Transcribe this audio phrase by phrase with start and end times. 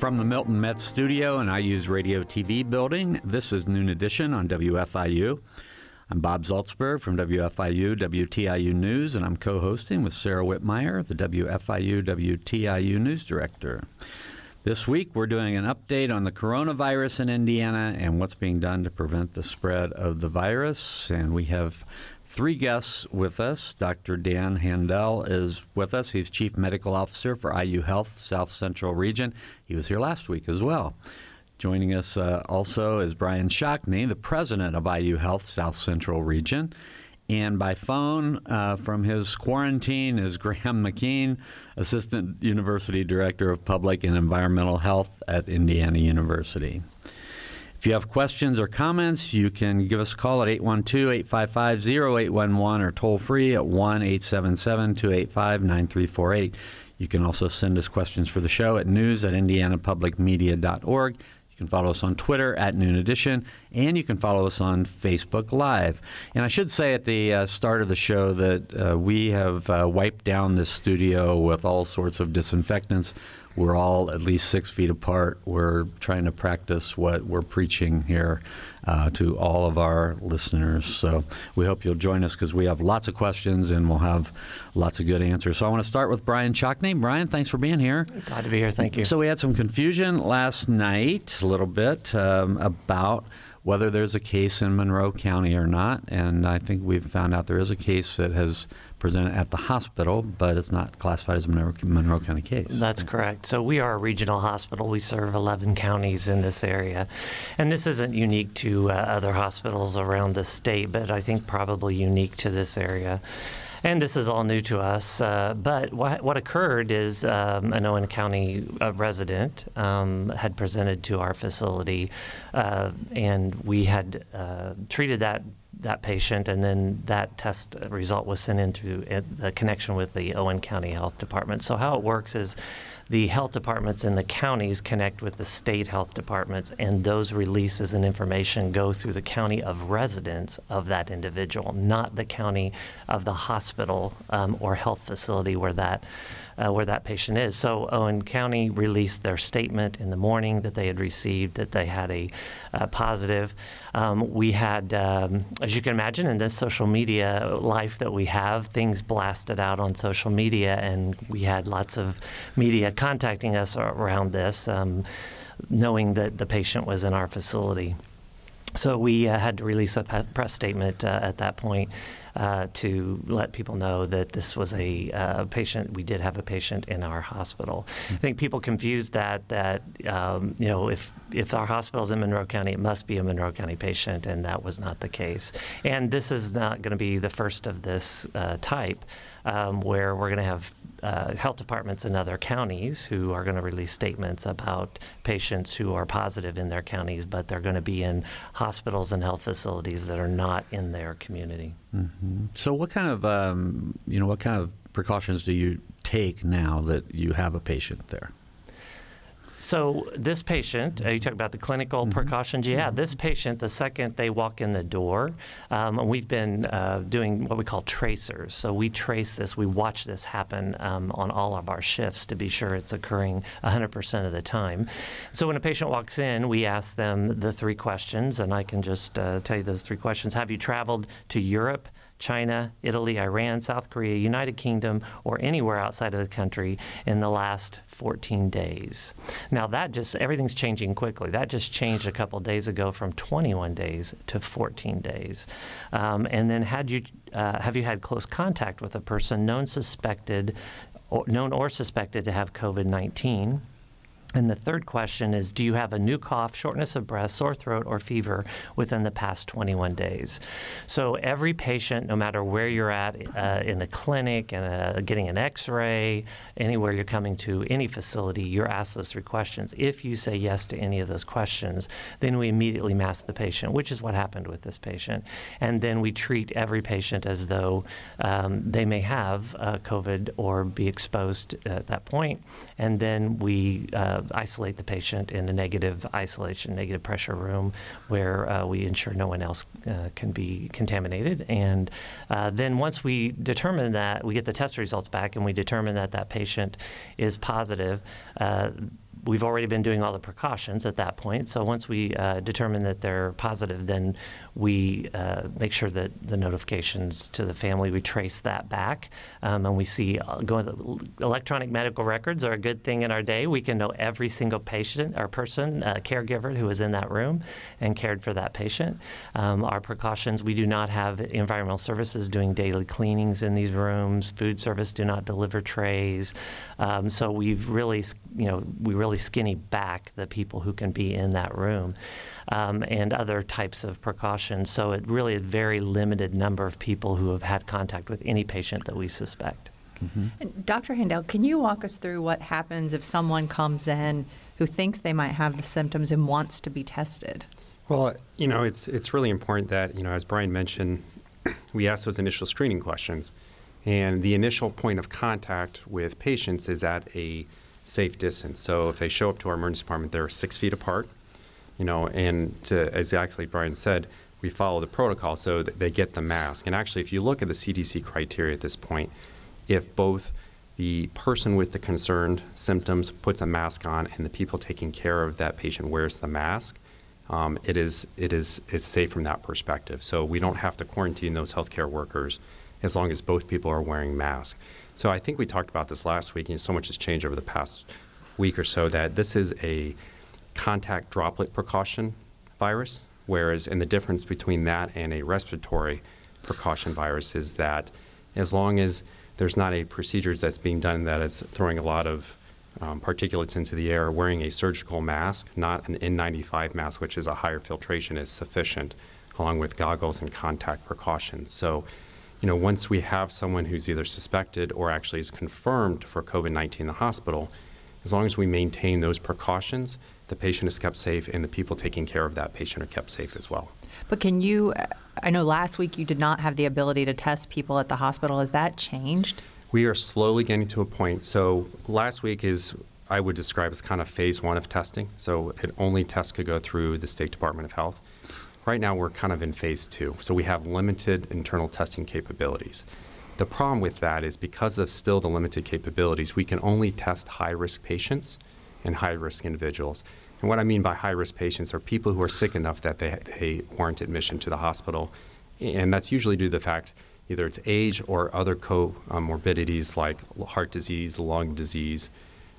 [0.00, 4.48] From the Milton Met Studio and IU's Radio TV building, this is Noon Edition on
[4.48, 5.40] WFIU.
[6.10, 11.14] I'm Bob Zaltsberg from WFIU WTIU News, and I'm co hosting with Sara Wittmeyer, the
[11.14, 13.82] WFIU WTIU News Director.
[14.62, 18.82] This week, we're doing an update on the coronavirus in Indiana and what's being done
[18.84, 21.10] to prevent the spread of the virus.
[21.10, 21.84] And we have
[22.30, 23.74] three guests with us.
[23.74, 24.16] Dr.
[24.16, 26.12] Dan Handel is with us.
[26.12, 29.34] He's Chief Medical Officer for IU Health South Central Region.
[29.66, 30.94] He was here last week as well.
[31.58, 36.72] Joining us uh, also is Brian Shockney, the President of IU Health South Central Region.
[37.28, 41.36] And by phone uh, from his quarantine is Graham McKean,
[41.76, 46.82] Assistant University Director of Public and Environmental Health at Indiana University.
[47.80, 51.88] If you have questions or comments, you can give us a call at 812 855
[51.88, 56.54] 0811 or toll free at 1 877 285 9348.
[56.98, 61.14] You can also send us questions for the show at news at indianapublicmedia.org.
[61.14, 64.84] You can follow us on Twitter at Noon Edition, and you can follow us on
[64.84, 66.02] Facebook Live.
[66.34, 69.70] And I should say at the uh, start of the show that uh, we have
[69.70, 73.14] uh, wiped down this studio with all sorts of disinfectants
[73.60, 75.38] we're all at least six feet apart.
[75.44, 78.40] We're trying to practice what we're preaching here
[78.86, 80.86] uh, to all of our listeners.
[80.86, 84.32] So we hope you'll join us because we have lots of questions and we'll have
[84.74, 85.58] lots of good answers.
[85.58, 86.98] So I want to start with Brian Shockney.
[86.98, 88.06] Brian, thanks for being here.
[88.24, 88.70] Glad to be here.
[88.70, 89.04] Thank you.
[89.04, 93.26] So we had some confusion last night, a little bit, um, about
[93.62, 96.00] whether there's a case in Monroe County or not.
[96.08, 98.66] And I think we've found out there is a case that has
[99.00, 102.66] presented at the hospital, but it's not classified as a Monroe, Monroe County case.
[102.70, 103.46] That's correct.
[103.46, 104.88] So we are a regional hospital.
[104.88, 107.08] We serve 11 counties in this area.
[107.58, 111.96] And this isn't unique to uh, other hospitals around the state, but I think probably
[111.96, 113.20] unique to this area
[113.82, 115.20] and this is all new to us.
[115.20, 121.02] Uh, but what, what occurred is um, an Owen County uh, resident um, had presented
[121.04, 122.10] to our facility,
[122.52, 125.42] uh, and we had uh, treated that
[125.82, 129.04] that patient, and then that test result was sent into
[129.38, 131.62] the connection with the Owen County Health Department.
[131.62, 132.56] So how it works is
[133.08, 137.92] the health departments in the counties connect with the state health departments, and those releases
[137.92, 142.72] and information go through the county of residence of that individual, not the county
[143.08, 146.04] of the hospital um, or health facility where that
[146.60, 147.56] uh, where that patient is.
[147.56, 151.86] So Owen County released their statement in the morning that they had received that they
[151.86, 152.28] had a
[152.74, 153.54] uh, positive.
[153.94, 158.26] Um, we had, um, as you can imagine, in this social media life that we
[158.26, 162.20] have, things blasted out on social media, and we had lots of
[162.56, 165.04] media contacting us around this, um,
[165.70, 167.96] knowing that the patient was in our facility.
[168.74, 170.04] So we uh, had to release a
[170.34, 171.90] press statement uh, at that point
[172.36, 175.94] uh, to let people know that this was a uh, patient.
[175.94, 177.86] We did have a patient in our hospital.
[177.86, 178.14] Mm-hmm.
[178.14, 182.20] I think people confuse that that um, you know if if our hospital is in
[182.20, 185.52] Monroe County, it must be a Monroe County patient, and that was not the case.
[185.84, 189.04] And this is not going to be the first of this uh, type
[189.44, 193.56] um, where we're going to have uh, health departments in other counties who are going
[193.56, 197.80] to release statements about patients who are positive in their counties, but they're going to
[197.80, 201.74] be in hospitals and health facilities that are not in their community.
[201.94, 202.46] Mm-hmm.
[202.54, 206.80] So, what kind of um, you know what kind of precautions do you take now
[206.82, 208.32] that you have a patient there?
[209.60, 212.12] So this patient, uh, you talk about the clinical mm-hmm.
[212.12, 212.66] precautions.
[212.66, 212.96] Yeah, mm-hmm.
[212.96, 215.32] this patient, the second they walk in the door,
[215.70, 218.54] um, we've been uh, doing what we call tracers.
[218.54, 222.36] So we trace this, we watch this happen um, on all of our shifts to
[222.36, 224.88] be sure it's occurring 100% of the time.
[225.32, 228.80] So when a patient walks in, we ask them the three questions, and I can
[228.80, 230.32] just uh, tell you those three questions.
[230.32, 231.86] Have you traveled to Europe?
[232.20, 237.28] China, Italy, Iran, South Korea, United Kingdom, or anywhere outside of the country in the
[237.28, 239.20] last 14 days.
[239.50, 241.30] Now, that just, everything's changing quickly.
[241.30, 245.46] That just changed a couple days ago from 21 days to 14 days.
[245.92, 247.02] Um, and then, had you,
[247.32, 250.54] uh, have you had close contact with a person known suspected,
[251.08, 253.62] or, known or suspected to have COVID 19?
[254.32, 257.54] And the third question is Do you have a new cough, shortness of breath, sore
[257.54, 258.44] throat, or fever
[258.76, 260.38] within the past 21 days?
[260.86, 265.28] So, every patient, no matter where you're at uh, in the clinic, and uh, getting
[265.28, 266.24] an x ray,
[266.56, 269.74] anywhere you're coming to, any facility, you're asked those three questions.
[269.76, 271.88] If you say yes to any of those questions,
[272.20, 275.24] then we immediately mask the patient, which is what happened with this patient.
[275.60, 277.84] And then we treat every patient as though
[278.20, 282.42] um, they may have uh, COVID or be exposed at that point.
[282.78, 283.88] And then we
[284.20, 287.72] uh, isolate the patient in a negative isolation, negative pressure room
[288.08, 291.44] where uh, we ensure no one else uh, can be contaminated.
[291.48, 291.90] And
[292.28, 295.94] uh, then once we determine that, we get the test results back and we determine
[295.94, 296.76] that that patient
[297.18, 298.02] is positive
[298.38, 298.70] uh,
[299.24, 301.48] we've already been doing all the precautions at that point.
[301.48, 304.16] So once we uh, determine that they're positive, then
[304.54, 309.10] we uh, make sure that the notifications to the family we trace that back,
[309.42, 311.00] um, and we see uh, going.
[311.20, 313.46] Electronic medical records are a good thing in our day.
[313.46, 317.42] We can know every single patient or person, uh, caregiver who was in that room
[317.80, 318.98] and cared for that patient.
[319.34, 324.32] Um, our precautions: we do not have environmental services doing daily cleanings in these rooms.
[324.32, 326.34] Food service do not deliver trays.
[326.78, 328.04] Um, so we've really,
[328.36, 331.94] you know, we really skinny back the people who can be in that room
[332.48, 334.70] um, and other types of precautions.
[334.70, 338.22] So it really is a very limited number of people who have had contact with
[338.24, 339.70] any patient that we suspect.
[340.04, 340.60] Mm-hmm.
[340.64, 340.94] Dr.
[340.94, 344.26] Handel, can you walk us through what happens if someone comes in
[344.56, 347.44] who thinks they might have the symptoms and wants to be tested?
[347.88, 351.02] Well, you know, it's it's really important that you know, as Brian mentioned,
[351.72, 353.32] we ask those initial screening questions,
[353.84, 357.46] and the initial point of contact with patients is at a
[357.84, 358.60] safe distance.
[358.60, 361.08] So if they show up to our emergency department, they're six feet apart
[361.80, 364.06] you know, and to, exactly like Brian said,
[364.42, 366.66] we follow the protocol so they get the mask.
[366.66, 369.10] And actually, if you look at the CDC criteria at this point,
[369.66, 370.30] if both
[370.76, 375.22] the person with the concerned symptoms puts a mask on and the people taking care
[375.22, 376.78] of that patient wears the mask,
[377.30, 380.02] um, it is it is it's safe from that perspective.
[380.02, 382.40] So we don't have to quarantine those healthcare workers
[382.82, 384.62] as long as both people are wearing masks.
[385.00, 387.34] So I think we talked about this last week, and so much has changed over
[387.34, 387.90] the past
[388.36, 389.94] week or so that this is a
[390.52, 392.12] contact droplet precaution
[392.58, 396.02] virus, whereas and the difference between that and a respiratory
[396.42, 397.90] precaution virus is that
[398.36, 399.02] as long as
[399.38, 402.36] there's not a procedure that's being done that is throwing a lot of
[402.82, 407.26] um, particulates into the air, wearing a surgical mask, not an N95 mask, which is
[407.26, 408.94] a higher filtration, is sufficient,
[409.38, 411.50] along with goggles and contact precautions.
[411.50, 411.84] So,
[412.40, 416.52] you know, once we have someone who's either suspected or actually is confirmed for COVID
[416.52, 417.50] 19 in the hospital,
[418.04, 419.98] as long as we maintain those precautions,
[420.28, 423.10] the patient is kept safe and the people taking care of that patient are kept
[423.10, 423.72] safe as well.
[424.08, 424.72] But can you,
[425.22, 427.96] I know last week you did not have the ability to test people at the
[427.96, 428.38] hospital.
[428.38, 429.42] Has that changed?
[429.72, 431.24] We are slowly getting to a point.
[431.24, 435.10] So last week is, I would describe as kind of phase one of testing.
[435.18, 438.00] So it only tests could go through the State Department of Health.
[438.66, 440.16] Right now, we're kind of in phase two.
[440.20, 442.84] So we have limited internal testing capabilities.
[443.38, 447.26] The problem with that is because of still the limited capabilities, we can only test
[447.26, 448.38] high risk patients
[448.84, 450.04] and high risk individuals.
[450.40, 452.98] And what I mean by high risk patients are people who are sick enough that
[452.98, 455.10] they, they warrant admission to the hospital.
[455.58, 456.92] And that's usually due to the fact
[457.30, 460.18] either it's age or other comorbidities like
[460.48, 462.10] heart disease, lung disease,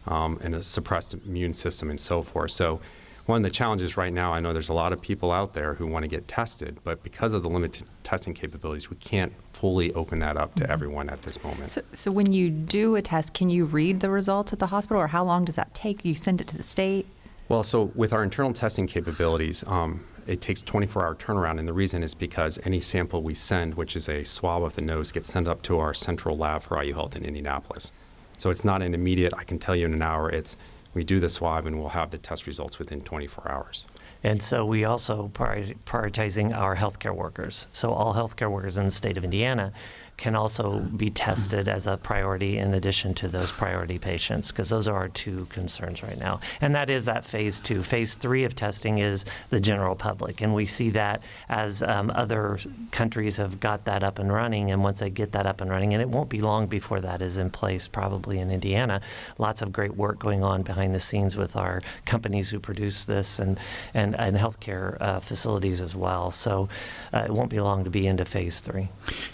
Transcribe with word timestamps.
um, 0.07 0.39
and 0.42 0.56
a 0.56 0.63
suppressed 0.63 1.13
immune 1.13 1.54
system 1.54 1.89
and 1.89 2.00
so 2.00 2.24
forth. 2.24 2.51
So, 2.51 2.81
one 3.27 3.38
of 3.38 3.44
the 3.44 3.50
challenges 3.50 3.97
right 3.97 4.12
now, 4.12 4.33
I 4.33 4.39
know 4.39 4.53
there's 4.53 4.69
a 4.69 4.73
lot 4.73 4.94
of 4.94 5.01
people 5.01 5.31
out 5.31 5.53
there 5.53 5.73
who 5.75 5.88
want 5.88 6.03
to 6.03 6.07
get 6.07 6.27
tested, 6.27 6.79
but 6.83 7.03
because 7.03 7.33
of 7.33 7.44
the 7.44 7.50
limited 7.50 7.88
testing 8.03 8.33
capabilities, 8.33 8.90
we 8.90 8.95
can't 8.97 9.33
fully 9.54 9.94
open 9.94 10.19
that 10.19 10.37
up 10.37 10.56
to 10.56 10.63
mm-hmm. 10.63 10.71
everyone 10.71 11.09
at 11.09 11.21
this 11.21 11.44
moment. 11.44 11.69
So, 11.69 11.81
so, 11.94 12.11
when 12.11 12.33
you 12.33 12.49
do 12.49 12.95
a 12.95 13.01
test, 13.01 13.33
can 13.33 13.49
you 13.49 13.66
read 13.66 13.99
the 13.99 14.09
results 14.09 14.54
at 14.54 14.59
the 14.59 14.68
hospital, 14.68 15.01
or 15.01 15.07
how 15.07 15.23
long 15.23 15.45
does 15.45 15.56
that 15.56 15.73
take? 15.73 16.04
You 16.04 16.16
send 16.16 16.42
it 16.42 16.47
to 16.47 16.57
the 16.57 16.63
state? 16.63 17.06
Well, 17.47 17.63
so 17.63 17.92
with 17.95 18.13
our 18.13 18.23
internal 18.23 18.54
testing 18.54 18.87
capabilities, 18.87 19.63
um, 19.68 20.06
it 20.25 20.40
takes 20.40 20.61
24 20.61 21.06
hour 21.06 21.16
turnaround, 21.16 21.59
and 21.59 21.68
the 21.68 21.73
reason 21.73 22.04
is 22.04 22.13
because 22.13 22.59
any 22.63 22.80
sample 22.80 23.21
we 23.21 23.33
send, 23.33 23.75
which 23.75 23.95
is 23.95 24.07
a 24.07 24.23
swab 24.23 24.63
of 24.63 24.75
the 24.75 24.81
nose, 24.81 25.11
gets 25.11 25.28
sent 25.28 25.47
up 25.47 25.61
to 25.63 25.78
our 25.80 25.94
central 25.94 26.37
lab 26.37 26.61
for 26.61 26.81
IU 26.81 26.94
Health 26.94 27.16
in 27.16 27.25
Indianapolis. 27.25 27.92
So 28.37 28.49
it's 28.49 28.63
not 28.63 28.81
an 28.81 28.94
immediate, 28.94 29.33
I 29.37 29.44
can 29.44 29.59
tell 29.59 29.75
you 29.75 29.85
in 29.85 29.94
an 29.94 30.01
hour, 30.01 30.30
it's 30.30 30.57
we 30.94 31.04
do 31.04 31.19
the 31.19 31.30
swab 31.30 31.66
and 31.66 31.80
we'll 31.80 31.90
have 31.90 32.12
the 32.12 32.18
test 32.18 32.48
results 32.48 32.80
within 32.80 33.02
24 33.02 33.50
hours. 33.50 33.88
And 34.24 34.42
so 34.42 34.66
we 34.66 34.86
also 34.86 35.30
prioritizing 35.30 36.56
our 36.56 36.76
healthcare 36.76 37.16
workers. 37.16 37.68
So 37.74 37.92
all 37.92 38.14
healthcare 38.14 38.52
workers 38.52 38.78
in 38.78 38.86
the 38.86 38.92
state 38.92 39.18
of 39.18 39.24
Indiana 39.24 39.74
can 40.18 40.35
also 40.35 40.80
be 40.80 41.09
tested 41.09 41.68
as 41.68 41.87
a 41.87 41.97
priority 41.97 42.57
in 42.57 42.73
addition 42.73 43.13
to 43.15 43.27
those 43.27 43.51
priority 43.51 43.97
patients, 43.97 44.49
because 44.49 44.69
those 44.69 44.87
are 44.87 44.95
our 44.95 45.09
two 45.09 45.45
concerns 45.45 46.03
right 46.03 46.19
now. 46.19 46.39
And 46.61 46.75
that 46.75 46.89
is 46.89 47.06
that 47.06 47.25
phase 47.25 47.59
two. 47.59 47.81
Phase 47.81 48.15
three 48.15 48.44
of 48.44 48.53
testing 48.53 48.99
is 48.99 49.25
the 49.49 49.59
general 49.59 49.95
public. 49.95 50.41
And 50.41 50.53
we 50.53 50.68
see 50.68 50.91
that 50.91 51.23
as 51.49 51.81
um, 51.81 52.11
other 52.11 52.59
countries 52.91 53.37
have 53.37 53.59
got 53.59 53.85
that 53.85 54.03
up 54.03 54.19
and 54.19 54.31
running. 54.31 54.69
And 54.71 54.83
once 54.83 54.99
they 54.99 55.09
get 55.09 55.31
that 55.31 55.47
up 55.47 55.59
and 55.59 55.71
running, 55.71 55.94
and 55.94 56.01
it 56.01 56.09
won't 56.09 56.30
be 56.30 56.39
long 56.41 56.68
before 56.68 57.01
that 57.01 57.21
is 57.21 57.39
in 57.39 57.49
place, 57.49 57.87
probably 57.87 58.37
in 58.37 58.51
Indiana, 58.51 59.01
lots 59.39 59.63
of 59.63 59.73
great 59.73 59.95
work 59.95 60.19
going 60.19 60.44
on 60.44 60.61
behind 60.61 60.94
the 60.94 60.99
scenes 60.99 61.35
with 61.35 61.56
our 61.56 61.81
companies 62.06 62.51
who 62.51 62.59
produce 62.59 63.06
this 63.06 63.39
and, 63.39 63.59
and, 63.94 64.15
and 64.19 64.37
healthcare 64.37 65.01
uh, 65.01 65.19
facilities 65.19 65.81
as 65.81 65.95
well. 65.95 66.30
So 66.30 66.69
uh, 67.11 67.23
it 67.25 67.31
won't 67.31 67.49
be 67.49 67.59
long 67.59 67.83
to 67.85 67.89
be 67.89 68.06
into 68.06 68.25
phase 68.25 68.59
three. 68.59 68.89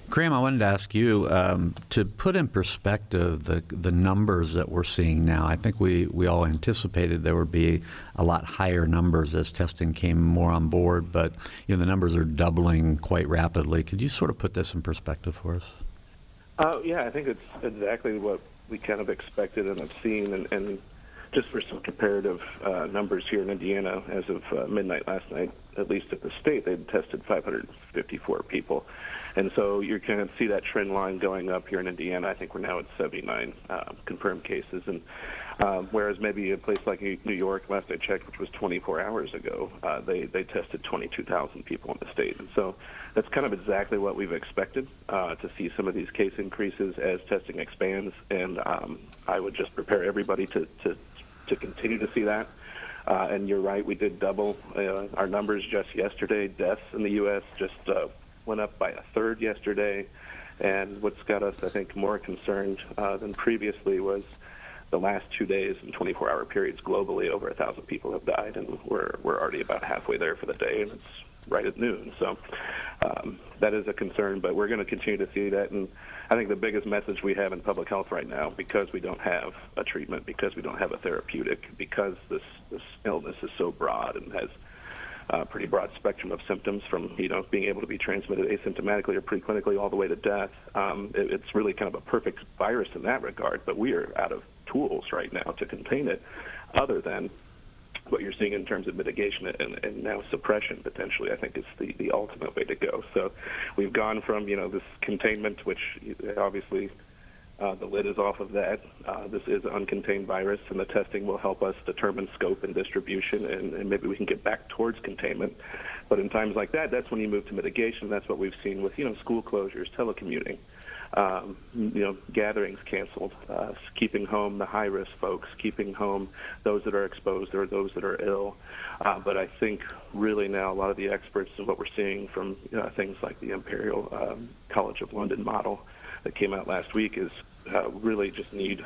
Graham, 0.10 0.32
I 0.32 0.40
wanted 0.40 0.60
to 0.60 0.66
ask 0.68 0.94
you 0.94 1.30
um, 1.30 1.74
to 1.90 2.06
put 2.06 2.36
in 2.36 2.48
perspective 2.48 3.46
the 3.46 3.64
the 3.68 3.92
numbers 3.92 4.54
that 4.54 4.70
we're 4.70 4.84
seeing 4.84 5.26
now. 5.26 5.46
I 5.48 5.56
think 5.56 5.80
we, 5.80 6.08
we 6.08 6.28
all 6.28 6.46
anticipated 6.46 7.24
there 7.24 7.36
would 7.36 7.52
be 7.52 7.82
a 8.16 8.24
lot 8.24 8.44
higher 8.44 8.86
numbers 8.86 9.34
as 9.34 9.52
testing 9.52 9.94
came 9.94 10.22
more 10.22 10.52
on 10.52 10.68
board, 10.68 11.12
but 11.12 11.34
you 11.68 11.76
know 11.76 11.80
the 11.80 11.86
numbers 11.86 12.16
are 12.16 12.26
doubling 12.26 12.98
quite 12.98 13.28
rapidly. 13.28 13.84
Could 13.84 14.02
you 14.02 14.10
sort 14.10 14.30
of 14.30 14.38
put 14.38 14.54
this 14.54 14.74
in 14.74 14.82
perspective 14.82 15.36
for 15.36 15.56
us? 15.56 15.72
Uh, 16.60 16.80
yeah, 16.84 17.04
I 17.04 17.10
think 17.10 17.28
it's 17.28 17.46
exactly 17.62 18.18
what 18.18 18.40
we 18.70 18.78
kind 18.78 19.00
of 19.00 19.10
expected 19.10 19.68
and 19.68 19.80
have 19.80 19.94
seen, 20.02 20.34
and, 20.34 20.52
and 20.52 20.82
just 21.32 21.48
for 21.50 21.62
some 21.62 21.80
comparative 21.82 22.42
uh, 22.64 22.88
numbers 22.88 23.26
here 23.30 23.42
in 23.42 23.50
Indiana, 23.50 24.02
as 24.10 24.28
of 24.30 24.44
uh, 24.52 24.66
midnight 24.68 25.08
last 25.08 25.30
night, 25.32 25.52
at 25.78 25.90
least 25.90 26.08
at 26.12 26.22
the 26.22 26.32
state, 26.42 26.66
they'd 26.66 26.88
tested 26.88 27.24
554 27.26 28.44
people. 28.44 28.86
And 29.38 29.52
so 29.56 29.82
you're 29.82 30.00
going 30.00 30.28
to 30.28 30.34
see 30.40 30.48
that 30.48 30.64
trend 30.64 30.92
line 30.92 31.20
going 31.20 31.52
up 31.52 31.68
here 31.68 31.80
in 31.80 31.88
Indiana. 31.88 32.28
I 32.28 32.34
think 32.34 32.56
we're 32.56 32.62
now 32.62 32.80
at 32.80 32.86
79 32.98 33.54
uh, 33.70 33.84
confirmed 34.06 34.44
cases. 34.44 34.82
And 34.88 35.00
um, 35.60 35.88
whereas 35.92 36.20
maybe 36.20 36.50
a 36.52 36.58
place 36.58 36.80
like 36.88 37.04
New 37.04 37.34
York, 37.34 37.70
last 37.70 37.86
I 37.92 37.98
checked, 37.98 38.26
which 38.26 38.40
was 38.40 38.50
24 38.50 39.00
hours 39.00 39.36
ago, 39.36 39.72
uh, 39.84 40.02
they, 40.02 40.24
they 40.24 40.44
tested 40.44 40.84
22,000 40.84 41.64
people 41.64 41.92
in 41.92 42.00
the 42.00 42.12
state. 42.12 42.40
And 42.40 42.50
so 42.56 42.74
that's 43.14 43.28
kind 43.28 43.46
of 43.46 43.54
exactly 43.54 44.00
what 44.00 44.16
we've 44.16 44.34
expected 44.34 44.88
uh, 45.08 45.36
to 45.36 45.52
see 45.56 45.72
some 45.78 45.88
of 45.88 45.94
these 45.94 46.10
case 46.10 46.34
increases 46.40 46.98
as 46.98 47.20
testing 47.30 47.60
expands. 47.60 48.16
And 48.32 48.60
um, 48.66 48.98
I 49.28 49.40
would 49.40 49.54
just 49.54 49.76
prepare 49.76 50.04
everybody 50.04 50.48
to, 50.48 50.68
to, 50.84 50.98
to 51.46 51.56
continue 51.56 52.00
to 52.00 52.12
see 52.12 52.24
that. 52.24 52.48
Uh, 53.06 53.28
and 53.30 53.48
you're 53.48 53.62
right, 53.62 53.86
we 53.86 53.94
did 53.94 54.20
double 54.20 54.58
uh, 54.76 55.06
our 55.14 55.28
numbers 55.28 55.64
just 55.64 55.94
yesterday. 55.94 56.48
Deaths 56.48 56.82
in 56.94 57.04
the 57.04 57.12
U.S. 57.12 57.44
just 57.56 57.76
uh, 57.88 58.08
went 58.48 58.62
up 58.62 58.80
by 58.80 58.92
a 58.92 59.02
third 59.14 59.42
yesterday. 59.42 60.08
And 60.60 61.02
what's 61.04 61.22
got 61.24 61.44
us, 61.44 61.56
I 61.62 61.70
think, 61.70 61.96
more 61.96 62.18
concerned 62.18 62.80
uh, 62.98 63.18
than 63.18 63.34
previously 63.34 64.00
was 64.00 64.24
the 64.90 64.98
last 65.00 65.26
two 65.38 65.46
days 65.46 65.76
and 65.84 65.94
24-hour 65.94 66.46
periods 66.46 66.80
globally, 66.82 67.30
over 67.30 67.50
a 67.50 67.54
thousand 67.54 67.84
people 67.84 68.14
have 68.14 68.26
died, 68.26 68.56
and 68.56 68.80
we're 68.86 69.12
we're 69.22 69.40
already 69.40 69.62
about 69.62 69.84
halfway 69.84 70.18
there 70.18 70.36
for 70.36 70.46
the 70.46 70.54
day, 70.54 70.82
and 70.82 70.92
it's 70.92 71.10
right 71.50 71.66
at 71.66 71.78
noon. 71.78 72.14
So 72.20 72.38
um, 73.04 73.40
that 73.60 73.74
is 73.74 73.88
a 73.88 73.94
concern, 73.94 74.40
but 74.40 74.56
we're 74.56 74.68
going 74.68 74.80
to 74.80 74.86
continue 74.86 75.18
to 75.18 75.32
see 75.34 75.50
that. 75.50 75.72
And 75.72 75.90
I 76.30 76.36
think 76.36 76.50
the 76.50 76.56
biggest 76.56 76.88
message 76.88 77.22
we 77.22 77.34
have 77.36 77.54
in 77.54 77.60
public 77.62 77.90
health 77.90 78.12
right 78.12 78.28
now, 78.28 78.50
because 78.50 78.92
we 78.94 79.00
don't 79.00 79.20
have 79.20 79.54
a 79.76 79.84
treatment, 79.84 80.26
because 80.26 80.56
we 80.56 80.62
don't 80.62 80.80
have 80.80 80.94
a 80.94 80.98
therapeutic, 80.98 81.78
because 81.78 82.16
this 82.30 82.42
this 82.72 82.82
illness 83.06 83.36
is 83.44 83.50
so 83.58 83.72
broad 83.72 84.16
and 84.16 84.32
has 84.34 84.50
uh, 85.30 85.44
pretty 85.46 85.68
broad 85.68 85.90
spectrum 85.96 86.32
of 86.32 86.40
symptoms 86.48 86.84
from 86.90 87.14
you 87.18 87.28
know 87.28 87.46
being 87.52 87.66
able 87.66 87.82
to 87.82 87.88
be 87.88 87.98
transmitted 87.98 88.48
asymptomatically 88.48 89.16
or 89.16 89.22
preclinically 89.22 89.80
all 89.80 89.90
the 89.90 89.96
way 89.96 90.08
to 90.08 90.16
death. 90.16 90.52
Um, 90.76 91.12
it, 91.16 91.32
it's 91.32 91.56
really 91.56 91.74
kind 91.74 91.94
of 91.94 91.96
a 91.96 92.02
perfect 92.02 92.40
virus 92.58 92.90
in 92.96 93.04
that 93.04 93.22
regard, 93.22 93.62
but 93.66 93.78
we 93.78 93.94
are 93.94 94.12
out 94.18 94.32
of 94.32 94.44
tools 94.72 95.06
right 95.12 95.32
now 95.32 95.52
to 95.52 95.66
contain 95.66 96.08
it, 96.08 96.22
other 96.74 97.02
than 97.02 97.30
what 98.10 98.22
you're 98.22 98.34
seeing 98.40 98.54
in 98.54 98.66
terms 98.66 98.88
of 98.88 98.96
mitigation 98.96 99.48
and, 99.48 99.84
and 99.84 100.02
now 100.02 100.24
suppression 100.32 100.80
potentially. 100.82 101.32
I 101.32 101.36
think 101.36 101.58
is 101.58 101.66
the, 101.78 101.94
the 101.98 102.12
ultimate 102.12 102.56
way 102.56 102.64
to 102.64 102.76
go. 102.76 103.04
So 103.14 103.32
we've 103.76 103.92
gone 103.94 104.22
from 104.22 104.48
you 104.48 104.56
know 104.56 104.70
this 104.70 104.84
containment, 105.02 105.66
which 105.66 106.00
obviously 106.38 106.90
uh, 107.60 107.74
the 107.76 107.86
lid 107.86 108.06
is 108.06 108.18
off 108.18 108.40
of 108.40 108.52
that. 108.52 108.82
Uh, 109.06 109.28
this 109.28 109.42
is 109.48 109.66
an 109.66 109.72
uncontained 109.72 110.26
virus, 110.26 110.60
and 110.70 110.80
the 110.80 110.86
testing 110.86 111.26
will 111.26 111.40
help 111.40 111.64
us 111.64 111.76
determine 111.86 112.30
scope 112.36 112.64
and 112.64 112.76
distribution, 112.76 113.46
and, 113.46 113.74
and, 113.74 113.90
maybe 113.90 114.08
we 114.08 114.16
can 114.16 114.28
get 114.28 114.44
back 114.44 114.70
towards 114.70 115.00
containment. 115.00 115.58
But 116.08 116.20
in 116.20 116.30
times 116.30 116.56
like 116.56 116.72
that, 116.74 116.92
that's 116.92 117.10
when 117.10 117.20
you 117.20 117.28
move 117.28 117.48
to 117.48 117.56
mitigation. 117.56 118.10
That's 118.10 118.30
what 118.30 118.38
we've 118.38 118.56
seen 118.64 118.84
with 118.84 119.00
you 119.00 119.06
know 119.06 119.16
school 119.16 119.42
closures, 119.42 119.90
telecommuting, 119.98 120.60
um, 121.16 121.58
you 121.74 122.04
know 122.04 122.16
gatherings 122.32 122.78
canceled, 122.86 123.34
uh, 123.50 123.74
keeping 123.96 124.28
home 124.28 124.60
the 124.60 124.66
high-risk 124.68 125.12
folks, 125.20 125.50
keeping 125.58 125.96
home 125.96 126.30
those 126.64 126.84
that 126.84 126.94
are 126.94 127.06
exposed 127.06 127.56
or 127.56 127.66
those 127.66 127.92
that 127.96 128.04
are 128.04 128.22
ill. 128.24 128.56
Uh, 129.02 129.18
but 129.18 129.36
I 129.36 129.48
think 129.48 129.82
really 130.14 130.48
now 130.48 130.72
a 130.72 130.76
lot 130.76 130.92
of 130.92 130.98
the 130.98 131.10
experts 131.10 131.50
and 131.58 131.66
what 131.66 131.80
we're 131.80 131.86
seeing 131.96 132.28
from 132.28 132.56
you 132.72 132.78
know, 132.78 132.90
things 132.96 133.18
like 133.24 133.40
the 133.40 133.50
Imperial 133.50 134.10
um, 134.12 134.50
College 134.70 135.02
of 135.02 135.12
London 135.12 135.44
model 135.44 135.82
that 136.24 136.36
came 136.36 136.54
out 136.54 136.68
last 136.68 136.94
week 136.94 137.18
is 137.18 137.32
uh, 137.74 137.90
really 137.90 138.32
just 138.32 138.54
need 138.54 138.86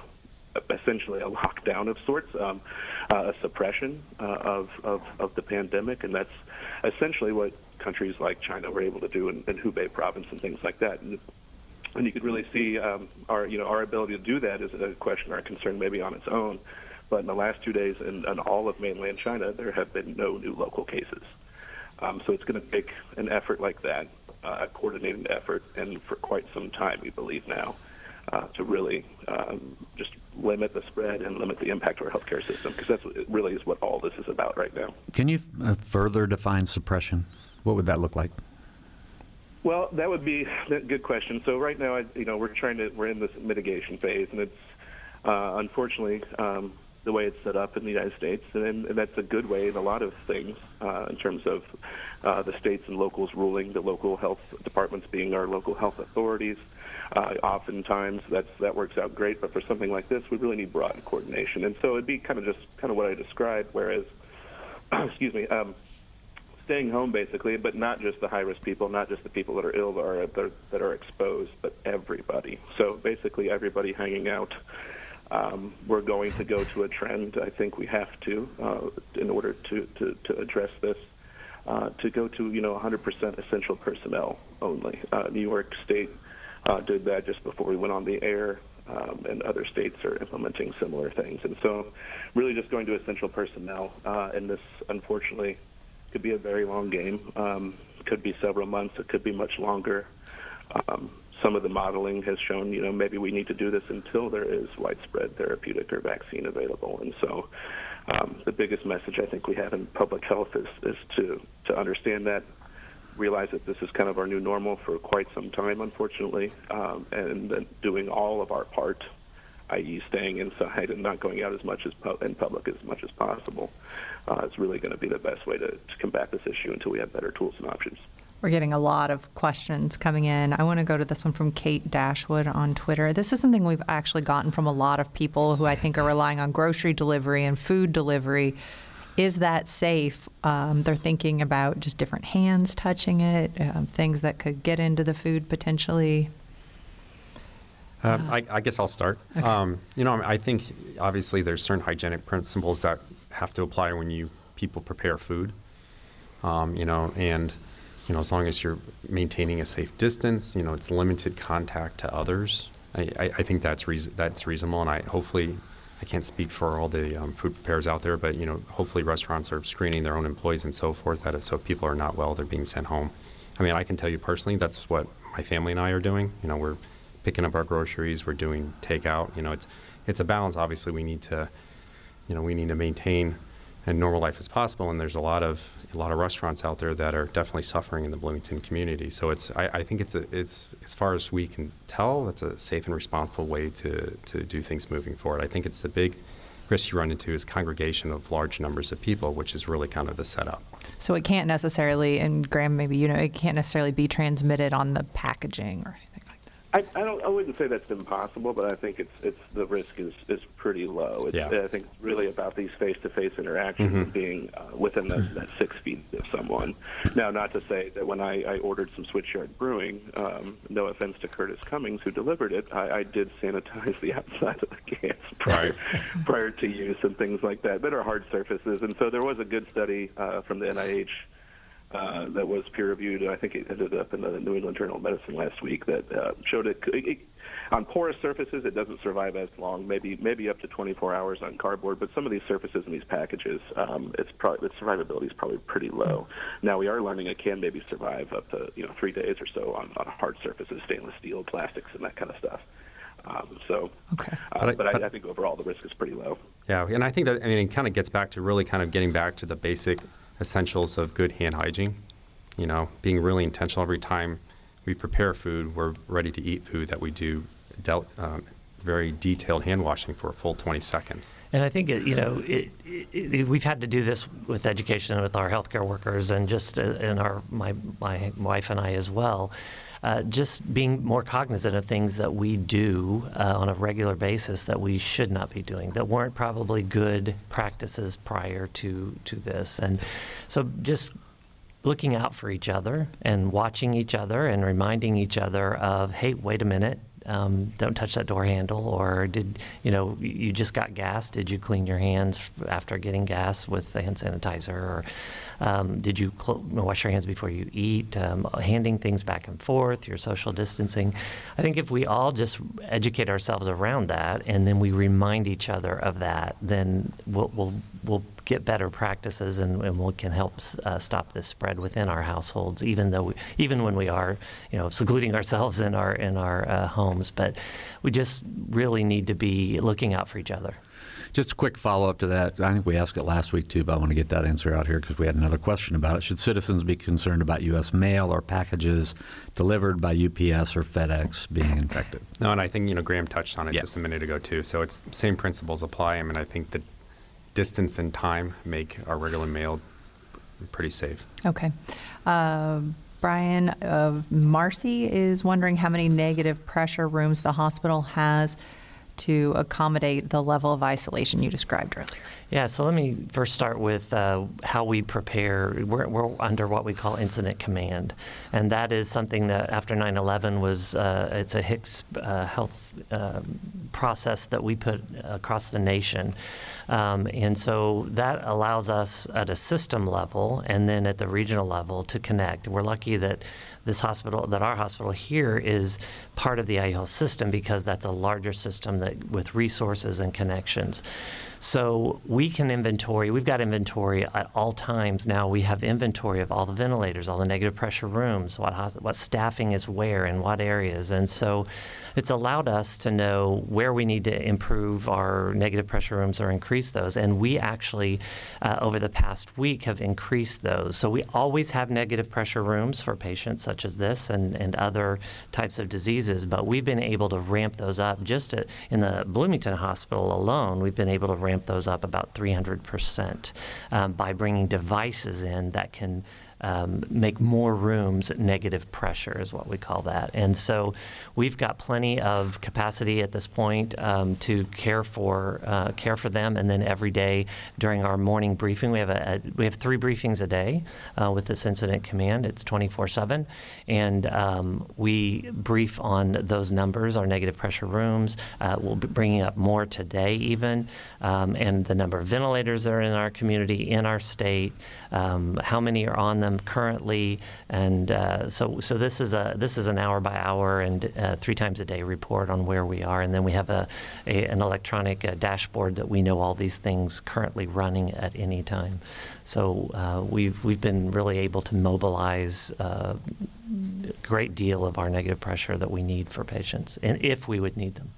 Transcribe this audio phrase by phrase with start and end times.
[0.70, 2.62] essentially a lockdown of sorts, um,
[3.12, 6.34] uh, a suppression uh, of, of, of the pandemic, and that's
[6.84, 10.60] essentially what countries like China were able to do in, in Hubei province and things
[10.64, 11.02] like that.
[11.02, 11.20] And,
[11.96, 14.74] and you could really see um, our you know our ability to do that is
[14.74, 16.60] a question or a concern maybe on its own.
[17.10, 20.16] But in the last two days, in, in all of mainland China, there have been
[20.16, 21.22] no new local cases.
[22.00, 24.08] Um, so it's going to take an effort like that,
[24.44, 27.76] uh, a coordinated effort, and for quite some time, we believe now,
[28.32, 32.44] uh, to really um, just limit the spread and limit the impact to our healthcare
[32.46, 34.94] system, because that's really is what all this is about right now.
[35.14, 37.26] Can you uh, further define suppression?
[37.64, 38.32] What would that look like?
[39.64, 41.42] Well, that would be a good question.
[41.46, 44.58] So right now, you know, we're trying to we're in this mitigation phase, and it's
[45.24, 49.18] uh, unfortunately um, the way it's set up in the United States, and, and that's
[49.18, 51.64] a good way in a lot of things uh, in terms of
[52.24, 56.58] uh, the states and locals ruling, the local health departments being our local health authorities.
[57.14, 60.72] Uh, oftentimes that's that works out great, but for something like this, we really need
[60.72, 63.70] broad coordination, and so it'd be kind of just kind of what I described.
[63.74, 64.06] Whereas,
[64.92, 65.48] excuse me.
[65.48, 65.76] Um,
[66.66, 69.66] staying home basically, but not just the high risk people, not just the people that
[69.66, 72.60] are ill that are, that are exposed, but everybody.
[72.78, 74.54] So basically, everybody hanging out.
[75.32, 77.38] Um, we're going to go to a trend.
[77.42, 78.80] I think we have to, uh,
[79.16, 80.98] in order to, to, to address this,
[81.66, 85.00] uh, to go to you know 100% essential personnel only.
[85.12, 86.10] Uh, New York State
[86.68, 88.60] uh, did that just before we went on the air.
[88.88, 91.40] Um, and other states are implementing similar things.
[91.44, 91.94] And so,
[92.34, 93.94] really, just going to essential personnel.
[94.04, 94.60] Uh, and this,
[94.90, 95.58] unfortunately,
[96.12, 97.32] could be a very long game.
[97.36, 98.96] Um, could be several months.
[99.00, 100.08] It could be much longer.
[100.88, 103.84] Um, some of the modeling has shown, you know, maybe we need to do this
[103.90, 107.00] until there is widespread therapeutic or vaccine available.
[107.02, 107.50] And so,
[108.08, 111.78] um, the biggest message I think we have in public health is, is to to
[111.78, 112.44] understand that,
[113.16, 117.06] realize that this is kind of our new normal for quite some time, unfortunately, um,
[117.12, 119.04] and doing all of our part
[119.72, 123.04] i.e., staying inside and not going out as much as pu- in public as much
[123.04, 123.72] as possible,
[124.28, 126.92] uh, is really going to be the best way to, to combat this issue until
[126.92, 127.98] we have better tools and options.
[128.42, 130.54] We're getting a lot of questions coming in.
[130.54, 133.14] I want to go to this one from Kate Dashwood on Twitter.
[133.14, 136.04] This is something we've actually gotten from a lot of people who I think are
[136.04, 138.56] relying on grocery delivery and food delivery.
[139.16, 140.28] Is that safe?
[140.44, 145.04] Um, they're thinking about just different hands touching it, um, things that could get into
[145.04, 146.32] the food potentially.
[148.04, 149.20] Um, I, I, guess I'll start.
[149.38, 149.46] Okay.
[149.46, 150.64] Um, you know, I think
[151.00, 153.00] obviously there's certain hygienic principles that
[153.34, 155.54] have to apply when you people prepare food.
[156.44, 157.54] Um, you know, and
[158.12, 158.78] you know, as long as you're
[159.08, 162.68] maintaining a safe distance, you know, it's limited contact to others.
[162.94, 165.56] I, I, I think that's reason, that's reasonable, and I hopefully
[166.02, 169.06] I can't speak for all the um, food preparers out there, but you know, hopefully
[169.06, 171.24] restaurants are screening their own employees and so forth.
[171.24, 173.12] That is, so if people are not well, they're being sent home.
[173.58, 176.34] I mean, I can tell you personally, that's what my family and I are doing.
[176.44, 176.76] You know, we're
[177.24, 178.26] picking up our groceries.
[178.26, 179.34] We're doing takeout.
[179.38, 179.68] You know, it's
[180.06, 180.58] it's a balance.
[180.58, 181.48] Obviously, we need to
[182.28, 183.36] you know, we need to maintain
[183.86, 184.90] a normal life as possible.
[184.90, 188.06] And there's a lot of a lot of restaurants out there that are definitely suffering
[188.06, 189.10] in the Bloomington community.
[189.10, 192.42] So it's I, I think it's a, it's as far as we can tell, it's
[192.42, 195.42] a safe and responsible way to to do things moving forward.
[195.42, 196.16] I think it's the big
[196.70, 200.08] risk you run into is congregation of large numbers of people, which is really kind
[200.08, 200.64] of the setup.
[200.98, 204.94] So it can't necessarily, and Graham, maybe you know, it can't necessarily be transmitted on
[204.94, 205.98] the packaging or.
[206.74, 207.22] I, I don't.
[207.24, 210.88] I wouldn't say that's impossible, but I think it's it's the risk is is pretty
[210.88, 211.26] low.
[211.28, 211.48] It's, Yeah.
[211.48, 214.14] I think it's really about these face-to-face interactions Mhm.
[214.14, 216.76] being uh, within the, that six feet of someone.
[217.16, 221.18] Now, not to say that when I, I ordered some Switchyard Brewing, um, no offense
[221.22, 225.20] to Curtis Cummings who delivered it, I, I did sanitize the outside of the cans
[225.40, 225.74] prior
[226.26, 228.82] prior to use and things like that that are hard surfaces.
[228.82, 231.10] And so there was a good study uh, from the NIH
[231.94, 233.30] uh, that was peer reviewed.
[233.30, 236.12] I think it ended up in the New England Journal of Medicine last week that
[236.12, 237.18] uh, showed it, it, it
[237.72, 241.58] on porous surfaces it doesn't survive as long, maybe maybe up to 24 hours on
[241.58, 242.00] cardboard.
[242.00, 245.58] But some of these surfaces in these packages, um, it's probably the survivability is probably
[245.60, 246.28] pretty low.
[246.62, 249.48] Now we are learning it can maybe survive up to you know three days or
[249.54, 252.60] so on, on hard surfaces, stainless steel, plastics, and that kind of stuff.
[253.24, 254.36] Um, so, Okay.
[254.52, 256.38] uh, But I- but, I, but- I think overall the risk is pretty low.
[256.68, 258.82] Yeah, and I think that I mean it kind of gets back to really kind
[258.84, 260.00] of getting back to the basic
[260.42, 261.96] essentials of good hand hygiene.
[262.58, 264.40] You know, being really intentional every time
[264.86, 267.44] we prepare food, we're ready to eat food that we do
[267.82, 268.44] del- um,
[268.84, 271.34] very detailed hand washing for a full 20 seconds.
[271.54, 275.36] And I think you know it, it, we've had to do this with education with
[275.36, 279.52] our healthcare workers and just uh, in our my my wife and I as well.
[280.04, 284.64] Uh, just being more cognizant of things that we do uh, on a regular basis
[284.64, 289.78] that we should not be doing that weren't probably good practices prior to to this,
[289.78, 290.00] and
[290.48, 291.18] so just
[291.84, 296.34] looking out for each other and watching each other and reminding each other of, hey,
[296.34, 300.74] wait a minute, um, don't touch that door handle, or did you know you just
[300.74, 301.30] got gas?
[301.30, 305.06] Did you clean your hands after getting gas with the hand sanitizer, or
[305.62, 308.18] um, did you cl- wash your hands before you eat?
[308.18, 311.14] Um, handing things back and forth, your social distancing.
[311.58, 315.70] I think if we all just educate ourselves around that, and then we remind each
[315.70, 320.56] other of that, then we'll we'll, we'll get better practices and, and we can help
[320.84, 324.38] uh, stop this spread within our households, even though we, even when we are,
[324.72, 327.32] you know, secluding ourselves in our in our uh, homes.
[327.32, 327.58] But
[328.02, 330.76] we just really need to be looking out for each other.
[331.34, 332.60] Just a quick follow up to that.
[332.60, 334.74] I think we asked it last week too, but I want to get that answer
[334.76, 336.24] out here because we had another question about it.
[336.24, 337.94] Should citizens be concerned about U.S.
[337.94, 339.16] mail or packages
[339.56, 342.22] delivered by UPS or FedEx being infected?
[342.42, 343.82] No, and I think you know Graham touched on it Yeah.
[343.82, 344.62] just a minute ago too.
[344.64, 346.18] So it's same principles apply.
[346.18, 346.82] I mean, I think the
[347.54, 349.80] distance and time make our regular mail
[350.74, 351.26] pretty safe.
[351.46, 351.72] Okay.
[352.26, 358.58] Um Brian of Marcy is wondering how many negative pressure rooms the hospital has
[359.18, 362.22] to accommodate the level of isolation you described earlier.
[362.50, 365.84] Yeah, so let me first start with uh, how we prepare.
[365.86, 368.14] We're, we're under what we call incident command,
[368.52, 373.42] and that is something that after 9/11 was uh, it's a HICS uh, health uh,
[373.92, 376.34] process that we put across the nation,
[376.90, 381.66] um, and so that allows us at a system level and then at the regional
[381.66, 382.68] level to connect.
[382.68, 383.44] We're lucky that
[383.86, 385.98] this hospital, that our hospital here is
[386.36, 390.34] part of the IU Health system because that's a larger system that with resources and
[390.34, 391.02] connections.
[391.60, 393.30] So we can inventory.
[393.30, 395.48] We've got inventory at all times now.
[395.48, 399.72] We have inventory of all the ventilators, all the negative pressure rooms, what what staffing
[399.72, 401.68] is where in what areas, and so
[402.16, 406.52] it's allowed us to know where we need to improve our negative pressure rooms or
[406.52, 407.18] increase those.
[407.18, 408.20] And we actually,
[408.62, 410.96] uh, over the past week, have increased those.
[410.98, 415.20] So we always have negative pressure rooms for patients such as this and, and other
[415.52, 418.54] types of diseases, but we've been able to ramp those up just
[418.90, 420.80] in the Bloomington Hospital alone.
[420.80, 423.52] We've been able to ramp those up about 300%
[423.92, 426.24] um, by bringing devices in that can
[426.62, 430.32] um, make more rooms at negative pressure, is what we call that.
[430.34, 430.94] And so
[431.36, 436.30] we've got plenty of capacity at this point um, to care for uh, care for
[436.30, 436.58] them.
[436.58, 437.46] And then every day
[437.80, 440.84] during our morning briefing, we have a, a we have three briefings a day
[441.22, 442.46] uh, with this incident command.
[442.46, 443.46] It's 24/7,
[443.88, 448.38] and um, we brief on those numbers, our negative pressure rooms.
[448.60, 450.88] Uh, we'll be bringing up more today, even,
[451.22, 454.74] um, and the number of ventilators that are in our community, in our state,
[455.12, 459.78] um, how many are on them currently, and uh, so so this is a this
[459.78, 463.04] is an hour by hour and uh, three times a day report on where we
[463.04, 463.88] are, and then we have a,
[464.28, 468.64] a an electronic uh, dashboard that we know all these things currently running at any
[468.64, 469.00] time.
[469.44, 472.72] So uh, we've we've been really able to mobilize.
[472.80, 473.18] Uh,
[474.04, 477.60] a great deal of our negative pressure that we need for patients, and if we
[477.60, 478.10] would need them.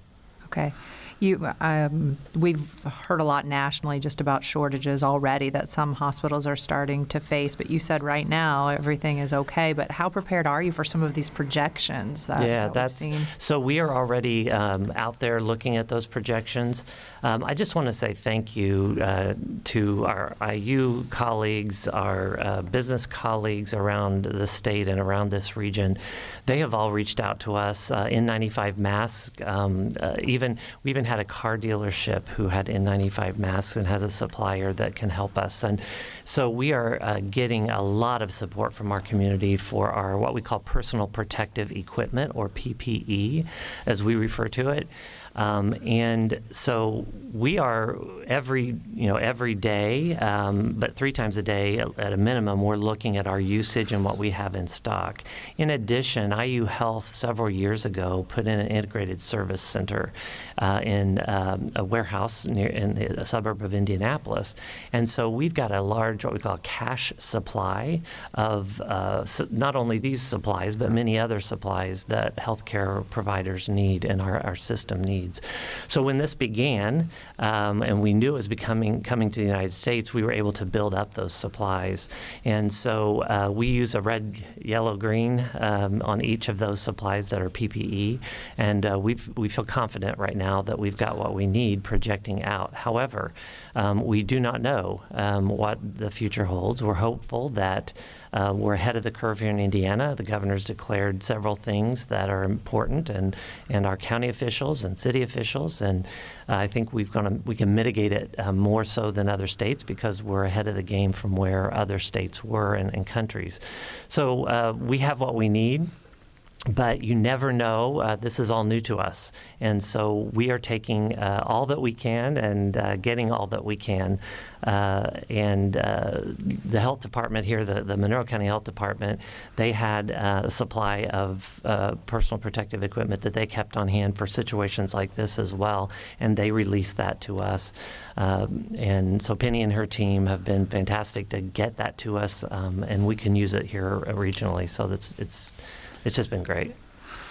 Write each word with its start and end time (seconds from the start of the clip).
Okay. 0.46 0.72
You, 1.20 1.52
um, 1.60 2.16
we've 2.34 2.82
heard 2.82 3.20
a 3.20 3.24
lot 3.24 3.44
nationally 3.46 4.00
just 4.00 4.20
about 4.20 4.44
shortages 4.44 5.02
already 5.02 5.50
that 5.50 5.68
some 5.68 5.94
hospitals 5.94 6.46
are 6.46 6.56
starting 6.56 7.06
to 7.06 7.20
face. 7.20 7.54
But 7.54 7.70
you 7.70 7.78
said 7.78 8.02
right 8.02 8.26
now 8.26 8.68
everything 8.68 9.18
is 9.18 9.32
okay. 9.32 9.72
But 9.72 9.90
how 9.90 10.08
prepared 10.08 10.46
are 10.46 10.62
you 10.62 10.72
for 10.72 10.84
some 10.84 11.02
of 11.02 11.14
these 11.14 11.30
projections? 11.30 12.26
That, 12.26 12.42
yeah, 12.42 12.66
that 12.68 12.74
that's 12.74 13.06
so 13.38 13.60
we 13.60 13.80
are 13.80 13.92
already 13.92 14.50
um, 14.50 14.92
out 14.96 15.20
there 15.20 15.40
looking 15.40 15.76
at 15.76 15.88
those 15.88 16.06
projections. 16.06 16.86
Um, 17.22 17.44
I 17.44 17.54
just 17.54 17.74
want 17.74 17.86
to 17.86 17.92
say 17.92 18.12
thank 18.12 18.56
you 18.56 18.98
uh, 19.00 19.34
to 19.64 20.06
our 20.06 20.36
IU 20.40 21.04
colleagues, 21.10 21.88
our 21.88 22.40
uh, 22.40 22.62
business 22.62 23.06
colleagues 23.06 23.74
around 23.74 24.24
the 24.24 24.46
state 24.46 24.88
and 24.88 25.00
around 25.00 25.30
this 25.30 25.56
region. 25.56 25.98
They 26.46 26.58
have 26.58 26.74
all 26.74 26.92
reached 26.92 27.20
out 27.20 27.40
to 27.40 27.54
us. 27.54 27.90
Uh, 27.90 28.06
N95 28.06 28.78
masks. 28.78 29.40
Um, 29.44 29.90
uh, 30.00 30.16
even 30.22 30.58
we 30.82 30.94
even 30.94 31.03
had 31.06 31.20
a 31.20 31.24
car 31.24 31.58
dealership 31.58 32.28
who 32.28 32.48
had 32.48 32.66
N95 32.66 33.38
masks 33.38 33.76
and 33.76 33.86
has 33.86 34.02
a 34.02 34.10
supplier 34.10 34.72
that 34.74 34.94
can 34.94 35.10
help 35.10 35.38
us. 35.38 35.62
And 35.62 35.80
so 36.24 36.50
we 36.50 36.72
are 36.72 37.02
uh, 37.02 37.20
getting 37.20 37.70
a 37.70 37.82
lot 37.82 38.22
of 38.22 38.30
support 38.30 38.72
from 38.72 38.92
our 38.92 39.00
community 39.00 39.56
for 39.56 39.90
our 39.90 40.16
what 40.16 40.34
we 40.34 40.42
call 40.42 40.60
personal 40.60 41.06
protective 41.06 41.72
equipment 41.72 42.32
or 42.34 42.48
PPE, 42.48 43.46
as 43.86 44.02
we 44.02 44.14
refer 44.16 44.48
to 44.48 44.70
it. 44.70 44.88
Um, 45.36 45.74
and 45.84 46.40
so 46.52 47.06
we 47.32 47.58
are 47.58 47.98
every 48.26 48.76
you 48.94 49.08
know 49.08 49.16
every 49.16 49.54
day, 49.54 50.14
um, 50.16 50.74
but 50.74 50.94
three 50.94 51.10
times 51.10 51.36
a 51.36 51.42
day 51.42 51.78
at, 51.78 51.98
at, 51.98 52.12
a 52.12 52.16
minimum, 52.16 52.62
we're 52.62 52.76
looking 52.76 53.16
at 53.16 53.26
our 53.26 53.40
usage 53.40 53.92
and 53.92 54.04
what 54.04 54.16
we 54.16 54.30
have 54.30 54.54
in 54.54 54.68
stock. 54.68 55.24
In 55.58 55.70
addition, 55.70 56.30
IU 56.30 56.66
Health 56.66 57.16
several 57.16 57.50
years 57.50 57.84
ago 57.84 58.24
put 58.28 58.46
in 58.46 58.60
an 58.60 58.68
integrated 58.68 59.18
service 59.18 59.60
center 59.60 60.12
uh, 60.58 60.80
in 60.82 61.22
um, 61.26 61.68
a 61.76 61.84
warehouse 61.84 62.46
near 62.46 62.68
in 62.68 62.98
a 62.98 63.24
suburb 63.24 63.62
of 63.62 63.74
Indianapolis, 63.74 64.54
and 64.92 65.08
so 65.08 65.28
we've 65.30 65.54
got 65.54 65.70
a 65.70 65.80
large 65.80 66.24
what 66.24 66.32
we 66.32 66.38
call 66.38 66.58
cache 66.62 67.12
supply 67.18 68.00
of 68.34 68.80
uh, 68.80 69.24
not 69.50 69.76
only 69.76 69.98
these 69.98 70.22
supplies 70.22 70.76
but 70.76 70.90
many 70.90 71.18
other 71.18 71.40
supplies 71.40 72.04
that 72.06 72.36
healthcare 72.36 73.08
providers 73.10 73.68
need 73.68 74.04
and 74.04 74.20
our, 74.20 74.38
our 74.44 74.56
system 74.56 75.02
needs. 75.02 75.40
So 75.88 76.02
when 76.02 76.18
this 76.18 76.34
began, 76.34 77.10
um, 77.38 77.82
and 77.82 78.00
we 78.02 78.12
knew 78.14 78.30
it 78.30 78.32
was 78.32 78.48
becoming 78.48 79.02
coming 79.02 79.30
to 79.30 79.40
the 79.40 79.46
United 79.46 79.72
States, 79.72 80.12
we 80.12 80.22
were 80.22 80.32
able 80.32 80.52
to 80.52 80.64
build 80.64 80.94
up 80.94 81.14
those 81.14 81.32
supplies. 81.32 82.08
And 82.44 82.72
so 82.72 83.22
uh, 83.22 83.50
we 83.52 83.68
use 83.68 83.94
a 83.94 84.00
red, 84.00 84.44
yellow, 84.60 84.96
green 84.96 85.44
um, 85.58 86.02
on 86.02 86.22
each 86.22 86.48
of 86.48 86.58
those 86.58 86.80
supplies 86.80 87.30
that 87.30 87.40
are 87.40 87.50
PPE, 87.50 88.18
and 88.58 88.86
uh, 88.86 88.98
we 88.98 89.16
we 89.36 89.48
feel 89.48 89.64
confident 89.64 90.18
right 90.18 90.36
now 90.36 90.43
that 90.62 90.78
we've 90.78 90.96
got 90.96 91.18
what 91.18 91.34
we 91.34 91.46
need 91.46 91.82
projecting 91.82 92.42
out. 92.44 92.74
However, 92.74 93.32
um, 93.74 94.04
we 94.04 94.22
do 94.22 94.38
not 94.40 94.60
know 94.60 95.02
um, 95.10 95.48
what 95.48 95.78
the 95.98 96.10
future 96.10 96.44
holds. 96.44 96.82
We're 96.82 96.94
hopeful 96.94 97.48
that. 97.50 97.92
Uh, 98.32 98.52
we're 98.52 98.74
ahead 98.74 98.96
of 98.96 99.04
the 99.04 99.12
curve 99.12 99.38
here 99.38 99.50
in 99.50 99.60
Indiana. 99.60 100.14
The 100.16 100.24
governor's 100.24 100.64
declared 100.64 101.22
several 101.22 101.54
things 101.54 102.06
that 102.06 102.28
are 102.28 102.42
important, 102.42 103.08
and, 103.08 103.36
and 103.70 103.86
our 103.86 103.96
county 103.96 104.28
officials 104.28 104.82
and 104.82 104.98
city 104.98 105.22
officials. 105.22 105.80
And 105.80 106.04
uh, 106.48 106.56
I 106.56 106.66
think 106.66 106.92
we've 106.92 107.12
gonna, 107.12 107.38
we 107.46 107.54
can 107.54 107.76
mitigate 107.76 108.10
it 108.10 108.34
uh, 108.38 108.52
more 108.52 108.82
so 108.84 109.12
than 109.12 109.28
other 109.28 109.46
states 109.46 109.84
because 109.84 110.20
we're 110.20 110.44
ahead 110.44 110.66
of 110.66 110.74
the 110.74 110.82
game 110.82 111.12
from 111.12 111.36
where 111.36 111.72
other 111.72 112.00
states 112.00 112.42
were 112.42 112.74
and, 112.74 112.92
and 112.92 113.06
countries. 113.06 113.60
So 114.08 114.44
uh, 114.48 114.74
we 114.76 114.98
have 114.98 115.20
what 115.20 115.36
we 115.36 115.48
need 115.48 115.88
but 116.68 117.02
you 117.02 117.14
never 117.14 117.52
know. 117.52 118.00
Uh, 118.00 118.16
this 118.16 118.40
is 118.40 118.50
all 118.50 118.64
new 118.64 118.80
to 118.80 118.98
us. 118.98 119.32
And 119.60 119.82
so 119.82 120.30
we 120.32 120.50
are 120.50 120.58
taking 120.58 121.14
uh, 121.16 121.42
all 121.46 121.66
that 121.66 121.80
we 121.80 121.92
can 121.92 122.36
and 122.36 122.76
uh, 122.76 122.96
getting 122.96 123.32
all 123.32 123.46
that 123.48 123.64
we 123.64 123.76
can. 123.76 124.18
Uh, 124.62 125.20
and 125.28 125.76
uh, 125.76 126.22
the 126.64 126.80
health 126.80 127.00
department 127.00 127.44
here, 127.44 127.66
the, 127.66 127.82
the 127.82 127.98
Monroe 127.98 128.24
County 128.24 128.46
Health 128.46 128.64
Department, 128.64 129.20
they 129.56 129.72
had 129.72 130.10
uh, 130.10 130.42
a 130.44 130.50
supply 130.50 131.04
of 131.04 131.60
personal 132.06 132.40
protective 132.40 132.82
equipment 132.82 133.20
that 133.22 133.34
they 133.34 133.46
kept 133.46 133.76
on 133.76 133.88
hand 133.88 134.16
for 134.16 134.26
situations 134.26 134.94
like 134.94 135.14
this 135.16 135.38
as 135.38 135.52
well. 135.52 135.90
And 136.18 136.36
they 136.36 136.50
released 136.50 136.96
that 136.96 137.20
to 137.22 137.40
us. 137.40 137.74
Um, 138.16 138.68
and 138.78 139.20
so 139.20 139.34
Penny 139.34 139.62
and 139.62 139.72
her 139.72 139.86
team 139.86 140.26
have 140.26 140.44
been 140.44 140.66
fantastic 140.66 141.28
to 141.30 141.40
get 141.40 141.76
that 141.76 141.98
to 141.98 142.16
us, 142.16 142.44
um, 142.50 142.84
and 142.84 143.06
we 143.06 143.16
can 143.16 143.36
use 143.36 143.54
it 143.54 143.66
here 143.66 144.00
regionally. 144.08 144.70
So 144.70 144.86
that's 144.86 145.18
it's 145.18 145.52
it's 146.04 146.16
just 146.16 146.30
been 146.30 146.42
great. 146.42 146.74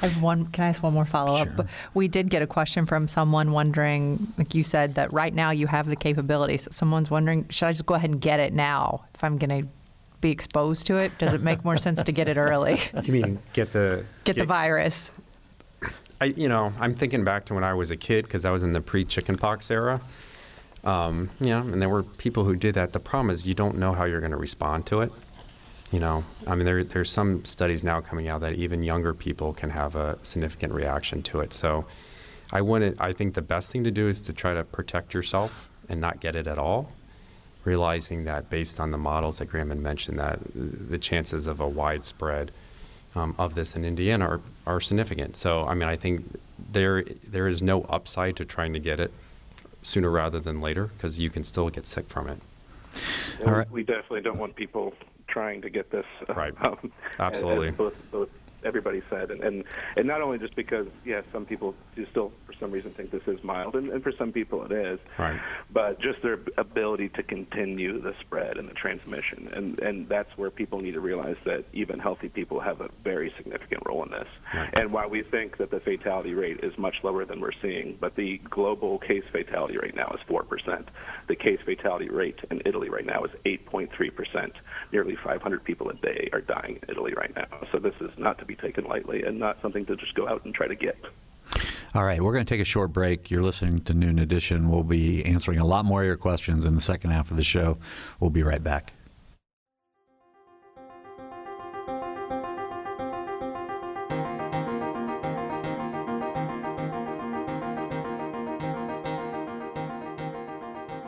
I 0.02 0.08
have 0.08 0.22
one. 0.22 0.48
Can 0.48 0.66
I 0.66 0.68
ask 0.68 0.84
one 0.84 0.94
more 0.94 1.06
follow 1.06 1.34
up? 1.34 1.48
Sure. 1.48 1.66
We 1.94 2.08
did 2.10 2.30
get 2.30 2.42
a 2.42 2.48
question 2.48 2.86
from 2.86 3.08
someone 3.08 3.52
wondering, 3.54 4.28
like 4.38 4.54
you 4.54 4.64
said, 4.64 4.96
that 4.96 5.14
right 5.14 5.34
now 5.34 5.52
you 5.52 5.68
have 5.68 5.88
the 5.88 5.96
capabilities. 5.96 6.68
Someone's 6.72 7.10
wondering, 7.10 7.48
should 7.50 7.68
I 7.68 7.72
just 7.72 7.86
go 7.86 7.94
ahead 7.94 8.10
and 8.10 8.20
get 8.20 8.40
it 8.42 8.54
now 8.54 9.06
if 9.16 9.24
I'm 9.24 9.38
going 9.38 9.62
to 9.62 9.68
be 10.20 10.32
exposed 10.32 10.88
to 10.88 10.98
it? 10.98 11.18
Does 11.20 11.34
it 11.34 11.42
make 11.42 11.64
more 11.64 11.78
sense 11.78 12.04
to 12.04 12.12
get 12.12 12.28
it 12.28 12.38
early? 12.38 12.80
You 13.04 13.14
mean 13.14 13.40
get 13.54 13.72
the 13.72 14.06
get, 14.24 14.36
get 14.36 14.42
the 14.42 14.46
virus? 14.46 15.12
I, 16.20 16.26
you 16.26 16.48
know, 16.50 16.74
I'm 16.80 16.96
thinking 16.96 17.24
back 17.24 17.46
to 17.46 17.54
when 17.54 17.64
I 17.64 17.74
was 17.74 17.92
a 17.92 17.98
kid 17.98 18.26
because 18.26 18.46
I 18.46 18.52
was 18.52 18.64
in 18.64 18.72
the 18.72 18.82
pre-chickenpox 18.82 19.70
era. 19.70 20.02
Um, 20.84 21.30
yeah, 21.40 21.62
and 21.62 21.82
there 21.82 21.90
were 21.90 22.04
people 22.04 22.44
who 22.44 22.56
did 22.56 22.76
that. 22.76 22.94
The 22.94 23.00
problem 23.00 23.30
is 23.30 23.48
you 23.48 23.54
don't 23.54 23.78
know 23.78 23.94
how 23.94 24.04
you're 24.04 24.20
going 24.20 24.32
to 24.32 24.38
respond 24.38 24.86
to 24.88 25.02
it. 25.02 25.12
You 25.94 26.00
know, 26.00 26.24
I 26.48 26.56
mean, 26.56 26.66
there, 26.66 26.84
there's 26.84 27.12
some 27.12 27.46
studies 27.46 27.84
now 27.84 28.02
coming 28.02 28.28
out 28.28 28.42
that 28.42 28.56
even 28.56 28.82
younger 28.82 29.14
people 29.14 29.54
can 29.54 29.70
have 29.70 29.96
a 29.96 30.18
significant 30.24 30.74
reaction 30.74 31.22
to 31.22 31.40
it. 31.42 31.54
So, 31.54 31.86
I 32.52 32.62
wouldn't. 32.62 33.00
I 33.00 33.14
think 33.14 33.36
the 33.36 33.44
best 33.44 33.72
thing 33.72 33.84
to 33.84 33.92
do 33.92 34.08
is 34.08 34.20
to 34.24 34.34
try 34.34 34.56
to 34.56 34.64
protect 34.64 35.14
yourself 35.14 35.70
and 35.88 36.02
not 36.02 36.20
get 36.20 36.36
it 36.36 36.48
at 36.48 36.58
all. 36.58 36.92
Realizing 37.64 38.26
that 38.26 38.50
based 38.50 38.80
on 38.80 38.90
the 38.90 38.98
models 38.98 39.38
that 39.38 39.50
Graham 39.50 39.70
had 39.70 39.78
mentioned, 39.78 40.18
that 40.18 40.40
the 40.54 40.98
chances 40.98 41.46
of 41.46 41.60
a 41.60 41.68
widespread 41.68 42.52
um, 43.14 43.36
of 43.38 43.54
this 43.54 43.76
in 43.76 43.86
Indiana 43.86 44.26
are, 44.28 44.42
are 44.66 44.80
significant. 44.80 45.36
So, 45.36 45.64
I 45.68 45.76
mean, 45.76 45.88
I 45.88 45.96
think 45.96 46.40
there 46.72 47.04
there 47.04 47.48
is 47.48 47.62
no 47.62 47.84
upside 47.84 48.36
to 48.38 48.46
trying 48.46 48.74
to 48.74 48.80
get 48.80 49.00
it 49.00 49.14
sooner 49.84 50.10
rather 50.10 50.40
than 50.40 50.60
later 50.60 50.86
because 50.88 51.20
you 51.20 51.30
can 51.30 51.44
still 51.44 51.70
get 51.70 51.86
sick 51.86 52.06
from 52.06 52.30
it. 52.30 52.40
All 53.46 53.54
right. 53.54 53.70
We 53.72 53.84
definitely 53.84 54.22
don't 54.22 54.40
want 54.40 54.56
people 54.56 54.94
trying 55.34 55.62
to 55.64 55.70
get 55.70 55.90
this. 55.90 56.06
Right. 56.30 56.54
Um, 56.66 56.92
Absolutely. 57.20 57.72
both, 57.72 57.96
both 58.12 58.30
everybody 58.64 59.02
said, 59.10 59.32
and, 59.32 59.44
and 59.44 59.64
and 59.98 60.08
not 60.08 60.22
only 60.22 60.38
just 60.38 60.56
because 60.56 60.88
yes, 61.04 61.24
some 61.34 61.46
people 61.46 61.76
do 61.96 62.06
still 62.12 62.32
some 62.64 62.72
reason 62.72 62.92
think 62.92 63.12
this 63.12 63.28
is 63.28 63.44
mild, 63.44 63.76
and, 63.76 63.90
and 63.90 64.02
for 64.02 64.14
some 64.14 64.32
people 64.32 64.64
it 64.64 64.72
is, 64.72 65.00
right. 65.20 65.40
but 65.72 66.00
just 66.00 66.22
their 66.22 66.40
ability 66.58 67.10
to 67.10 67.22
continue 67.22 68.00
the 68.00 68.16
spread 68.22 68.58
and 68.58 68.68
the 68.68 68.74
transmission, 68.74 69.50
and 69.54 69.80
and 69.80 70.08
that's 70.08 70.36
where 70.38 70.50
people 70.50 70.80
need 70.80 70.94
to 70.94 71.02
realize 71.02 71.36
that 71.46 71.66
even 71.74 72.00
healthy 72.00 72.30
people 72.30 72.60
have 72.62 72.80
a 72.80 72.90
very 73.04 73.34
significant 73.38 73.84
role 73.86 74.04
in 74.04 74.12
this. 74.12 74.28
Right. 74.54 74.70
And 74.74 74.94
while 74.94 75.10
we 75.10 75.24
think 75.24 75.58
that 75.58 75.72
the 75.72 75.82
fatality 75.82 76.34
rate 76.34 76.62
is 76.64 76.78
much 76.78 76.96
lower 77.04 77.26
than 77.26 77.42
we're 77.42 77.60
seeing, 77.62 77.98
but 78.00 78.16
the 78.16 78.38
global 78.50 79.00
case 79.00 79.26
fatality 79.32 79.78
rate 79.78 79.96
now 79.96 80.10
is 80.14 80.22
four 80.26 80.44
percent. 80.44 80.88
The 81.28 81.36
case 81.36 81.60
fatality 81.66 82.10
rate 82.10 82.40
in 82.50 82.62
Italy 82.66 82.90
right 82.90 83.06
now 83.06 83.24
is 83.24 83.32
8.3 83.46 84.16
percent. 84.16 84.56
Nearly 84.92 85.16
500 85.16 85.64
people 85.64 85.90
a 85.90 85.96
day 85.96 86.30
are 86.32 86.42
dying 86.42 86.80
in 86.82 86.90
Italy 86.90 87.14
right 87.14 87.36
now. 87.36 87.48
So 87.72 87.80
this 87.80 87.96
is 88.00 88.12
not 88.18 88.38
to 88.40 88.46
be 88.46 88.54
be 88.56 88.68
taken 88.68 88.86
lightly 88.86 89.24
and 89.24 89.40
not 89.40 89.62
something 89.62 89.86
to 89.86 89.96
just 89.96 90.14
go 90.16 90.28
out 90.28 90.46
and 90.46 90.54
try 90.54 90.68
to 90.68 90.76
get. 90.76 90.98
All 91.96 92.04
right, 92.04 92.20
we're 92.20 92.34
going 92.34 92.44
to 92.44 92.52
take 92.52 92.60
a 92.62 92.66
short 92.66 92.92
break. 92.92 93.30
You're 93.30 93.44
listening 93.44 93.82
to 93.82 93.94
Noon 93.94 94.18
Edition. 94.18 94.68
We'll 94.68 94.84
be 94.84 95.24
answering 95.26 95.60
a 95.60 95.66
lot 95.66 95.86
more 95.86 96.02
of 96.02 96.08
your 96.08 96.18
questions 96.18 96.66
in 96.66 96.74
the 96.74 96.82
second 96.82 97.12
half 97.12 97.30
of 97.30 97.38
the 97.38 97.44
show. 97.44 97.78
We'll 98.20 98.32
be 98.32 98.42
right 98.42 98.64
back. 98.64 98.94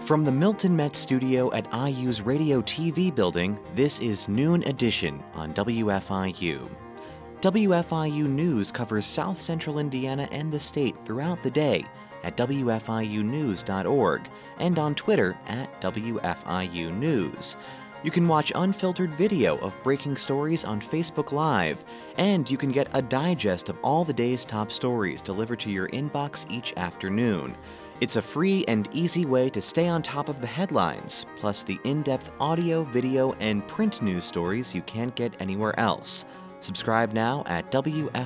From 0.06 0.24
the 0.24 0.32
Milton 0.32 0.76
Met 0.76 0.95
studio 0.95 1.52
at 1.52 1.65
IU's 1.74 2.21
Radio 2.21 2.62
TV 2.62 3.13
building, 3.13 3.58
this 3.74 3.98
is 3.98 4.30
Noon 4.30 4.62
Edition 4.67 5.24
on 5.34 5.52
WFIU. 5.56 6.85
WFIU 7.41 8.28
News 8.28 8.71
covers 8.71 9.06
South 9.06 9.39
Central 9.39 9.80
Indiana 9.80 10.28
and 10.32 10.52
the 10.52 10.60
state 10.60 10.95
throughout 11.04 11.43
the 11.43 11.52
day 11.52 11.86
at 12.24 12.38
WFIUnews.org 12.38 14.30
and 14.60 14.80
on 14.80 14.95
Twitter 14.95 15.38
at 15.48 15.82
WFIU 15.82 16.98
News. 16.98 17.58
You 18.04 18.12
can 18.12 18.28
watch 18.28 18.52
unfiltered 18.56 19.12
video 19.12 19.58
of 19.58 19.76
breaking 19.84 20.17
stories 20.17 20.63
on 20.63 20.80
Facebook 20.80 21.32
Live, 21.32 21.84
and 22.17 22.50
you 22.50 22.58
can 22.58 22.71
get 22.71 22.88
a 22.93 23.02
digest 23.02 23.69
of 23.69 23.78
all 23.84 24.06
the 24.06 24.13
day's 24.13 24.45
top 24.45 24.71
stories 24.71 25.21
delivered 25.21 25.60
to 25.62 25.71
your 25.71 25.88
inbox 25.89 26.50
each 26.52 26.74
afternoon. 26.78 27.56
It's 28.02 28.17
a 28.17 28.21
free 28.21 28.65
and 28.67 28.89
easy 28.91 29.26
way 29.26 29.50
to 29.50 29.62
stay 29.62 29.88
on 29.88 30.04
top 30.04 30.30
of 30.30 30.41
the 30.41 30.48
headlines, 30.48 31.26
plus 31.38 31.63
the 31.63 31.80
in 31.84 32.02
depth 32.02 32.32
audio, 32.39 32.84
video, 32.84 33.34
and 33.39 33.67
print 33.67 34.02
news 34.02 34.24
stories 34.24 34.76
you 34.76 34.82
can't 34.84 35.15
get 35.15 35.34
anywhere 35.39 35.80
else. 35.80 36.26
Subscribe 36.65 37.13
now 37.13 37.43
at 37.45 37.71
WFIUnews.org. 37.71 38.25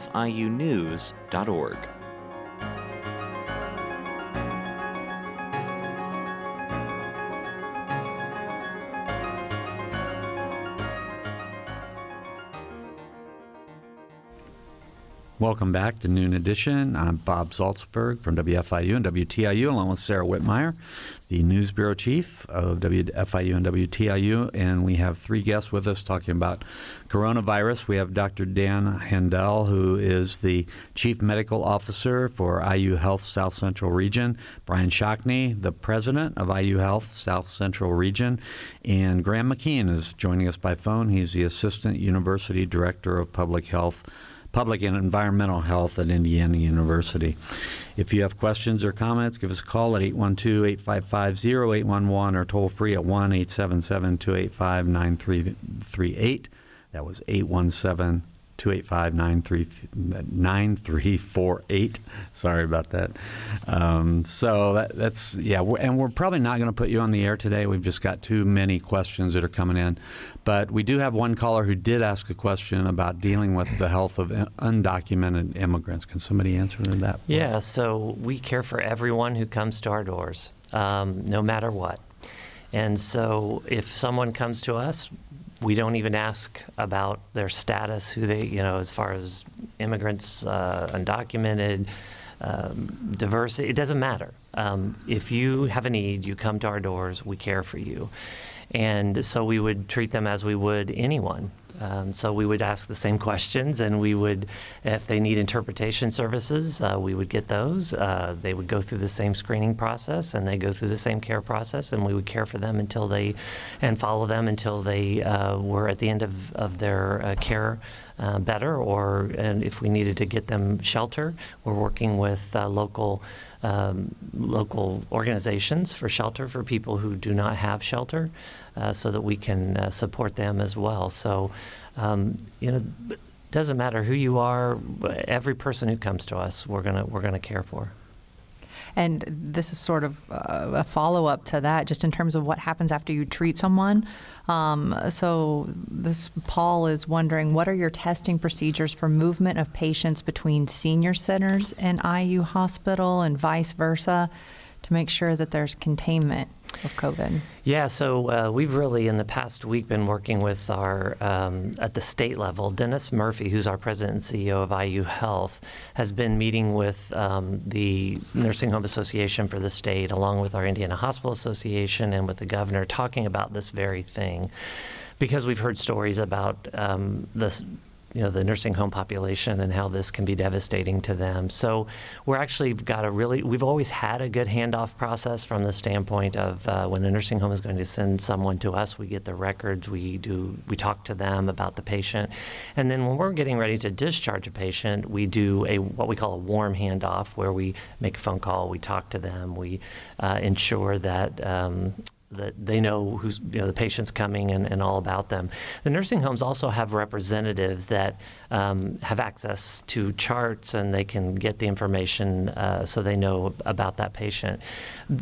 Welcome 15.39 15.71
back 15.71 15.99
to 15.99 16.10
Noon 16.10 16.34
Edition. 16.34 16.97
I'm 16.97 17.15
Bob 17.15 17.52
Zaltsberg 17.52 18.19
from 18.19 18.36
WFIU 18.36 18.97
and 18.97 19.06
WTIU, 19.06 19.69
along 19.69 19.88
with 19.88 19.99
Sara 19.99 20.25
Wittmeyer, 20.25 20.75
the 21.30 21.43
News 21.43 21.71
Bureau 21.71 21.93
Chief 21.93 22.45
of 22.49 22.82
WFIU 22.82 23.56
and 23.56 23.65
WTIU. 23.65 24.49
And 24.54 24.84
we 24.84 24.97
have 24.97 25.17
three 25.17 25.41
guests 25.41 25.71
with 25.71 25.88
us 25.88 26.04
talking 26.04 26.34
about 26.34 26.65
coronavirus. 27.08 27.88
We 27.88 27.95
have 27.95 28.13
Dr. 28.13 28.43
Dan 28.43 28.86
Handel, 28.86 29.67
who 29.67 29.95
is 29.95 30.41
the 30.41 30.67
Chief 30.93 31.21
Medical 31.21 31.63
Officer 31.63 32.28
for 32.28 32.62
IU 32.62 32.97
Health 32.97 33.23
South 33.23 33.54
Central 33.54 33.93
Region, 33.93 34.38
Brian 34.65 34.89
Shockney, 34.89 35.56
the 35.58 35.71
President 35.71 36.38
of 36.38 36.49
IU 36.49 36.80
Health 36.80 37.12
South 37.12 37.47
Central 37.49 37.93
Region, 37.93 38.41
and 38.84 39.23
Graham 39.23 39.49
McKeon 39.49 39.89
is 39.89 40.12
joining 40.12 40.49
us 40.49 40.58
by 40.58 40.75
phone. 40.75 41.08
He's 41.08 41.32
the 41.32 41.43
Assistant 41.43 41.97
University 41.97 42.65
Director 42.65 43.17
of 43.17 43.32
Public 43.32 43.67
Health 43.67 44.04
Public 44.52 44.82
and 44.82 44.96
Environmental 44.96 45.62
Health 45.62 46.00
at 46.00 46.10
Indiana 46.10 46.58
University. 46.58 47.38
If 47.96 48.14
you 48.14 48.22
have 48.24 48.38
questions 48.38 48.84
or 48.84 48.92
comments, 48.92 49.38
give 49.38 49.52
us 49.52 49.60
a 49.60 49.66
call 49.66 49.96
at 49.96 50.02
812 50.02 50.66
855 50.66 51.46
0811 51.46 52.36
or 52.36 52.46
toll 52.46 52.70
free 52.70 52.94
at 52.94 53.06
1 53.06 53.32
877 53.32 54.18
285 54.18 54.88
9338. 54.88 56.50
That 56.92 57.06
was 57.06 57.22
817 57.28 58.24
285 58.60 59.15
9348. 59.15 62.00
Sorry 62.34 62.63
about 62.63 62.91
that. 62.91 63.12
Um, 63.67 64.26
so 64.26 64.74
that, 64.74 64.95
that's, 64.95 65.36
yeah, 65.36 65.62
we're, 65.62 65.80
and 65.80 65.98
we're 65.98 66.10
probably 66.10 66.39
not 66.39 66.58
going 66.58 66.69
to 66.69 66.74
put 66.74 66.89
you 66.89 67.00
on 67.00 67.12
the 67.12 67.26
air 67.26 67.38
today. 67.38 67.65
We've 67.65 67.82
just 67.82 68.02
got 68.02 68.22
too 68.22 68.45
many 68.45 68.80
questions 68.80 69.34
that 69.34 69.43
are 69.43 69.50
coming 69.50 69.78
in. 69.78 69.98
But 70.43 70.72
we 70.72 70.84
do 70.84 71.00
have 71.00 71.13
one 71.13 71.36
caller 71.36 71.63
who 71.63 71.76
did 71.76 72.02
ask 72.02 72.30
a 72.30 72.34
question 72.34 72.86
about 72.86 73.22
dealing 73.22 73.56
with 73.56 73.78
the 73.78 73.88
health 73.88 74.19
of 74.19 74.30
undocumented 74.30 75.58
immigrants. 75.58 76.06
Can 76.06 76.19
somebody 76.19 76.56
answer 76.56 76.84
that? 76.84 77.19
Yeah, 77.28 77.60
so 77.60 78.17
we 78.19 78.39
care 78.39 78.63
for 78.63 78.82
everyone 78.82 79.36
who 79.36 79.45
comes 79.45 79.82
to 79.82 79.89
our 79.89 80.04
doors, 80.04 80.52
um, 80.74 81.26
no 81.26 81.41
matter 81.41 81.72
what. 81.72 82.00
And 82.72 83.00
so 83.00 83.63
if 83.67 83.88
someone 83.88 84.32
comes 84.32 84.62
to 84.63 84.76
us, 84.76 85.15
we 85.62 85.76
don't 85.76 85.95
even 85.95 86.15
ask 86.15 86.63
about 86.78 87.19
their 87.34 87.50
status, 87.50 88.12
who 88.12 88.28
they, 88.28 88.43
you 88.43 88.62
know, 88.62 88.78
as 88.78 88.91
far 88.91 89.13
as 89.13 89.43
immigrants, 89.80 90.45
uh, 90.45 90.89
undocumented, 90.93 91.88
um, 92.41 93.13
diversity. 93.17 93.69
It 93.69 93.76
doesn't 93.76 94.00
matter. 94.00 94.34
Um, 94.54 94.95
if 95.08 95.32
you 95.32 95.65
have 95.65 95.86
a 95.86 95.89
need, 95.89 96.26
you 96.26 96.36
come 96.36 96.60
to 96.60 96.67
our 96.67 96.80
doors. 96.80 97.26
We 97.26 97.36
care 97.36 97.63
for 97.63 97.78
you, 97.78 98.10
and 98.72 99.24
so 99.26 99.43
we 99.43 99.60
would 99.60 99.89
treat 99.89 100.12
them 100.12 100.28
as 100.28 100.43
we 100.45 100.56
would 100.56 100.91
anyone. 100.91 101.52
Um, 101.80 102.13
so 102.13 102.34
we 102.34 102.46
would 102.46 102.62
ask 102.62 102.88
the 102.88 102.96
same 102.96 103.18
questions, 103.18 103.80
and 103.80 104.00
we 104.00 104.13
would, 104.15 104.48
if 104.84 105.08
they 105.08 105.20
need 105.20 105.38
interpretation 105.38 106.12
services, 106.12 106.82
uh, 106.82 106.98
we 107.00 107.13
would 107.13 107.30
get 107.30 107.48
those. 107.48 107.94
Uh, 107.94 108.36
they 108.42 108.54
would 108.54 108.68
go 108.68 108.82
through 108.82 108.98
the 108.98 109.08
same 109.08 109.34
screening 109.34 109.76
process, 109.76 110.34
and 110.34 110.48
they 110.48 110.58
go 110.58 110.72
through 110.72 110.89
the 110.89 110.98
same 110.98 111.22
care 111.22 111.42
process, 111.42 111.94
and 111.94 112.06
we 112.06 112.13
would 112.13 112.26
care 112.26 112.46
for 112.46 112.58
them 112.58 112.80
until 112.80 113.08
they, 113.08 113.36
and 113.82 114.00
follow 114.00 114.26
them 114.26 114.48
until 114.48 114.82
they 114.82 115.24
uh, 115.24 115.58
were 115.58 115.88
at 115.88 116.00
the 116.00 116.10
end 116.10 116.22
of, 116.22 116.54
of 116.54 116.80
their 116.80 117.24
uh, 117.24 117.36
care. 117.36 117.80
Uh, 118.20 118.38
better, 118.38 118.76
or 118.76 119.32
and 119.38 119.64
if 119.64 119.82
we 119.82 119.88
needed 119.88 120.18
to 120.18 120.26
get 120.26 120.48
them 120.48 120.82
shelter, 120.82 121.34
we're 121.64 121.74
working 121.74 122.18
with 122.18 122.54
uh, 122.54 122.68
local 122.68 123.22
um, 123.64 124.14
local 124.34 125.04
organizations 125.10 125.94
for 125.94 126.10
shelter 126.10 126.50
for 126.50 126.62
people 126.64 126.98
who 126.98 127.16
do 127.16 127.34
not 127.34 127.56
have 127.56 127.82
shelter, 127.82 128.30
uh, 128.76 128.92
so 128.92 129.10
that 129.10 129.22
we 129.22 129.38
can 129.38 129.78
uh, 129.78 129.90
support 129.90 130.36
them 130.36 130.60
as 130.60 130.76
well. 130.76 131.10
So, 131.10 131.52
um, 131.96 132.38
you 132.60 132.72
know, 132.72 132.84
it 133.10 133.20
doesn't 133.52 133.78
matter 133.78 134.04
who 134.04 134.14
you 134.14 134.38
are. 134.38 134.78
Every 135.26 135.56
person 135.56 135.88
who 135.88 135.96
comes 135.96 136.26
to 136.26 136.38
us, 136.38 136.68
we're 136.68 136.84
gonna 136.84 137.06
we're 137.06 137.22
gonna 137.22 137.40
care 137.40 137.64
for. 137.64 137.94
And 138.96 139.24
this 139.28 139.72
is 139.72 139.80
sort 139.80 140.04
of 140.04 140.18
uh, 140.30 140.72
a 140.76 140.84
follow 140.84 141.26
up 141.26 141.46
to 141.46 141.62
that, 141.62 141.88
just 141.88 142.04
in 142.04 142.12
terms 142.12 142.36
of 142.36 142.46
what 142.46 142.60
happens 142.60 142.92
after 142.92 143.14
you 143.14 143.26
treat 143.26 143.58
someone. 143.58 144.06
Um, 144.50 144.96
so, 145.10 145.68
this 145.70 146.32
Paul 146.48 146.88
is 146.88 147.08
wondering 147.08 147.54
what 147.54 147.68
are 147.68 147.74
your 147.74 147.92
testing 147.92 148.40
procedures 148.40 148.92
for 148.94 149.08
movement 149.08 149.60
of 149.60 149.72
patients 149.74 150.24
between 150.24 150.68
senior 150.68 151.14
centers 151.14 151.72
and 151.74 152.02
IU 152.04 152.42
hospital 152.42 153.22
and 153.22 153.38
vice 153.38 153.74
versa 153.74 154.28
to 154.82 154.94
make 154.94 155.12
sure 155.12 155.36
that 155.36 155.52
there's 155.52 155.76
containment? 155.76 156.50
Of 156.84 156.96
COVID? 156.96 157.40
Yeah, 157.64 157.88
so 157.88 158.30
uh, 158.30 158.52
we've 158.52 158.74
really 158.74 159.08
in 159.08 159.18
the 159.18 159.26
past 159.26 159.66
week 159.66 159.88
been 159.88 160.06
working 160.06 160.40
with 160.40 160.70
our 160.70 161.18
um, 161.22 161.76
at 161.80 161.94
the 161.94 162.02
state 162.02 162.38
level. 162.38 162.72
Dennis 162.72 163.12
Murphy, 163.12 163.50
who's 163.50 163.68
our 163.68 163.78
president 163.78 164.14
and 164.14 164.22
CEO 164.22 164.64
of 164.64 164.72
IU 164.72 165.04
Health, 165.04 165.62
has 165.96 166.12
been 166.12 166.38
meeting 166.38 166.74
with 166.74 167.12
um, 167.14 167.62
the 167.66 168.20
Nursing 168.34 168.72
Home 168.72 168.86
Association 168.86 169.48
for 169.48 169.60
the 169.60 169.70
state, 169.70 170.12
along 170.12 170.40
with 170.40 170.56
our 170.56 170.66
Indiana 170.66 170.96
Hospital 170.96 171.32
Association 171.32 172.14
and 172.14 172.28
with 172.28 172.38
the 172.38 172.46
governor, 172.46 172.86
talking 172.86 173.26
about 173.26 173.54
this 173.54 173.70
very 173.70 174.02
thing 174.02 174.52
because 175.20 175.46
we've 175.46 175.60
heard 175.60 175.78
stories 175.78 176.18
about 176.18 176.68
um, 176.74 177.28
this 177.36 177.76
you 178.13 178.22
know 178.22 178.30
the 178.30 178.43
nursing 178.43 178.74
home 178.74 178.91
population 178.91 179.60
and 179.60 179.72
how 179.72 179.88
this 179.88 180.12
can 180.12 180.26
be 180.26 180.36
devastating 180.36 181.02
to 181.02 181.13
them. 181.13 181.50
So 181.50 181.88
we're 182.26 182.38
actually 182.38 182.74
got 182.74 183.06
a 183.06 183.12
really 183.12 183.43
we've 183.43 183.63
always 183.63 183.89
had 183.89 184.22
a 184.22 184.30
good 184.30 184.48
handoff 184.48 184.95
process 184.98 185.45
from 185.45 185.63
the 185.63 185.74
standpoint 185.74 186.36
of 186.36 186.67
uh, 186.67 186.88
when 186.88 187.04
a 187.06 187.12
nursing 187.12 187.39
home 187.39 187.52
is 187.52 187.62
going 187.62 187.78
to 187.78 187.86
send 187.86 188.22
someone 188.22 188.58
to 188.60 188.74
us, 188.74 188.98
we 188.98 189.08
get 189.08 189.26
the 189.26 189.36
records, 189.36 189.89
we 189.89 190.17
do 190.17 190.58
we 190.67 190.76
talk 190.76 191.04
to 191.06 191.15
them 191.15 191.50
about 191.50 191.76
the 191.76 191.82
patient, 191.82 192.32
and 192.76 192.89
then 192.89 193.06
when 193.06 193.17
we're 193.17 193.32
getting 193.32 193.58
ready 193.58 193.78
to 193.78 193.91
discharge 193.91 194.48
a 194.48 194.52
patient, 194.52 195.10
we 195.10 195.26
do 195.26 195.65
a 195.67 195.78
what 195.78 196.08
we 196.08 196.15
call 196.15 196.34
a 196.34 196.38
warm 196.38 196.76
handoff 196.76 197.38
where 197.38 197.54
we 197.54 197.76
make 198.00 198.17
a 198.17 198.19
phone 198.19 198.39
call, 198.39 198.69
we 198.69 198.80
talk 198.80 199.10
to 199.10 199.19
them, 199.19 199.56
we 199.56 199.80
uh, 200.19 200.39
ensure 200.41 200.98
that. 201.00 201.45
Um, 201.45 201.93
that 202.32 202.54
they 202.63 202.80
know 202.80 203.18
who's 203.18 203.39
you 203.52 203.60
know 203.60 203.68
the 203.68 203.74
patients 203.74 204.12
coming 204.12 204.52
and, 204.52 204.72
and 204.72 204.84
all 204.84 204.98
about 204.98 205.30
them. 205.30 205.50
The 205.84 205.89
nursing 205.89 206.22
homes 206.22 206.42
also 206.42 206.70
have 206.70 206.94
representatives 206.94 207.88
that 207.88 208.20
um, 208.52 208.98
have 209.00 209.20
access 209.20 209.82
to 209.88 210.13
charts 210.13 210.74
and 210.74 210.94
they 210.94 211.04
can 211.04 211.36
get 211.36 211.60
the 211.60 211.68
information 211.68 212.50
uh, 212.50 212.86
so 212.86 213.02
they 213.02 213.15
know 213.15 213.54
about 213.65 213.98
that 213.98 214.13
patient. 214.13 214.62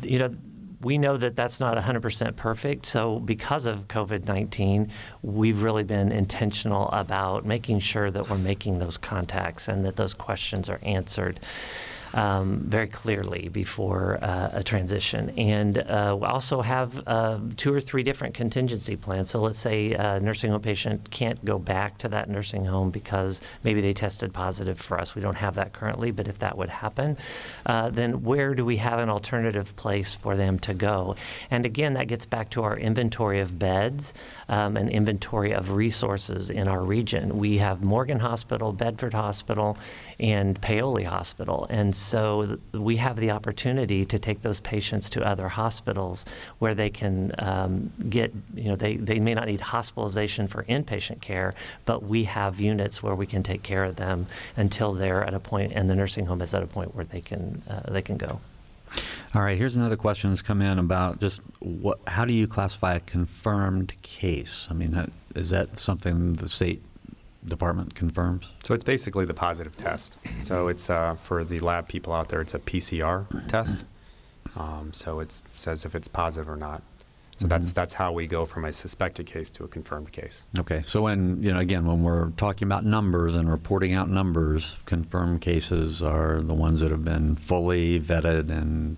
You 0.04 0.20
know. 0.20 0.36
We 0.80 1.00
know 1.00 1.18
that 1.18 1.36
that's 1.36 1.60
not 1.60 1.76
100% 1.76 2.36
perfect. 2.36 2.86
So, 2.86 3.18
because 3.18 3.66
of 3.66 3.88
COVID 3.88 4.28
19, 4.28 4.92
we've 5.24 5.64
really 5.64 5.84
been 5.84 6.12
intentional 6.12 6.88
about 6.90 7.48
making 7.48 7.80
sure 7.80 8.12
that 8.12 8.30
we're 8.30 8.38
making 8.38 8.78
those 8.78 8.96
contacts 8.96 9.68
and 9.68 9.84
that 9.86 9.96
those 9.96 10.14
questions 10.14 10.70
are 10.70 10.80
answered 10.84 11.40
um, 12.14 12.60
very 12.66 12.88
clearly 12.88 13.50
before 13.50 14.20
uh, 14.22 14.50
a 14.54 14.64
transition. 14.64 15.32
And 15.38 15.78
uh, 15.78 16.18
we 16.20 16.28
also 16.28 16.62
have 16.62 17.02
uh, 17.08 17.40
two 17.56 17.74
or 17.74 17.82
three 17.82 18.04
different 18.04 18.34
contingency 18.34 18.96
plans. 18.96 19.30
So 19.32 19.40
let's 19.40 19.60
say 19.60 19.94
a 19.94 20.20
nursing 20.20 20.52
home 20.52 20.62
patient 20.62 21.10
can't 21.12 21.44
go 21.44 21.60
back 21.60 21.98
to 22.00 22.10
that 22.10 22.30
nursing 22.30 22.66
home 22.66 22.92
because 22.92 23.42
maybe 23.64 23.82
they 23.82 23.94
tested 23.94 24.34
positive 24.34 24.80
for 24.80 25.00
us. 25.00 25.16
We 25.16 25.22
don't 25.22 25.38
have 25.38 25.56
that 25.56 25.74
currently, 25.74 26.12
but 26.12 26.28
if 26.28 26.40
that 26.40 26.58
would 26.58 26.70
happen, 26.70 27.18
uh, 27.66 27.90
then 27.90 28.24
where 28.24 28.54
do 28.56 28.66
we 28.66 28.78
have 28.78 29.00
an 29.00 29.10
alternative 29.10 29.76
place 29.76 30.16
for 30.16 30.36
them 30.36 30.60
to 30.60 30.74
go? 30.74 31.16
And 31.52 31.66
again, 31.66 31.94
that 31.94 32.08
gets 32.08 32.26
back 32.26 32.50
to 32.52 32.64
our 32.64 32.78
inventory 32.78 33.40
of 33.40 33.58
beds 33.60 34.14
um, 34.50 34.78
and 34.78 34.90
inventory 34.90 35.54
of 35.54 35.72
resources 35.72 36.50
in 36.50 36.68
our 36.68 36.84
region. 36.84 37.38
We 37.38 37.58
have 37.58 37.84
Morgan 37.84 38.20
Hospital, 38.20 38.74
Bedford 38.74 39.14
Hospital, 39.14 39.78
and 40.20 40.60
Paoli 40.62 41.04
Hospital. 41.04 41.68
And 41.70 41.96
we 42.74 42.98
have 42.98 43.18
the 43.18 43.32
opportunity 43.32 44.06
to 44.06 44.20
take 44.20 44.42
those 44.42 44.60
patients 44.60 45.10
to 45.12 45.26
other 45.26 45.50
hospitals 45.50 46.26
where 46.60 46.76
they 46.76 46.90
can 46.90 47.34
um, 47.40 47.92
get, 48.10 48.34
you 48.56 48.70
know, 48.70 48.76
they, 48.76 48.96
they 48.96 49.20
may 49.20 49.34
not 49.34 49.48
need 49.48 49.62
hospitalization 49.62 50.48
for 50.48 50.64
inpatient 50.64 51.22
care, 51.22 51.54
but 51.86 52.04
we 52.04 52.26
have 52.26 52.60
units 52.60 53.02
where 53.02 53.16
we 53.16 53.26
can 53.26 53.44
take 53.44 53.64
care 53.64 53.84
of 53.84 53.96
them 53.96 54.28
until 54.56 54.94
they're 54.94 55.24
at 55.24 55.34
a 55.34 55.40
point, 55.40 55.74
and 55.74 55.90
the 55.90 55.96
nursing 55.96 56.26
home 56.26 56.42
is 56.42 56.54
at 56.54 56.64
a 56.64 56.68
point 56.68 56.96
where 56.96 57.06
they 57.06 57.22
can, 57.22 57.62
uh, 57.70 57.92
they 57.92 58.02
can 58.02 58.18
go. 58.18 58.40
All 59.36 59.42
right, 59.42 59.58
here's 59.58 59.76
another 59.76 59.98
question 59.98 60.30
that's 60.30 60.42
come 60.42 60.62
in 60.62 60.80
about 60.80 61.20
just 61.20 61.42
what, 61.60 62.00
how 62.08 62.26
do 62.26 62.34
you 62.34 62.48
classify 62.48 62.96
a 62.96 63.00
confirmed 63.02 63.94
case? 64.02 64.68
I 64.70 64.74
mean, 64.74 65.12
is 65.36 65.50
that 65.50 65.78
something 65.78 66.34
the 66.34 66.48
state 66.48 66.82
department 67.46 67.96
confirms? 67.96 68.50
So 68.64 68.74
it's 68.74 68.84
basically 68.84 69.26
the 69.26 69.34
positive 69.34 69.76
test. 69.78 70.18
So 70.40 70.68
it's 70.68 70.90
uh, 70.90 71.16
for 71.16 71.44
the 71.44 71.60
lab 71.60 71.88
people 71.88 72.14
out 72.14 72.30
there, 72.30 72.42
it's 72.42 72.54
a 72.54 72.60
PCR 72.60 73.48
test. 73.48 73.86
Um, 74.56 74.92
so 74.94 75.20
it 75.20 75.32
says 75.56 75.86
if 75.86 75.96
it's 75.96 76.08
positive 76.08 76.50
or 76.50 76.56
not. 76.56 76.82
So 77.38 77.44
mm-hmm. 77.44 77.50
that's 77.50 77.72
that's 77.72 77.94
how 77.94 78.12
we 78.12 78.26
go 78.26 78.46
from 78.46 78.66
a 78.66 78.72
suspected 78.72 79.28
case 79.28 79.52
to 79.52 79.64
a 79.64 79.68
confirmed 79.68 80.12
case. 80.12 80.46
Okay. 80.58 80.82
So 80.86 81.04
when 81.04 81.44
you 81.44 81.54
know 81.54 81.60
again 81.60 81.86
when 81.86 82.02
we're 82.02 82.32
talking 82.32 82.68
about 82.68 82.84
numbers 82.84 83.36
and 83.36 83.50
reporting 83.50 83.94
out 83.94 84.10
numbers, 84.10 84.80
confirmed 84.86 85.42
cases 85.42 86.02
are 86.02 86.42
the 86.42 86.56
ones 86.56 86.80
that 86.80 86.90
have 86.90 87.06
been 87.06 87.36
fully 87.36 88.00
vetted 88.00 88.50
and 88.50 88.98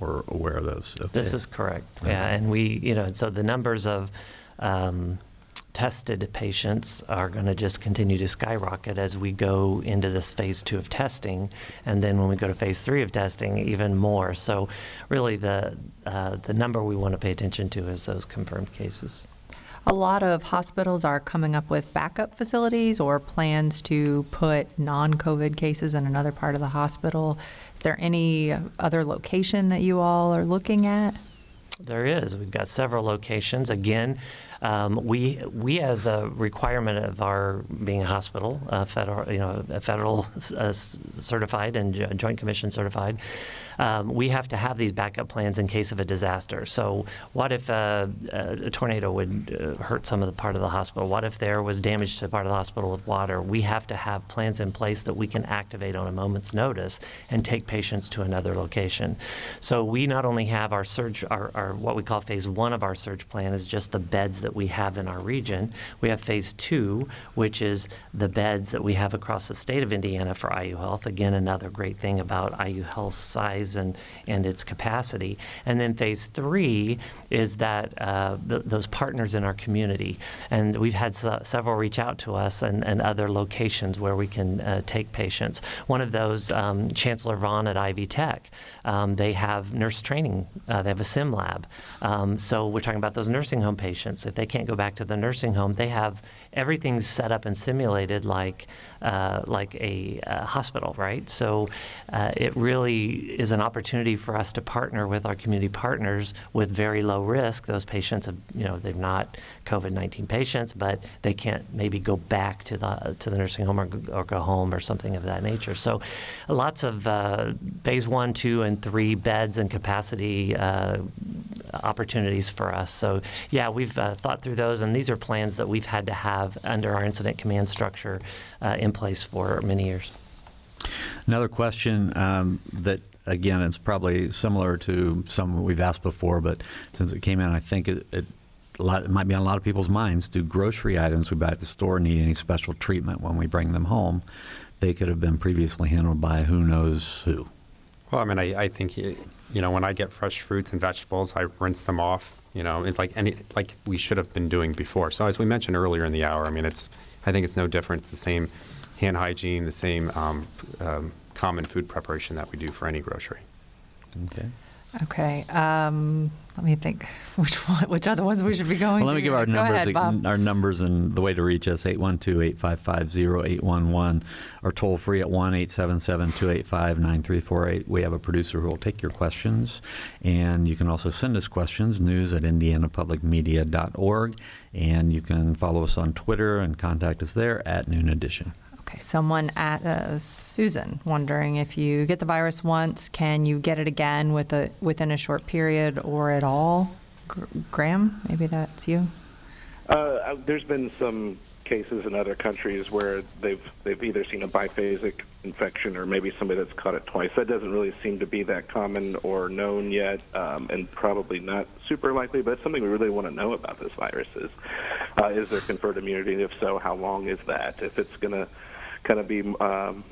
we're 0.00 0.22
aware 0.28 0.54
of 0.54 0.64
those. 0.64 0.94
Okay. 0.98 1.10
This 1.12 1.34
is 1.34 1.44
correct. 1.44 1.84
Okay. 2.02 2.12
Yeah, 2.12 2.26
and 2.26 2.50
we 2.50 2.80
you 2.82 2.94
know 2.94 3.12
so 3.12 3.28
the 3.28 3.42
numbers 3.42 3.86
of 3.86 4.10
um, 4.58 5.18
tested 5.74 6.26
patients 6.32 7.02
are 7.02 7.28
going 7.28 7.44
to 7.44 7.54
just 7.54 7.80
continue 7.82 8.16
to 8.16 8.28
skyrocket 8.28 8.96
as 8.96 9.18
we 9.18 9.32
go 9.32 9.82
into 9.84 10.08
this 10.08 10.32
phase 10.32 10.62
two 10.62 10.78
of 10.78 10.88
testing, 10.88 11.50
and 11.84 12.02
then 12.02 12.18
when 12.18 12.28
we 12.28 12.36
go 12.36 12.46
to 12.46 12.54
phase 12.54 12.82
three 12.82 13.02
of 13.02 13.12
testing, 13.12 13.58
even 13.58 13.94
more. 13.94 14.32
So, 14.32 14.68
really, 15.10 15.36
the 15.36 15.76
uh, 16.06 16.36
the 16.36 16.54
number 16.54 16.82
we 16.82 16.96
want 16.96 17.12
to 17.12 17.18
pay 17.18 17.32
attention 17.32 17.68
to 17.70 17.88
is 17.88 18.06
those 18.06 18.24
confirmed 18.24 18.72
cases. 18.72 19.26
A 19.86 19.92
lot 19.92 20.22
of 20.22 20.44
hospitals 20.44 21.04
are 21.04 21.20
coming 21.20 21.54
up 21.54 21.68
with 21.68 21.92
backup 21.92 22.38
facilities 22.38 22.98
or 22.98 23.20
plans 23.20 23.82
to 23.82 24.22
put 24.30 24.78
non 24.78 25.14
COVID 25.14 25.56
cases 25.56 25.94
in 25.94 26.06
another 26.06 26.32
part 26.32 26.54
of 26.54 26.62
the 26.62 26.68
hospital. 26.68 27.36
Is 27.74 27.82
there 27.82 27.96
any 28.00 28.56
other 28.78 29.04
location 29.04 29.68
that 29.68 29.82
you 29.82 30.00
all 30.00 30.34
are 30.34 30.44
looking 30.44 30.86
at? 30.86 31.16
There 31.80 32.06
is. 32.06 32.36
We've 32.36 32.50
got 32.50 32.68
several 32.68 33.04
locations. 33.04 33.68
Again, 33.68 34.18
um, 34.62 35.00
we 35.04 35.40
we 35.52 35.80
as 35.80 36.06
a 36.06 36.28
requirement 36.28 37.04
of 37.04 37.22
our 37.22 37.64
being 37.84 38.02
a 38.02 38.06
hospital, 38.06 38.60
uh, 38.68 38.84
federal 38.84 39.32
you 39.32 39.38
know 39.38 39.64
federal 39.80 40.26
uh, 40.56 40.72
certified 40.72 41.76
and 41.76 42.18
Joint 42.18 42.38
Commission 42.38 42.70
certified, 42.70 43.20
um, 43.78 44.12
we 44.12 44.28
have 44.28 44.48
to 44.48 44.56
have 44.56 44.78
these 44.78 44.92
backup 44.92 45.28
plans 45.28 45.58
in 45.58 45.66
case 45.66 45.92
of 45.92 46.00
a 46.00 46.04
disaster. 46.04 46.66
So, 46.66 47.06
what 47.32 47.52
if 47.52 47.68
a, 47.68 48.10
a 48.32 48.70
tornado 48.70 49.12
would 49.12 49.76
uh, 49.78 49.82
hurt 49.82 50.06
some 50.06 50.22
of 50.22 50.34
the 50.34 50.40
part 50.40 50.54
of 50.54 50.60
the 50.60 50.68
hospital? 50.68 51.08
What 51.08 51.24
if 51.24 51.38
there 51.38 51.62
was 51.62 51.80
damage 51.80 52.18
to 52.18 52.28
part 52.28 52.46
of 52.46 52.50
the 52.50 52.56
hospital 52.56 52.90
with 52.90 53.06
water? 53.06 53.40
We 53.42 53.62
have 53.62 53.86
to 53.88 53.96
have 53.96 54.26
plans 54.28 54.60
in 54.60 54.72
place 54.72 55.02
that 55.04 55.16
we 55.16 55.26
can 55.26 55.44
activate 55.44 55.96
on 55.96 56.06
a 56.06 56.12
moment's 56.12 56.54
notice 56.54 57.00
and 57.30 57.44
take 57.44 57.66
patients 57.66 58.08
to 58.10 58.22
another 58.22 58.54
location. 58.54 59.16
So, 59.60 59.84
we 59.84 60.06
not 60.06 60.24
only 60.24 60.46
have 60.46 60.72
our 60.72 60.84
surge, 60.84 61.24
our, 61.30 61.50
our 61.54 61.74
what 61.74 61.96
we 61.96 62.02
call 62.02 62.20
phase 62.20 62.48
one 62.48 62.72
of 62.72 62.82
our 62.82 62.94
surge 62.94 63.28
plan 63.28 63.52
is 63.52 63.66
just 63.66 63.92
the 63.92 63.98
beds 63.98 64.40
that 64.42 64.53
we 64.54 64.68
have 64.68 64.98
in 64.98 65.08
our 65.08 65.20
region. 65.20 65.72
We 66.00 66.08
have 66.08 66.20
phase 66.20 66.52
two, 66.52 67.08
which 67.34 67.60
is 67.62 67.88
the 68.12 68.28
beds 68.28 68.70
that 68.72 68.82
we 68.82 68.94
have 68.94 69.14
across 69.14 69.48
the 69.48 69.54
state 69.54 69.82
of 69.82 69.92
Indiana 69.92 70.34
for 70.34 70.52
IU 70.56 70.76
Health. 70.76 71.06
Again, 71.06 71.34
another 71.34 71.70
great 71.70 71.98
thing 71.98 72.20
about 72.20 72.66
IU 72.66 72.82
Health's 72.82 73.16
size 73.16 73.76
and, 73.76 73.96
and 74.26 74.46
its 74.46 74.64
capacity. 74.64 75.38
And 75.66 75.80
then 75.80 75.94
phase 75.94 76.26
three 76.26 76.98
is 77.30 77.56
that 77.58 77.92
uh, 78.00 78.36
th- 78.48 78.62
those 78.64 78.86
partners 78.86 79.34
in 79.34 79.44
our 79.44 79.54
community. 79.54 80.18
And 80.50 80.76
we've 80.76 80.94
had 80.94 81.14
several 81.14 81.76
reach 81.76 81.98
out 81.98 82.18
to 82.18 82.34
us 82.34 82.62
and, 82.62 82.84
and 82.84 83.00
other 83.00 83.30
locations 83.30 83.98
where 83.98 84.16
we 84.16 84.26
can 84.26 84.60
uh, 84.60 84.82
take 84.86 85.12
patients. 85.12 85.60
One 85.86 86.00
of 86.00 86.12
those, 86.12 86.50
um, 86.50 86.90
Chancellor 86.90 87.36
Vaughn 87.36 87.66
at 87.66 87.76
Ivy 87.76 88.06
Tech, 88.06 88.50
um, 88.84 89.16
they 89.16 89.32
have 89.32 89.74
nurse 89.74 90.00
training, 90.02 90.46
uh, 90.68 90.82
they 90.82 90.90
have 90.90 91.00
a 91.00 91.04
sim 91.04 91.32
lab. 91.32 91.66
Um, 92.02 92.38
so 92.38 92.68
we're 92.68 92.80
talking 92.80 92.98
about 92.98 93.14
those 93.14 93.28
nursing 93.28 93.60
home 93.60 93.76
patients. 93.76 94.26
If 94.26 94.33
they 94.34 94.46
can't 94.46 94.66
go 94.66 94.74
back 94.74 94.94
to 94.96 95.04
the 95.04 95.16
nursing 95.16 95.54
home, 95.54 95.74
they 95.74 95.88
have 95.88 96.22
everything's 96.52 97.06
set 97.06 97.32
up 97.32 97.44
and 97.44 97.56
simulated 97.56 98.24
like 98.24 98.66
uh, 99.02 99.42
like 99.46 99.74
a, 99.74 100.20
a, 100.22 100.44
hospital, 100.44 100.94
right? 100.96 101.28
So 101.28 101.68
uh, 102.10 102.32
it 102.36 102.56
really 102.56 103.08
is 103.38 103.50
an 103.50 103.60
opportunity 103.60 104.16
for 104.16 104.36
us 104.36 104.52
to 104.54 104.62
partner 104.62 105.06
with 105.06 105.26
our 105.26 105.34
community 105.34 105.68
partners 105.68 106.32
with 106.52 106.70
very 106.70 107.02
low 107.02 107.22
risk. 107.22 107.66
Those 107.66 107.84
patients 107.84 108.26
have, 108.26 108.40
you 108.54 108.64
know, 108.64 108.78
they're 108.78 108.94
not 108.94 109.36
COVID-19 109.66 110.26
patients, 110.28 110.72
but 110.72 111.02
they 111.22 111.34
can't 111.34 111.64
maybe 111.74 111.98
go 111.98 112.16
back 112.16 112.64
to 112.64 112.78
the 112.78 113.16
to 113.18 113.30
the 113.30 113.36
nursing 113.36 113.66
home 113.66 113.80
or, 113.80 113.88
or 114.12 114.24
go 114.24 114.40
home 114.40 114.72
or 114.72 114.80
something 114.80 115.16
of 115.16 115.24
that 115.24 115.42
nature. 115.42 115.74
So 115.74 116.00
lots 116.48 116.82
of 116.82 117.06
uh, 117.06 117.52
phase 117.82 118.08
one, 118.08 118.32
two, 118.32 118.62
and 118.62 118.80
three 118.80 119.14
beds 119.14 119.58
and 119.58 119.70
capacity 119.70 120.56
uh, 120.56 120.98
opportunities 121.82 122.48
for 122.48 122.74
us. 122.74 122.90
So 122.90 123.22
yeah, 123.50 123.68
we've 123.68 123.96
uh, 123.98 124.14
thought 124.14 124.42
through 124.42 124.56
those, 124.56 124.80
and 124.80 124.94
these 124.94 125.10
are 125.10 125.16
plans 125.16 125.56
that 125.56 125.68
we've 125.68 125.86
had 125.86 126.06
to 126.06 126.14
have 126.14 126.58
under 126.64 126.94
our 126.94 127.04
incident 127.04 127.38
command 127.38 127.68
structure 127.68 128.20
uh, 128.62 128.76
in 128.78 128.92
place 128.92 129.22
for 129.22 129.60
many 129.62 129.86
years. 129.86 130.12
Another 131.26 131.48
question 131.48 132.16
um, 132.16 132.60
that 132.72 133.00
again, 133.26 133.62
it's 133.62 133.78
probably 133.78 134.30
similar 134.30 134.76
to 134.78 135.24
some 135.26 135.62
we've 135.62 135.80
asked 135.80 136.02
before, 136.02 136.40
but 136.40 136.62
since 136.92 137.12
it 137.12 137.20
came 137.20 137.40
in, 137.40 137.48
I 137.48 137.60
think 137.60 137.88
it, 137.88 138.06
it, 138.12 138.24
lot, 138.78 139.04
it 139.04 139.10
might 139.10 139.28
be 139.28 139.34
on 139.34 139.42
a 139.42 139.44
lot 139.44 139.56
of 139.56 139.64
people's 139.64 139.88
minds. 139.88 140.28
Do 140.28 140.42
grocery 140.42 140.98
items 140.98 141.30
we 141.30 141.36
buy 141.36 141.48
at 141.48 141.60
the 141.60 141.66
store 141.66 142.00
need 142.00 142.20
any 142.20 142.34
special 142.34 142.74
treatment 142.74 143.20
when 143.20 143.36
we 143.36 143.46
bring 143.46 143.72
them 143.72 143.86
home? 143.86 144.22
They 144.80 144.92
could 144.92 145.08
have 145.08 145.20
been 145.20 145.38
previously 145.38 145.88
handled 145.88 146.20
by 146.20 146.42
who 146.42 146.62
knows 146.62 147.22
who. 147.22 147.48
Well, 148.10 148.20
I 148.20 148.24
mean, 148.24 148.38
I, 148.38 148.64
I 148.64 148.68
think 148.68 148.92
you 149.54 149.60
know 149.60 149.70
when 149.70 149.84
I 149.84 149.92
get 149.92 150.12
fresh 150.12 150.40
fruits 150.40 150.72
and 150.72 150.80
vegetables, 150.80 151.34
I 151.36 151.46
rinse 151.60 151.82
them 151.82 152.00
off. 152.00 152.42
You 152.52 152.62
know, 152.62 152.84
it's 152.84 152.98
like 152.98 153.16
any 153.16 153.36
like 153.54 153.76
we 153.86 153.96
should 153.96 154.18
have 154.18 154.34
been 154.34 154.48
doing 154.48 154.72
before. 154.72 155.10
So 155.10 155.26
as 155.26 155.38
we 155.38 155.44
mentioned 155.44 155.76
earlier 155.76 156.04
in 156.04 156.12
the 156.12 156.24
hour, 156.24 156.44
I 156.46 156.50
mean, 156.50 156.64
it's 156.64 156.98
I 157.24 157.32
think 157.32 157.44
it's 157.44 157.56
no 157.56 157.66
different. 157.68 158.02
It's 158.02 158.10
the 158.10 158.16
same 158.16 158.50
hand 158.98 159.16
hygiene, 159.16 159.64
the 159.64 159.72
same 159.72 160.10
um, 160.10 160.46
um, 160.80 161.12
common 161.34 161.64
food 161.64 161.88
preparation 161.88 162.36
that 162.36 162.50
we 162.50 162.58
do 162.58 162.68
for 162.68 162.88
any 162.88 163.00
grocery. 163.00 163.40
Okay. 164.26 164.48
Okay. 165.02 165.44
Um, 165.50 166.30
let 166.56 166.64
me 166.64 166.74
think. 166.76 167.06
Which 167.36 167.56
one, 167.68 167.82
which 167.88 168.06
other 168.06 168.22
ones 168.22 168.40
we 168.42 168.54
should 168.54 168.68
be 168.68 168.76
going? 168.76 169.04
Well, 169.04 169.12
let 169.12 169.16
me 169.16 169.22
give 169.22 169.34
our 169.34 169.44
Go 169.44 169.54
numbers. 169.54 169.88
ahead, 169.88 170.24
our 170.24 170.38
numbers 170.38 170.80
and 170.80 171.16
the 171.16 171.20
way 171.20 171.34
to 171.34 171.42
reach 171.42 171.66
us: 171.66 171.82
812-855-0811 171.82 174.22
or 174.62 174.70
toll 174.70 174.96
free 174.96 175.20
at 175.20 175.28
one 175.28 175.50
285 175.52 177.00
9348 177.00 177.88
We 177.88 178.02
have 178.02 178.12
a 178.12 178.20
producer 178.20 178.60
who 178.60 178.68
will 178.68 178.76
take 178.76 179.02
your 179.02 179.10
questions, 179.10 179.82
and 180.22 180.68
you 180.68 180.76
can 180.76 180.86
also 180.88 181.10
send 181.10 181.36
us 181.36 181.48
questions. 181.48 182.00
News 182.00 182.32
at 182.32 182.44
indianapublicmedia.org, 182.44 184.38
and 184.72 185.12
you 185.12 185.22
can 185.22 185.56
follow 185.56 185.82
us 185.82 185.98
on 185.98 186.12
Twitter 186.12 186.60
and 186.60 186.78
contact 186.78 187.20
us 187.20 187.32
there 187.32 187.66
at 187.66 187.88
Noon 187.88 188.08
Edition. 188.08 188.52
Okay, 188.94 189.00
someone 189.00 189.50
at 189.56 189.84
uh, 189.84 190.18
Susan 190.18 191.00
wondering 191.04 191.56
if 191.56 191.76
you 191.76 192.06
get 192.06 192.20
the 192.20 192.24
virus 192.24 192.62
once, 192.62 193.08
can 193.08 193.44
you 193.44 193.58
get 193.58 193.80
it 193.80 193.88
again 193.88 194.32
with 194.32 194.52
a 194.52 194.70
within 194.80 195.10
a 195.10 195.16
short 195.16 195.46
period 195.46 195.98
or 196.04 196.30
at 196.30 196.44
all? 196.44 196.92
Gr- 197.26 197.46
Graham, 197.72 198.20
maybe 198.28 198.46
that's 198.46 198.86
you. 198.86 199.08
Uh, 199.88 200.36
there's 200.46 200.62
been 200.62 200.92
some 200.96 201.38
cases 201.64 202.06
in 202.06 202.14
other 202.14 202.36
countries 202.36 202.92
where 202.92 203.22
they've 203.40 203.62
they've 203.82 204.00
either 204.04 204.22
seen 204.24 204.44
a 204.44 204.48
biphasic 204.48 205.22
infection 205.42 205.96
or 205.96 206.06
maybe 206.06 206.32
somebody 206.38 206.62
that's 206.62 206.74
caught 206.74 206.94
it 206.94 207.04
twice. 207.04 207.30
That 207.34 207.48
doesn't 207.48 207.72
really 207.72 207.94
seem 208.00 208.20
to 208.20 208.26
be 208.26 208.44
that 208.44 208.68
common 208.68 209.16
or 209.24 209.48
known 209.48 209.90
yet, 209.90 210.20
um, 210.34 210.68
and 210.70 210.88
probably 210.92 211.40
not 211.40 211.66
super 211.88 212.12
likely. 212.12 212.42
But 212.42 212.52
it's 212.52 212.62
something 212.62 212.82
we 212.82 212.88
really 212.88 213.10
want 213.10 213.26
to 213.26 213.34
know 213.34 213.54
about 213.54 213.80
this 213.80 213.92
virus 213.94 214.28
is 214.36 214.50
uh, 215.20 215.30
is 215.30 215.48
there 215.48 215.60
conferred 215.62 215.96
immunity? 215.96 216.40
If 216.40 216.52
so, 216.60 216.78
how 216.78 216.94
long 216.94 217.26
is 217.26 217.40
that? 217.48 217.82
If 217.82 217.98
it's 217.98 218.16
going 218.18 218.34
to 218.34 218.46
kind 219.04 219.20
of 219.20 219.28
be 219.28 219.40
um, 219.60 220.04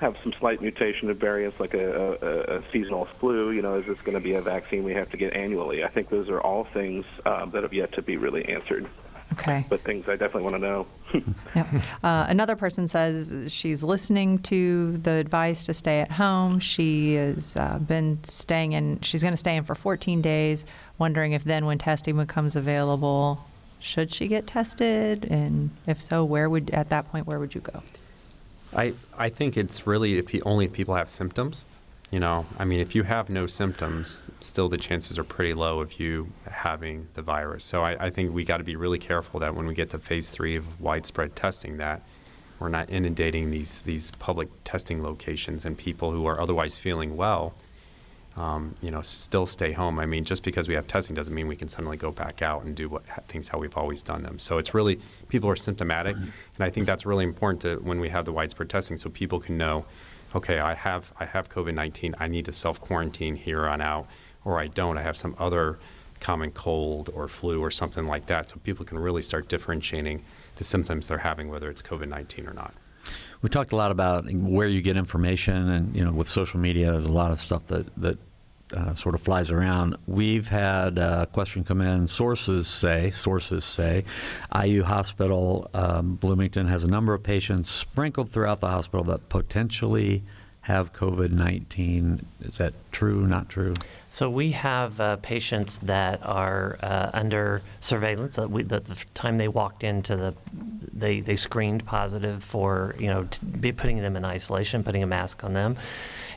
have 0.00 0.16
some 0.22 0.32
slight 0.38 0.62
mutation 0.62 1.10
of 1.10 1.18
variants 1.18 1.60
like 1.60 1.74
a, 1.74 2.12
a, 2.22 2.58
a 2.58 2.62
seasonal 2.72 3.04
flu. 3.04 3.50
You 3.50 3.62
know, 3.62 3.78
is 3.78 3.86
this 3.86 4.00
going 4.00 4.14
to 4.14 4.20
be 4.20 4.34
a 4.34 4.40
vaccine 4.40 4.82
we 4.84 4.94
have 4.94 5.10
to 5.10 5.16
get 5.16 5.34
annually? 5.34 5.84
I 5.84 5.88
think 5.88 6.08
those 6.08 6.28
are 6.28 6.40
all 6.40 6.64
things 6.64 7.04
um, 7.26 7.50
that 7.50 7.62
have 7.62 7.74
yet 7.74 7.92
to 7.92 8.02
be 8.02 8.16
really 8.16 8.48
answered. 8.48 8.88
Okay. 9.34 9.64
But 9.68 9.82
things 9.82 10.08
I 10.08 10.16
definitely 10.16 10.42
want 10.42 10.56
to 10.56 10.58
know. 10.58 10.86
yep. 11.54 11.68
Uh, 12.02 12.26
another 12.28 12.56
person 12.56 12.88
says 12.88 13.52
she's 13.52 13.84
listening 13.84 14.40
to 14.40 14.96
the 14.98 15.12
advice 15.12 15.64
to 15.66 15.74
stay 15.74 16.00
at 16.00 16.10
home. 16.10 16.58
She 16.58 17.14
has 17.14 17.56
uh, 17.56 17.78
been 17.78 18.22
staying 18.24 18.72
in, 18.72 19.00
she's 19.02 19.22
going 19.22 19.32
to 19.32 19.38
stay 19.38 19.56
in 19.56 19.64
for 19.64 19.74
14 19.76 20.20
days, 20.20 20.66
wondering 20.98 21.32
if 21.32 21.44
then 21.44 21.64
when 21.66 21.78
testing 21.78 22.16
becomes 22.16 22.56
available, 22.56 23.46
should 23.78 24.12
she 24.12 24.26
get 24.26 24.46
tested? 24.46 25.24
And 25.30 25.70
if 25.86 26.02
so, 26.02 26.24
where 26.24 26.50
would, 26.50 26.70
at 26.70 26.90
that 26.90 27.08
point, 27.10 27.26
where 27.26 27.38
would 27.38 27.54
you 27.54 27.60
go? 27.60 27.82
I, 28.74 28.94
I 29.16 29.28
think 29.28 29.56
it's 29.56 29.86
really 29.86 30.18
if 30.18 30.34
only 30.46 30.66
if 30.66 30.72
people 30.72 30.94
have 30.94 31.08
symptoms. 31.08 31.64
You 32.10 32.18
know, 32.18 32.44
I 32.58 32.64
mean, 32.64 32.80
if 32.80 32.96
you 32.96 33.04
have 33.04 33.30
no 33.30 33.46
symptoms, 33.46 34.32
still 34.40 34.68
the 34.68 34.78
chances 34.78 35.16
are 35.16 35.22
pretty 35.24 35.54
low 35.54 35.80
of 35.80 36.00
you 36.00 36.32
having 36.50 37.06
the 37.14 37.22
virus. 37.22 37.64
So 37.64 37.82
I, 37.82 38.06
I 38.06 38.10
think 38.10 38.34
we 38.34 38.44
got 38.44 38.56
to 38.56 38.64
be 38.64 38.74
really 38.74 38.98
careful 38.98 39.38
that 39.40 39.54
when 39.54 39.66
we 39.66 39.74
get 39.74 39.90
to 39.90 39.98
phase 39.98 40.28
three 40.28 40.56
of 40.56 40.80
widespread 40.80 41.36
testing, 41.36 41.76
that 41.76 42.02
we're 42.58 42.68
not 42.68 42.90
inundating 42.90 43.50
these 43.50 43.82
these 43.82 44.10
public 44.12 44.48
testing 44.64 45.02
locations 45.02 45.64
and 45.64 45.78
people 45.78 46.12
who 46.12 46.26
are 46.26 46.40
otherwise 46.40 46.76
feeling 46.76 47.16
well 47.16 47.54
um, 48.40 48.74
you 48.80 48.90
know, 48.90 49.02
still 49.02 49.46
stay 49.46 49.72
home. 49.72 49.98
I 49.98 50.06
mean, 50.06 50.24
just 50.24 50.42
because 50.42 50.66
we 50.66 50.74
have 50.74 50.86
testing 50.86 51.14
doesn't 51.14 51.34
mean 51.34 51.46
we 51.46 51.56
can 51.56 51.68
suddenly 51.68 51.98
go 51.98 52.10
back 52.10 52.40
out 52.40 52.64
and 52.64 52.74
do 52.74 52.88
what 52.88 53.04
things 53.28 53.48
how 53.48 53.58
we've 53.58 53.76
always 53.76 54.02
done 54.02 54.22
them. 54.22 54.38
So 54.38 54.56
it's 54.56 54.72
really 54.72 54.98
people 55.28 55.50
are 55.50 55.56
symptomatic, 55.56 56.16
and 56.16 56.60
I 56.60 56.70
think 56.70 56.86
that's 56.86 57.04
really 57.04 57.24
important 57.24 57.60
to 57.62 57.76
when 57.88 58.00
we 58.00 58.08
have 58.08 58.24
the 58.24 58.32
widespread 58.32 58.70
testing, 58.70 58.96
so 58.96 59.10
people 59.10 59.40
can 59.40 59.58
know, 59.58 59.84
okay, 60.34 60.58
I 60.58 60.74
have 60.74 61.12
I 61.20 61.26
have 61.26 61.50
COVID 61.50 61.74
nineteen, 61.74 62.14
I 62.18 62.28
need 62.28 62.46
to 62.46 62.52
self 62.52 62.80
quarantine 62.80 63.36
here 63.36 63.66
on 63.66 63.80
out, 63.82 64.06
or 64.44 64.58
I 64.58 64.68
don't, 64.68 64.96
I 64.96 65.02
have 65.02 65.18
some 65.18 65.34
other 65.38 65.78
common 66.20 66.50
cold 66.50 67.10
or 67.14 67.28
flu 67.28 67.60
or 67.60 67.70
something 67.70 68.06
like 68.06 68.26
that, 68.26 68.48
so 68.48 68.56
people 68.64 68.86
can 68.86 68.98
really 68.98 69.22
start 69.22 69.48
differentiating 69.48 70.22
the 70.56 70.64
symptoms 70.64 71.08
they're 71.08 71.18
having, 71.18 71.50
whether 71.50 71.68
it's 71.68 71.82
COVID 71.82 72.08
nineteen 72.08 72.46
or 72.46 72.54
not. 72.54 72.72
We 73.42 73.48
talked 73.48 73.72
a 73.72 73.76
lot 73.76 73.90
about 73.90 74.32
where 74.32 74.68
you 74.68 74.80
get 74.80 74.96
information, 74.96 75.68
and 75.68 75.94
you 75.94 76.04
know, 76.04 76.12
with 76.12 76.28
social 76.28 76.60
media, 76.60 76.92
there's 76.92 77.04
a 77.04 77.12
lot 77.12 77.32
of 77.32 77.40
stuff 77.40 77.66
that 77.66 77.84
that 78.00 78.18
uh, 78.72 78.94
sort 78.94 79.14
of 79.14 79.20
flies 79.20 79.50
around. 79.50 79.96
We've 80.06 80.48
had 80.48 80.98
a 80.98 81.26
question 81.26 81.64
come 81.64 81.80
in. 81.80 82.06
Sources 82.06 82.66
say, 82.66 83.10
sources 83.10 83.64
say, 83.64 84.04
IU 84.54 84.82
Hospital 84.82 85.70
um, 85.74 86.14
Bloomington 86.16 86.66
has 86.66 86.84
a 86.84 86.88
number 86.88 87.14
of 87.14 87.22
patients 87.22 87.70
sprinkled 87.70 88.30
throughout 88.30 88.60
the 88.60 88.68
hospital 88.68 89.04
that 89.04 89.28
potentially 89.28 90.22
have 90.62 90.92
COVID 90.92 91.30
19. 91.30 92.26
Is 92.40 92.58
that 92.58 92.74
true, 92.90 93.26
not 93.26 93.48
true? 93.48 93.74
So 94.10 94.28
we 94.28 94.52
have 94.52 95.00
uh, 95.00 95.16
patients 95.16 95.78
that 95.78 96.24
are 96.26 96.78
uh, 96.82 97.10
under 97.12 97.62
surveillance. 97.80 98.38
Uh, 98.38 98.46
we, 98.48 98.62
the, 98.62 98.80
the, 98.80 98.94
time 99.14 99.38
they 99.38 99.48
walked 99.48 99.84
into 99.84 100.16
the, 100.16 100.34
they, 100.92 101.20
they 101.20 101.36
screened 101.36 101.86
positive 101.86 102.42
for, 102.42 102.94
you 102.98 103.08
know, 103.08 103.28
be 103.60 103.72
putting 103.72 103.98
them 103.98 104.16
in 104.16 104.24
isolation, 104.24 104.82
putting 104.82 105.02
a 105.02 105.06
mask 105.06 105.44
on 105.44 105.54
them 105.54 105.76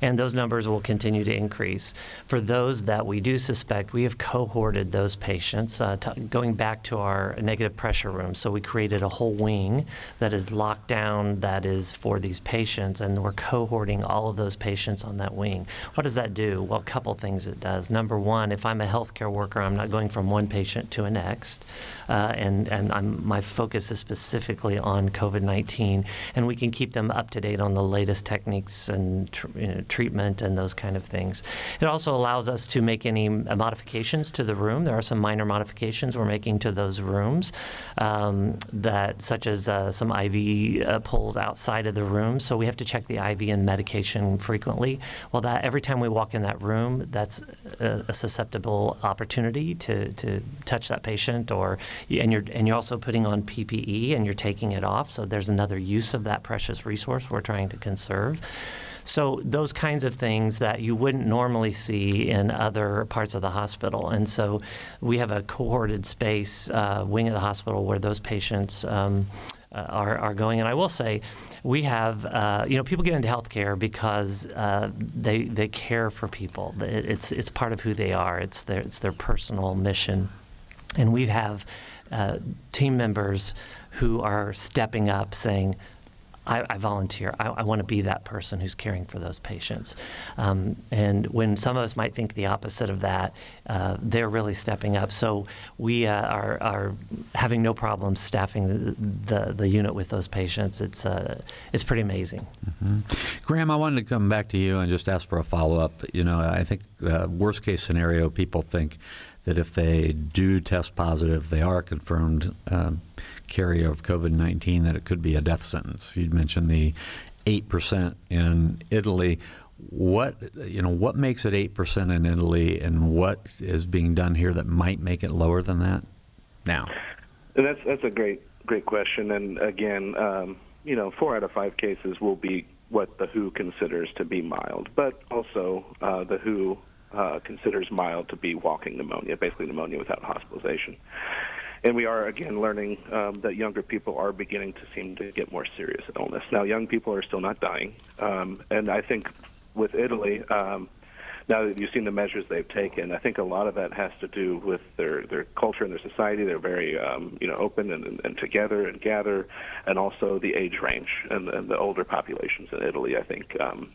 and 0.04 0.20
those 0.20 0.34
numbers 0.34 0.68
will 0.68 0.82
continue 0.82 1.24
to 1.24 1.34
increase. 1.34 1.94
For 2.28 2.42
those 2.42 2.84
that 2.84 3.06
we 3.06 3.22
do 3.22 3.38
suspect, 3.38 3.94
we 3.94 4.04
have 4.04 4.18
cohorted 4.18 4.92
those 4.92 5.16
patients, 5.16 5.80
uh, 5.80 5.96
t- 5.96 6.20
going 6.24 6.56
back 6.56 6.84
to 6.84 6.98
our 6.98 7.38
negative 7.42 7.78
pressure 7.78 8.12
room. 8.12 8.36
So 8.36 8.52
we 8.52 8.60
created 8.60 9.02
a 9.02 9.08
whole 9.08 9.32
wing 9.32 9.86
that 10.20 10.34
is 10.34 10.52
locked 10.52 10.90
down, 10.90 11.40
that 11.40 11.66
is 11.66 11.94
for 11.94 12.20
these 12.20 12.42
patients, 12.42 13.00
and 13.00 13.18
we're 13.24 13.32
cohorting 13.32 14.04
all 14.04 14.28
of 14.28 14.36
those 14.36 14.58
patients 14.58 15.06
on 15.06 15.18
that 15.18 15.34
wing. 15.34 15.68
What 15.94 16.04
does 16.04 16.16
that 16.16 16.34
do? 16.34 16.43
Well, 16.52 16.80
a 16.80 16.84
couple 16.84 17.14
things 17.16 17.48
it 17.48 17.60
does. 17.60 17.90
Number 17.90 18.20
one, 18.20 18.52
if 18.52 18.66
I'm 18.66 18.82
a 18.82 18.86
healthcare 18.86 19.32
worker, 19.32 19.62
I'm 19.62 19.76
not 19.76 19.90
going 19.90 20.10
from 20.10 20.30
one 20.30 20.48
patient 20.48 20.92
to 20.92 21.06
a 21.06 21.10
next, 21.12 21.66
uh, 22.10 22.34
and 22.36 22.68
and 22.68 22.92
I'm, 22.92 23.26
my 23.26 23.42
focus 23.42 23.92
is 23.92 24.00
specifically 24.00 24.78
on 24.80 25.10
COVID-19, 25.10 26.06
and 26.36 26.48
we 26.48 26.56
can 26.56 26.72
keep 26.72 26.94
them 26.94 27.12
up 27.12 27.30
to 27.32 27.42
date 27.42 27.60
on 27.60 27.74
the 27.74 27.84
latest 27.84 28.26
techniques 28.26 28.90
and 28.90 29.32
tr- 29.32 29.48
you 29.58 29.68
know, 29.68 29.82
treatment 29.88 30.42
and 30.42 30.58
those 30.58 30.74
kind 30.74 30.96
of 30.96 31.04
things. 31.04 31.44
It 31.80 31.86
also 31.86 32.16
allows 32.16 32.50
us 32.50 32.68
to 32.68 32.82
make 32.82 33.06
any 33.06 33.30
modifications 33.30 34.32
to 34.32 34.44
the 34.44 34.56
room. 34.56 34.86
There 34.86 34.98
are 34.98 35.02
some 35.02 35.20
minor 35.20 35.46
modifications 35.46 36.18
we're 36.18 36.26
making 36.26 36.60
to 36.60 36.72
those 36.72 37.02
rooms, 37.02 37.54
um, 37.98 38.58
that 38.72 39.22
such 39.22 39.48
as 39.48 39.70
uh, 39.70 39.92
some 39.92 40.12
IV 40.12 40.88
uh, 40.88 41.00
outside 41.40 41.88
of 41.88 41.96
the 41.96 42.04
room. 42.04 42.40
So 42.40 42.58
we 42.58 42.66
have 42.66 42.78
to 42.78 42.86
check 42.86 43.06
the 43.08 43.18
IV 43.18 43.50
and 43.50 43.66
medication 43.66 44.38
frequently. 44.38 45.00
Well, 45.32 45.42
that 45.42 45.64
every 45.64 45.82
time 45.82 46.00
we 46.00 46.10
walk 46.10 46.33
in 46.34 46.42
that 46.44 46.62
room, 46.62 47.08
that's 47.12 47.42
a, 47.80 48.06
a 48.08 48.14
susceptible 48.14 48.98
opportunity 49.04 49.76
to, 49.76 50.12
to 50.14 50.42
touch 50.66 50.88
that 50.90 51.04
patient, 51.04 51.52
or 51.52 51.78
and 52.10 52.32
you're 52.32 52.44
and 52.52 52.68
you're 52.68 52.76
also 52.76 52.98
putting 52.98 53.26
on 53.26 53.44
PPE 53.44 54.16
and 54.16 54.26
you're 54.26 54.34
taking 54.34 54.72
it 54.72 54.84
off. 54.84 55.12
So 55.12 55.26
there's 55.26 55.50
another 55.50 55.78
use 55.78 56.14
of 56.14 56.24
that 56.24 56.44
precious 56.44 56.86
resource 56.86 57.30
we're 57.30 57.42
trying 57.42 57.70
to 57.70 57.78
conserve. 57.78 58.42
So 59.06 59.42
those 59.44 59.74
kinds 59.74 60.04
of 60.04 60.14
things 60.14 60.60
that 60.60 60.80
you 60.80 60.96
wouldn't 60.96 61.26
normally 61.26 61.74
see 61.74 62.30
in 62.30 62.50
other 62.52 63.06
parts 63.06 63.36
of 63.36 63.42
the 63.42 63.50
hospital. 63.50 64.10
And 64.10 64.28
so 64.28 64.62
we 65.02 65.18
have 65.18 65.32
a 65.32 65.44
cohorted 65.44 66.06
space 66.06 66.70
uh, 66.70 67.04
wing 67.06 67.28
of 67.28 67.34
the 67.34 67.40
hospital 67.40 67.84
where 67.84 68.00
those 68.00 68.20
patients 68.20 68.86
um, 68.86 69.26
uh, 69.74 69.86
are, 69.90 70.18
are 70.18 70.34
going. 70.34 70.60
And 70.60 70.70
I 70.70 70.74
will 70.74 70.90
say, 70.90 71.22
we 71.64 71.84
have, 71.84 72.26
uh, 72.26 72.66
you 72.68 72.76
know, 72.76 72.84
people 72.84 73.04
get 73.06 73.14
into 73.14 73.28
healthcare 73.28 73.80
because 73.80 74.46
uh, 74.48 74.92
they 74.98 75.44
they 75.44 75.70
care 75.70 76.10
for 76.10 76.28
people. 76.28 76.76
It's 76.82 77.32
it's 77.32 77.50
part 77.50 77.72
of 77.72 77.80
who 77.80 77.94
they 77.94 78.12
are. 78.12 78.40
It's 78.40 78.64
their 78.64 78.82
it's 78.82 79.00
their 79.00 79.14
personal 79.14 79.74
mission, 79.74 80.30
and 80.98 81.14
we 81.14 81.28
have 81.28 81.66
uh, 82.12 82.40
team 82.74 82.98
members 82.98 83.54
who 83.92 84.22
are 84.22 84.54
stepping 84.54 85.10
up, 85.10 85.34
saying, 85.34 85.76
I, 86.46 86.66
I 86.70 86.78
volunteer. 86.78 87.34
I, 87.40 87.50
I 87.50 87.64
want 87.64 87.80
to 87.80 87.86
be 87.86 88.02
that 88.02 88.26
person 88.26 88.60
who's 88.60 88.76
caring 88.76 89.06
for 89.06 89.20
those 89.20 89.40
patients. 89.40 89.96
Um, 90.38 90.76
and 90.92 91.28
when 91.28 91.58
some 91.58 91.78
of 91.78 91.84
us 91.84 91.96
might 91.96 92.14
think 92.14 92.34
the 92.34 92.48
opposite 92.48 92.90
of 92.90 93.00
that, 93.02 93.34
uh, 93.68 93.98
they're 94.02 94.30
really 94.30 94.54
stepping 94.54 94.98
up. 94.98 95.12
So 95.12 95.46
we 95.78 96.06
uh, 96.06 96.22
are, 96.28 96.62
are, 96.62 96.96
having 97.36 97.62
no 97.62 97.74
problems 97.74 98.20
staffing 98.20 98.68
the, 98.68 99.36
the, 99.46 99.54
the, 99.54 99.68
unit 99.68 99.96
with 99.96 100.10
those 100.10 100.28
patients. 100.28 100.82
It's, 100.82 101.06
uh, 101.06 101.42
it's 101.72 101.84
pretty 101.84 102.02
amazing. 102.02 102.46
Mm-hmm. 102.84 103.46
Graham, 103.46 103.72
I 103.72 103.76
wanted 103.76 104.02
to 104.02 104.04
come 104.04 104.30
back 104.30 104.50
to 104.50 104.58
you 104.58 104.80
and 104.80 104.90
just 104.90 105.10
ask 105.10 105.28
for 105.28 105.40
a 105.40 105.44
follow 105.44 105.80
up. 105.80 106.04
You 106.14 106.24
know, 106.24 106.40
I 106.40 106.64
think 106.64 106.82
uh, 107.06 107.28
worst 107.30 107.64
case 107.64 107.82
scenario, 107.82 108.30
people 108.30 108.62
think 108.62 108.98
that 109.44 109.58
if 109.58 109.74
they 109.74 110.14
do 110.14 110.60
test 110.60 110.96
positive, 110.96 111.50
they 111.50 111.62
are 111.62 111.82
confirmed 111.82 112.56
um, 112.70 113.02
carrier 113.48 113.90
of 113.90 114.04
COVID 114.04 114.32
19, 114.32 114.84
that 114.84 114.96
it 114.96 115.06
could 115.06 115.22
be 115.22 115.36
a 115.36 115.42
death 115.42 115.64
sentence. 115.64 116.16
You'd 116.16 116.34
mentioned 116.34 116.70
the 116.70 116.94
8% 117.46 118.16
in 118.30 118.82
Italy. 118.90 119.40
What 119.90 120.36
you 120.56 120.82
know? 120.82 120.90
What 120.90 121.18
makes 121.18 121.44
it 121.44 121.54
eight 121.54 121.74
percent 121.74 122.10
in 122.10 122.26
Italy, 122.26 122.80
and 122.80 123.14
what 123.14 123.58
is 123.60 123.86
being 123.86 124.16
done 124.16 124.36
here 124.36 124.54
that 124.54 124.66
might 124.66 125.02
make 125.02 125.24
it 125.24 125.32
lower 125.32 125.62
than 125.62 125.80
that? 125.80 126.06
Now, 126.66 126.88
that's 127.54 127.80
that's 127.86 128.04
a 128.04 128.10
great 128.10 128.42
great 128.66 128.86
question. 128.86 129.32
And 129.32 129.58
again, 129.60 130.16
um, 130.16 130.58
you 130.86 130.96
know, 130.96 131.12
four 131.12 131.36
out 131.36 131.44
of 131.44 131.52
five 131.52 131.76
cases 131.76 132.22
will 132.22 132.38
be 132.38 132.66
what 132.90 133.18
the 133.18 133.28
WHO 133.28 133.52
considers 133.52 134.10
to 134.16 134.24
be 134.24 134.42
mild, 134.42 134.88
but 134.96 135.22
also 135.32 135.84
uh, 136.02 136.24
the 136.24 136.38
WHO 136.38 136.78
uh, 137.14 137.40
considers 137.44 137.90
mild 137.92 138.30
to 138.30 138.36
be 138.36 138.56
walking 138.56 138.98
pneumonia, 138.98 139.38
basically 139.38 139.66
pneumonia 139.66 140.00
without 140.00 140.24
hospitalization. 140.24 140.98
And 141.84 141.96
we 141.96 142.06
are 142.06 142.28
again 142.28 142.62
learning 142.62 142.98
um, 143.12 143.42
that 143.42 143.56
younger 143.56 143.82
people 143.82 144.18
are 144.18 144.32
beginning 144.32 144.74
to 144.74 144.82
seem 144.96 145.18
to 145.18 145.32
get 145.32 145.52
more 145.52 145.66
serious 145.76 146.04
illness. 146.18 146.44
Now, 146.52 146.64
young 146.64 146.88
people 146.88 147.14
are 147.14 147.22
still 147.22 147.42
not 147.42 147.60
dying, 147.60 147.96
um, 148.20 148.64
and 148.72 148.90
I 148.90 149.02
think 149.02 149.28
with 149.76 149.94
Italy, 149.94 150.44
um, 150.46 150.88
now 151.50 151.68
that 151.68 151.78
you've 151.78 151.92
seen 151.92 152.06
the 152.06 152.12
measures 152.12 152.46
they've 152.50 152.68
taken, 152.68 153.12
I 153.12 153.18
think 153.18 153.38
a 153.38 153.44
lot 153.44 153.68
of 153.68 153.76
that 153.76 153.92
has 153.94 154.12
to 154.22 154.28
do 154.28 154.58
with 154.58 154.82
their 154.96 155.26
their 155.28 155.44
culture 155.60 155.84
and 155.84 155.92
their 155.92 156.00
society. 156.00 156.46
They're 156.46 156.58
very 156.60 156.98
um, 156.98 157.38
you 157.42 157.48
know 157.48 157.56
open 157.56 157.92
and, 157.92 158.22
and, 158.24 158.38
together 158.38 158.88
and 158.88 159.02
gather, 159.02 159.48
and 159.86 160.00
also 160.00 160.40
the 160.40 160.54
age 160.54 160.80
range 160.82 161.10
and, 161.30 161.50
and 161.50 161.70
the 161.70 161.78
older 161.78 162.06
populations 162.06 162.70
in 162.72 162.82
Italy. 162.82 163.18
I 163.18 163.24
think 163.24 163.60
um, 163.60 163.92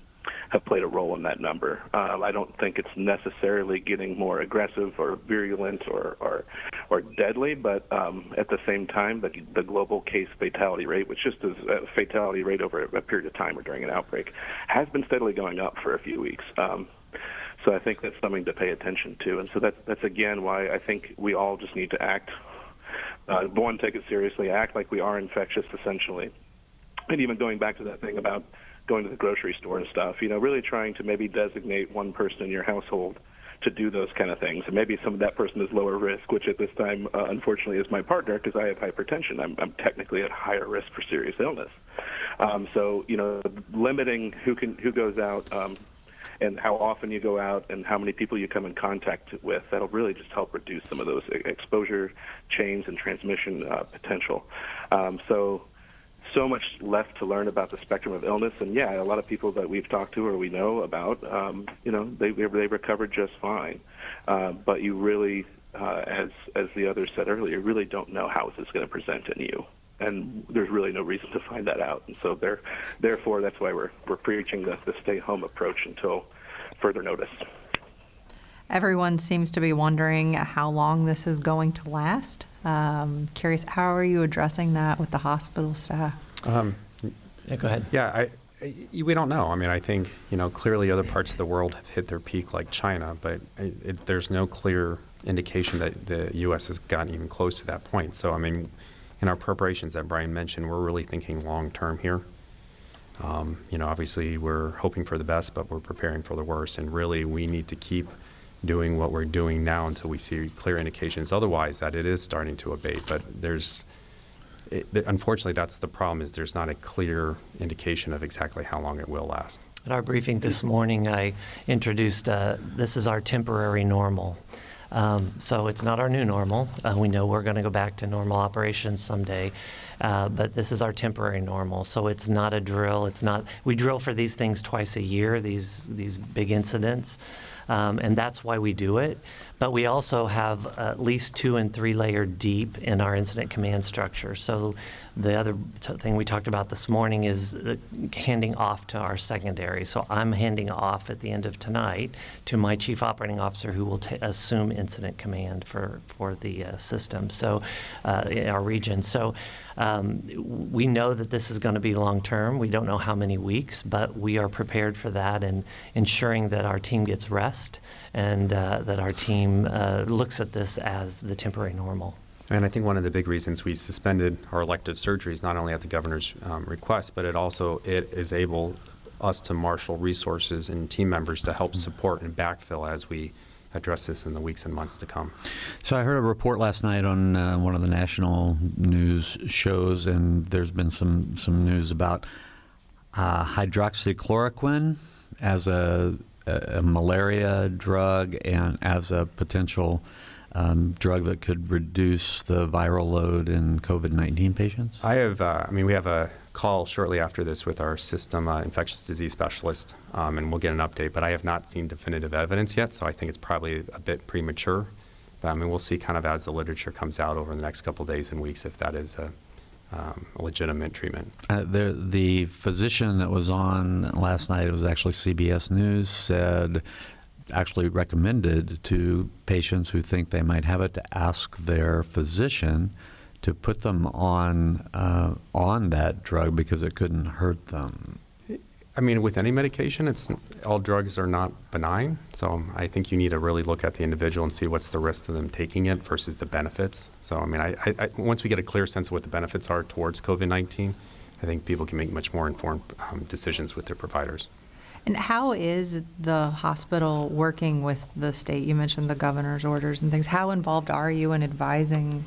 have 0.50 0.64
played 0.64 0.82
a 0.82 0.86
role 0.86 1.14
in 1.14 1.22
that 1.22 1.40
number. 1.40 1.82
Uh, 1.92 2.18
I 2.22 2.32
don't 2.32 2.56
think 2.58 2.78
it's 2.78 2.88
necessarily 2.96 3.80
getting 3.80 4.18
more 4.18 4.40
aggressive 4.40 4.94
or 4.98 5.16
virulent 5.16 5.82
or 5.88 6.16
or, 6.20 6.44
or 6.90 7.00
deadly, 7.00 7.54
but 7.54 7.90
um, 7.92 8.32
at 8.36 8.48
the 8.48 8.58
same 8.66 8.86
time, 8.86 9.20
the, 9.20 9.30
the 9.54 9.62
global 9.62 10.00
case 10.00 10.28
fatality 10.38 10.86
rate, 10.86 11.08
which 11.08 11.18
just 11.22 11.38
is 11.42 11.56
a 11.68 11.86
fatality 11.94 12.42
rate 12.42 12.60
over 12.60 12.82
a 12.82 13.02
period 13.02 13.26
of 13.26 13.34
time 13.34 13.58
or 13.58 13.62
during 13.62 13.84
an 13.84 13.90
outbreak, 13.90 14.32
has 14.68 14.88
been 14.88 15.04
steadily 15.06 15.32
going 15.32 15.58
up 15.58 15.76
for 15.82 15.94
a 15.94 15.98
few 15.98 16.20
weeks. 16.20 16.44
Um, 16.56 16.88
so 17.64 17.74
I 17.74 17.78
think 17.78 18.00
that's 18.00 18.14
something 18.20 18.44
to 18.44 18.52
pay 18.52 18.70
attention 18.70 19.16
to, 19.24 19.38
and 19.40 19.50
so 19.52 19.60
that's 19.60 19.76
that's 19.86 20.04
again 20.04 20.42
why 20.42 20.68
I 20.68 20.78
think 20.78 21.14
we 21.16 21.34
all 21.34 21.56
just 21.56 21.74
need 21.74 21.90
to 21.90 22.02
act. 22.02 22.30
Uh, 23.28 23.42
one, 23.42 23.76
take 23.76 23.94
it 23.94 24.02
seriously, 24.08 24.48
act 24.48 24.74
like 24.74 24.90
we 24.90 25.00
are 25.00 25.18
infectious, 25.18 25.66
essentially, 25.78 26.30
and 27.08 27.20
even 27.20 27.36
going 27.36 27.58
back 27.58 27.76
to 27.78 27.84
that 27.84 28.00
thing 28.00 28.16
about 28.16 28.44
going 28.88 29.04
to 29.04 29.10
the 29.10 29.16
grocery 29.16 29.54
store 29.60 29.78
and 29.78 29.86
stuff, 29.90 30.16
you 30.20 30.28
know, 30.28 30.38
really 30.38 30.62
trying 30.62 30.94
to 30.94 31.04
maybe 31.04 31.28
designate 31.28 31.92
one 31.92 32.12
person 32.12 32.42
in 32.42 32.50
your 32.50 32.64
household 32.64 33.18
to 33.62 33.70
do 33.70 33.90
those 33.90 34.08
kind 34.16 34.30
of 34.30 34.38
things. 34.38 34.64
And 34.66 34.74
maybe 34.74 34.98
some 35.04 35.14
of 35.14 35.20
that 35.20 35.36
person 35.36 35.60
is 35.60 35.68
lower 35.72 35.98
risk, 35.98 36.30
which 36.30 36.44
at 36.48 36.58
this 36.58 36.70
time, 36.78 37.08
uh, 37.12 37.24
unfortunately, 37.24 37.78
is 37.78 37.86
my 37.90 38.02
partner 38.02 38.38
because 38.38 38.60
I 38.60 38.66
have 38.68 38.76
hypertension. 38.76 39.40
I'm, 39.42 39.56
I'm 39.58 39.72
technically 39.72 40.22
at 40.22 40.30
higher 40.30 40.66
risk 40.68 40.86
for 40.94 41.02
serious 41.10 41.34
illness. 41.40 41.70
Um, 42.38 42.68
so, 42.72 43.04
you 43.08 43.16
know, 43.16 43.42
limiting 43.72 44.32
who 44.44 44.54
can 44.54 44.76
who 44.82 44.92
goes 44.92 45.18
out. 45.18 45.46
Um, 45.52 45.78
and 46.40 46.58
how 46.60 46.76
often 46.76 47.10
you 47.10 47.20
go 47.20 47.40
out 47.40 47.66
and 47.68 47.84
how 47.84 47.98
many 47.98 48.12
people 48.12 48.38
you 48.38 48.46
come 48.46 48.64
in 48.64 48.74
contact 48.74 49.34
with. 49.42 49.62
That'll 49.72 49.88
really 49.88 50.14
just 50.14 50.30
help 50.32 50.54
reduce 50.54 50.82
some 50.88 51.00
of 51.00 51.06
those 51.06 51.22
exposure 51.30 52.12
chains 52.56 52.84
and 52.86 52.96
transmission 52.96 53.64
uh, 53.68 53.82
potential. 53.82 54.44
Um, 54.92 55.18
so 55.28 55.62
so 56.34 56.48
much 56.48 56.62
left 56.80 57.18
to 57.18 57.26
learn 57.26 57.48
about 57.48 57.70
the 57.70 57.78
spectrum 57.78 58.14
of 58.14 58.24
illness. 58.24 58.52
And 58.60 58.74
yeah, 58.74 59.00
a 59.00 59.02
lot 59.02 59.18
of 59.18 59.26
people 59.26 59.52
that 59.52 59.68
we've 59.68 59.88
talked 59.88 60.14
to 60.14 60.26
or 60.26 60.36
we 60.36 60.48
know 60.48 60.82
about, 60.82 61.22
um, 61.30 61.66
you 61.84 61.92
know, 61.92 62.04
they 62.18 62.30
they 62.30 62.66
recovered 62.66 63.12
just 63.12 63.32
fine. 63.40 63.80
Uh, 64.26 64.52
but 64.52 64.82
you 64.82 64.94
really, 64.94 65.46
uh, 65.74 66.02
as 66.06 66.30
as 66.54 66.68
the 66.74 66.86
others 66.86 67.10
said 67.16 67.28
earlier, 67.28 67.60
really 67.60 67.84
don't 67.84 68.12
know 68.12 68.28
how 68.28 68.50
this 68.50 68.66
is 68.66 68.72
going 68.72 68.86
to 68.86 68.90
present 68.90 69.28
in 69.28 69.42
you. 69.42 69.66
And 70.00 70.46
there's 70.48 70.70
really 70.70 70.92
no 70.92 71.02
reason 71.02 71.30
to 71.32 71.40
find 71.40 71.66
that 71.66 71.80
out. 71.80 72.04
And 72.06 72.16
so 72.22 72.36
there, 72.36 72.60
therefore, 73.00 73.40
that's 73.40 73.58
why 73.58 73.72
we're 73.72 73.90
we're 74.06 74.16
preaching 74.16 74.62
the, 74.62 74.78
the 74.84 74.94
stay 75.02 75.18
home 75.18 75.42
approach 75.42 75.86
until 75.86 76.26
further 76.80 77.02
notice. 77.02 77.30
Everyone 78.70 79.18
seems 79.18 79.50
to 79.52 79.60
be 79.60 79.72
wondering 79.72 80.34
how 80.34 80.70
long 80.70 81.06
this 81.06 81.26
is 81.26 81.40
going 81.40 81.72
to 81.72 81.88
last. 81.88 82.46
Um, 82.64 83.28
curious, 83.32 83.64
how 83.64 83.94
are 83.94 84.04
you 84.04 84.22
addressing 84.22 84.74
that 84.74 84.98
with 84.98 85.10
the 85.10 85.18
hospital 85.18 85.72
staff? 85.72 86.14
Um, 86.46 86.74
yeah, 87.46 87.56
go 87.56 87.66
ahead. 87.66 87.86
Yeah, 87.92 88.08
I, 88.14 88.30
I, 88.62 88.74
we 88.92 89.14
don't 89.14 89.30
know. 89.30 89.46
I 89.46 89.54
mean, 89.54 89.70
I 89.70 89.80
think 89.80 90.12
you 90.30 90.36
know 90.36 90.50
clearly 90.50 90.90
other 90.90 91.04
parts 91.04 91.30
of 91.30 91.38
the 91.38 91.46
world 91.46 91.74
have 91.74 91.88
hit 91.88 92.08
their 92.08 92.20
peak, 92.20 92.52
like 92.52 92.70
China, 92.70 93.16
but 93.18 93.40
it, 93.56 93.74
it, 93.82 94.06
there's 94.06 94.30
no 94.30 94.46
clear 94.46 94.98
indication 95.24 95.78
that 95.78 96.06
the 96.06 96.30
U.S. 96.34 96.68
has 96.68 96.78
gotten 96.78 97.14
even 97.14 97.28
close 97.28 97.60
to 97.60 97.66
that 97.66 97.84
point. 97.84 98.14
So, 98.14 98.32
I 98.32 98.38
mean, 98.38 98.70
in 99.22 99.28
our 99.28 99.36
preparations 99.36 99.94
that 99.94 100.06
Brian 100.06 100.34
mentioned, 100.34 100.68
we're 100.68 100.80
really 100.80 101.04
thinking 101.04 101.42
long 101.42 101.70
term 101.70 101.98
here. 101.98 102.20
Um, 103.22 103.64
you 103.70 103.78
know, 103.78 103.88
obviously 103.88 104.36
we're 104.38 104.72
hoping 104.72 105.04
for 105.04 105.16
the 105.16 105.24
best, 105.24 105.54
but 105.54 105.70
we're 105.70 105.80
preparing 105.80 106.22
for 106.22 106.36
the 106.36 106.44
worst, 106.44 106.76
and 106.76 106.92
really 106.92 107.24
we 107.24 107.46
need 107.46 107.66
to 107.68 107.76
keep 107.76 108.08
doing 108.64 108.98
what 108.98 109.12
we're 109.12 109.24
doing 109.24 109.64
now 109.64 109.86
until 109.86 110.10
we 110.10 110.18
see 110.18 110.48
clear 110.56 110.78
indications 110.78 111.32
otherwise 111.32 111.78
that 111.78 111.94
it 111.94 112.06
is 112.06 112.22
starting 112.22 112.56
to 112.58 112.72
abate. 112.72 113.02
But 113.06 113.22
there's, 113.40 113.88
it, 114.70 114.86
unfortunately, 115.06 115.52
that's 115.52 115.76
the 115.76 115.88
problem 115.88 116.22
is 116.22 116.32
there's 116.32 116.54
not 116.54 116.68
a 116.68 116.74
clear 116.74 117.36
indication 117.60 118.12
of 118.12 118.22
exactly 118.22 118.64
how 118.64 118.80
long 118.80 118.98
it 118.98 119.08
will 119.08 119.26
last. 119.26 119.60
At 119.86 119.92
our 119.92 120.02
briefing 120.02 120.40
this 120.40 120.62
morning, 120.62 121.08
I 121.08 121.32
introduced 121.66 122.28
uh, 122.28 122.56
this 122.60 122.96
is 122.96 123.06
our 123.06 123.20
temporary 123.20 123.84
normal. 123.84 124.36
Um, 124.90 125.32
so 125.38 125.68
it's 125.68 125.82
not 125.82 126.00
our 126.00 126.08
new 126.08 126.24
normal. 126.24 126.68
Uh, 126.82 126.94
we 126.96 127.08
know 127.08 127.26
we're 127.26 127.42
going 127.42 127.56
to 127.56 127.62
go 127.62 127.70
back 127.70 127.96
to 127.96 128.06
normal 128.06 128.38
operations 128.38 129.02
someday, 129.02 129.52
uh, 130.00 130.30
but 130.30 130.54
this 130.54 130.72
is 130.72 130.80
our 130.80 130.92
temporary 130.92 131.40
normal. 131.40 131.84
So 131.84 132.06
it's 132.06 132.28
not 132.28 132.54
a 132.54 132.60
drill. 132.60 133.06
It's 133.06 133.22
not. 133.22 133.44
We 133.64 133.76
drill 133.76 133.98
for 133.98 134.14
these 134.14 134.34
things 134.34 134.62
twice 134.62 134.96
a 134.96 135.02
year. 135.02 135.40
These 135.40 135.84
these 135.94 136.16
big 136.16 136.50
incidents, 136.50 137.18
um, 137.68 137.98
and 137.98 138.16
that's 138.16 138.42
why 138.42 138.58
we 138.58 138.72
do 138.72 138.98
it. 138.98 139.18
But 139.58 139.72
we 139.72 139.86
also 139.86 140.26
have 140.26 140.78
at 140.78 141.00
least 141.00 141.34
two 141.34 141.56
and 141.56 141.72
three 141.72 141.92
layer 141.92 142.24
deep 142.24 142.78
in 142.78 143.00
our 143.00 143.16
incident 143.16 143.50
command 143.50 143.84
structure. 143.84 144.34
So 144.36 144.76
the 145.16 145.34
other 145.34 145.56
t- 145.80 145.94
thing 145.94 146.14
we 146.14 146.24
talked 146.24 146.46
about 146.46 146.68
this 146.68 146.88
morning 146.88 147.24
is 147.24 147.66
uh, 147.66 147.76
handing 148.14 148.54
off 148.54 148.86
to 148.88 148.98
our 148.98 149.16
secondary. 149.16 149.84
So 149.84 150.06
I'm 150.08 150.30
handing 150.30 150.70
off 150.70 151.10
at 151.10 151.18
the 151.18 151.32
end 151.32 151.44
of 151.44 151.58
tonight 151.58 152.14
to 152.44 152.56
my 152.56 152.76
chief 152.76 153.02
operating 153.02 153.40
officer 153.40 153.72
who 153.72 153.84
will 153.84 153.98
t- 153.98 154.16
assume 154.22 154.70
incident 154.70 155.18
command 155.18 155.66
for, 155.66 156.00
for 156.06 156.36
the 156.36 156.64
uh, 156.64 156.76
system, 156.76 157.30
so 157.30 157.62
uh, 158.04 158.28
in 158.30 158.48
our 158.48 158.62
region. 158.62 159.02
So 159.02 159.34
um, 159.76 160.22
we 160.70 160.86
know 160.86 161.14
that 161.14 161.30
this 161.30 161.50
is 161.50 161.58
going 161.58 161.74
to 161.74 161.80
be 161.80 161.94
long 161.94 162.22
term. 162.22 162.60
We 162.60 162.68
don't 162.68 162.86
know 162.86 162.98
how 162.98 163.16
many 163.16 163.38
weeks, 163.38 163.82
but 163.82 164.16
we 164.16 164.38
are 164.38 164.48
prepared 164.48 164.96
for 164.96 165.10
that 165.10 165.42
and 165.42 165.64
ensuring 165.96 166.50
that 166.50 166.64
our 166.64 166.78
team 166.78 167.02
gets 167.02 167.28
rest 167.28 167.80
and 168.14 168.52
uh, 168.52 168.80
that 168.84 168.98
our 168.98 169.12
team 169.12 169.66
uh, 169.66 170.04
looks 170.06 170.40
at 170.40 170.52
this 170.52 170.78
as 170.78 171.20
the 171.20 171.34
temporary 171.34 171.72
normal. 171.72 172.14
And 172.50 172.64
I 172.64 172.68
think 172.68 172.86
one 172.86 172.96
of 172.96 173.02
the 173.02 173.10
big 173.10 173.28
reasons 173.28 173.64
we 173.64 173.74
suspended 173.74 174.38
our 174.52 174.62
elective 174.62 174.96
surgeries, 174.96 175.42
not 175.42 175.56
only 175.56 175.74
at 175.74 175.82
the 175.82 175.86
governor's 175.86 176.34
um, 176.44 176.64
request, 176.64 177.14
but 177.14 177.24
it 177.24 177.36
also 177.36 177.82
it 177.84 178.10
is 178.12 178.32
able 178.32 178.74
us 179.20 179.40
to 179.42 179.54
marshal 179.54 179.96
resources 179.98 180.70
and 180.70 180.90
team 180.90 181.08
members 181.08 181.42
to 181.42 181.52
help 181.52 181.74
support 181.74 182.22
and 182.22 182.34
backfill 182.34 182.88
as 182.88 183.10
we 183.10 183.32
address 183.74 184.06
this 184.06 184.24
in 184.24 184.32
the 184.32 184.40
weeks 184.40 184.64
and 184.64 184.74
months 184.74 184.96
to 184.96 185.06
come. 185.06 185.30
So 185.82 185.96
I 185.96 186.02
heard 186.02 186.16
a 186.16 186.22
report 186.22 186.58
last 186.58 186.82
night 186.82 187.04
on 187.04 187.36
uh, 187.36 187.58
one 187.58 187.74
of 187.74 187.82
the 187.82 187.88
national 187.88 188.56
news 188.76 189.36
shows, 189.48 190.06
and 190.06 190.46
there's 190.46 190.70
been 190.70 190.90
some 190.90 191.36
some 191.36 191.64
news 191.64 191.90
about 191.90 192.24
uh, 193.14 193.44
hydroxychloroquine 193.44 194.96
as 195.40 195.66
a, 195.66 196.16
a, 196.48 196.82
malaria 196.82 197.68
drug 197.68 198.36
and 198.44 198.78
as 198.82 199.10
a 199.10 199.26
potential 199.26 200.02
um, 200.52 200.92
drug 200.98 201.24
that 201.24 201.40
could 201.40 201.70
reduce 201.70 202.42
the 202.42 202.66
viral 202.66 203.10
load 203.10 203.48
in 203.48 203.80
COVID 203.80 204.12
19 204.12 204.54
patients? 204.54 205.04
I 205.04 205.14
have, 205.14 205.40
uh, 205.40 205.66
I 205.68 205.70
mean, 205.70 205.86
we 205.86 205.92
have 205.92 206.06
a 206.06 206.30
call 206.52 206.86
shortly 206.86 207.20
after 207.20 207.44
this 207.44 207.64
with 207.64 207.80
our 207.80 207.96
system 207.96 208.48
uh, 208.48 208.62
infectious 208.62 209.04
disease 209.04 209.32
specialist, 209.32 209.96
um, 210.12 210.38
and 210.38 210.50
we'll 210.50 210.58
get 210.58 210.72
an 210.72 210.78
update. 210.78 211.12
But 211.12 211.22
I 211.22 211.30
have 211.30 211.44
not 211.44 211.66
seen 211.66 211.86
definitive 211.86 212.34
evidence 212.34 212.76
yet, 212.76 212.92
so 212.92 213.06
I 213.06 213.12
think 213.12 213.28
it's 213.28 213.38
probably 213.38 213.84
a 213.92 214.00
bit 214.00 214.26
premature. 214.26 214.88
But 215.40 215.48
I 215.48 215.54
mean, 215.54 215.68
we'll 215.68 215.78
see 215.78 215.98
kind 215.98 216.16
of 216.16 216.26
as 216.26 216.46
the 216.46 216.50
literature 216.50 216.90
comes 216.90 217.20
out 217.20 217.36
over 217.36 217.54
the 217.54 217.62
next 217.62 217.82
couple 217.82 218.04
days 218.04 218.32
and 218.32 218.40
weeks 218.40 218.64
if 218.64 218.76
that 218.78 218.94
is 218.94 219.16
a, 219.16 219.32
um, 219.92 220.26
legitimate 220.36 220.92
treatment. 220.92 221.32
Uh, 221.48 221.64
the, 221.64 221.96
the 221.96 222.44
physician 222.46 223.18
that 223.18 223.30
was 223.30 223.48
on 223.48 224.10
last 224.12 224.50
night, 224.50 224.66
it 224.66 224.72
was 224.72 224.84
actually 224.84 225.12
CBS 225.12 225.70
News, 225.70 226.08
said 226.08 226.82
actually 227.52 227.88
recommended 227.88 228.82
to 228.84 229.30
patients 229.46 229.90
who 229.90 230.02
think 230.02 230.30
they 230.30 230.42
might 230.42 230.64
have 230.64 230.80
it 230.80 230.94
to 230.94 231.02
ask 231.16 231.56
their 231.56 232.02
physician 232.02 232.90
to 233.42 233.54
put 233.54 233.82
them 233.82 234.06
on 234.08 234.86
uh, 234.92 235.34
on 235.54 235.90
that 235.90 236.22
drug 236.22 236.56
because 236.56 236.82
it 236.82 236.94
couldn't 236.94 237.24
hurt 237.24 237.68
them. 237.68 238.18
I 238.98 239.00
mean, 239.00 239.22
with 239.22 239.38
any 239.38 239.52
medication, 239.52 240.08
it's 240.08 240.28
all 240.66 240.80
drugs 240.80 241.18
are 241.18 241.26
not 241.28 241.52
benign. 241.70 242.18
So 242.32 242.64
I 242.74 242.88
think 242.88 243.12
you 243.12 243.16
need 243.16 243.30
to 243.30 243.38
really 243.38 243.62
look 243.62 243.84
at 243.84 243.94
the 243.94 244.02
individual 244.02 244.42
and 244.42 244.52
see 244.52 244.66
what's 244.66 244.88
the 244.88 244.98
risk 244.98 245.28
of 245.28 245.36
them 245.36 245.48
taking 245.48 245.86
it 245.86 246.02
versus 246.02 246.38
the 246.38 246.46
benefits. 246.46 247.12
So 247.20 247.38
I 247.38 247.46
mean, 247.46 247.60
I, 247.60 247.76
I, 247.86 248.08
once 248.16 248.42
we 248.42 248.50
get 248.50 248.58
a 248.58 248.62
clear 248.72 248.86
sense 248.88 249.06
of 249.06 249.12
what 249.12 249.22
the 249.22 249.28
benefits 249.28 249.70
are 249.70 249.84
towards 249.84 250.20
COVID 250.20 250.48
nineteen, 250.48 250.96
I 251.40 251.46
think 251.46 251.64
people 251.64 251.86
can 251.86 251.96
make 251.96 252.10
much 252.10 252.34
more 252.34 252.48
informed 252.48 252.82
um, 252.98 253.20
decisions 253.28 253.76
with 253.76 253.86
their 253.86 253.94
providers. 253.94 254.50
And 255.06 255.16
how 255.16 255.52
is 255.52 256.04
the 256.18 256.50
hospital 256.50 257.28
working 257.28 257.84
with 257.84 258.08
the 258.16 258.32
state? 258.32 258.64
You 258.66 258.74
mentioned 258.74 259.08
the 259.08 259.14
governor's 259.14 259.64
orders 259.64 260.02
and 260.02 260.10
things. 260.10 260.26
How 260.26 260.50
involved 260.50 260.90
are 260.90 261.10
you 261.10 261.30
in 261.34 261.44
advising 261.44 262.24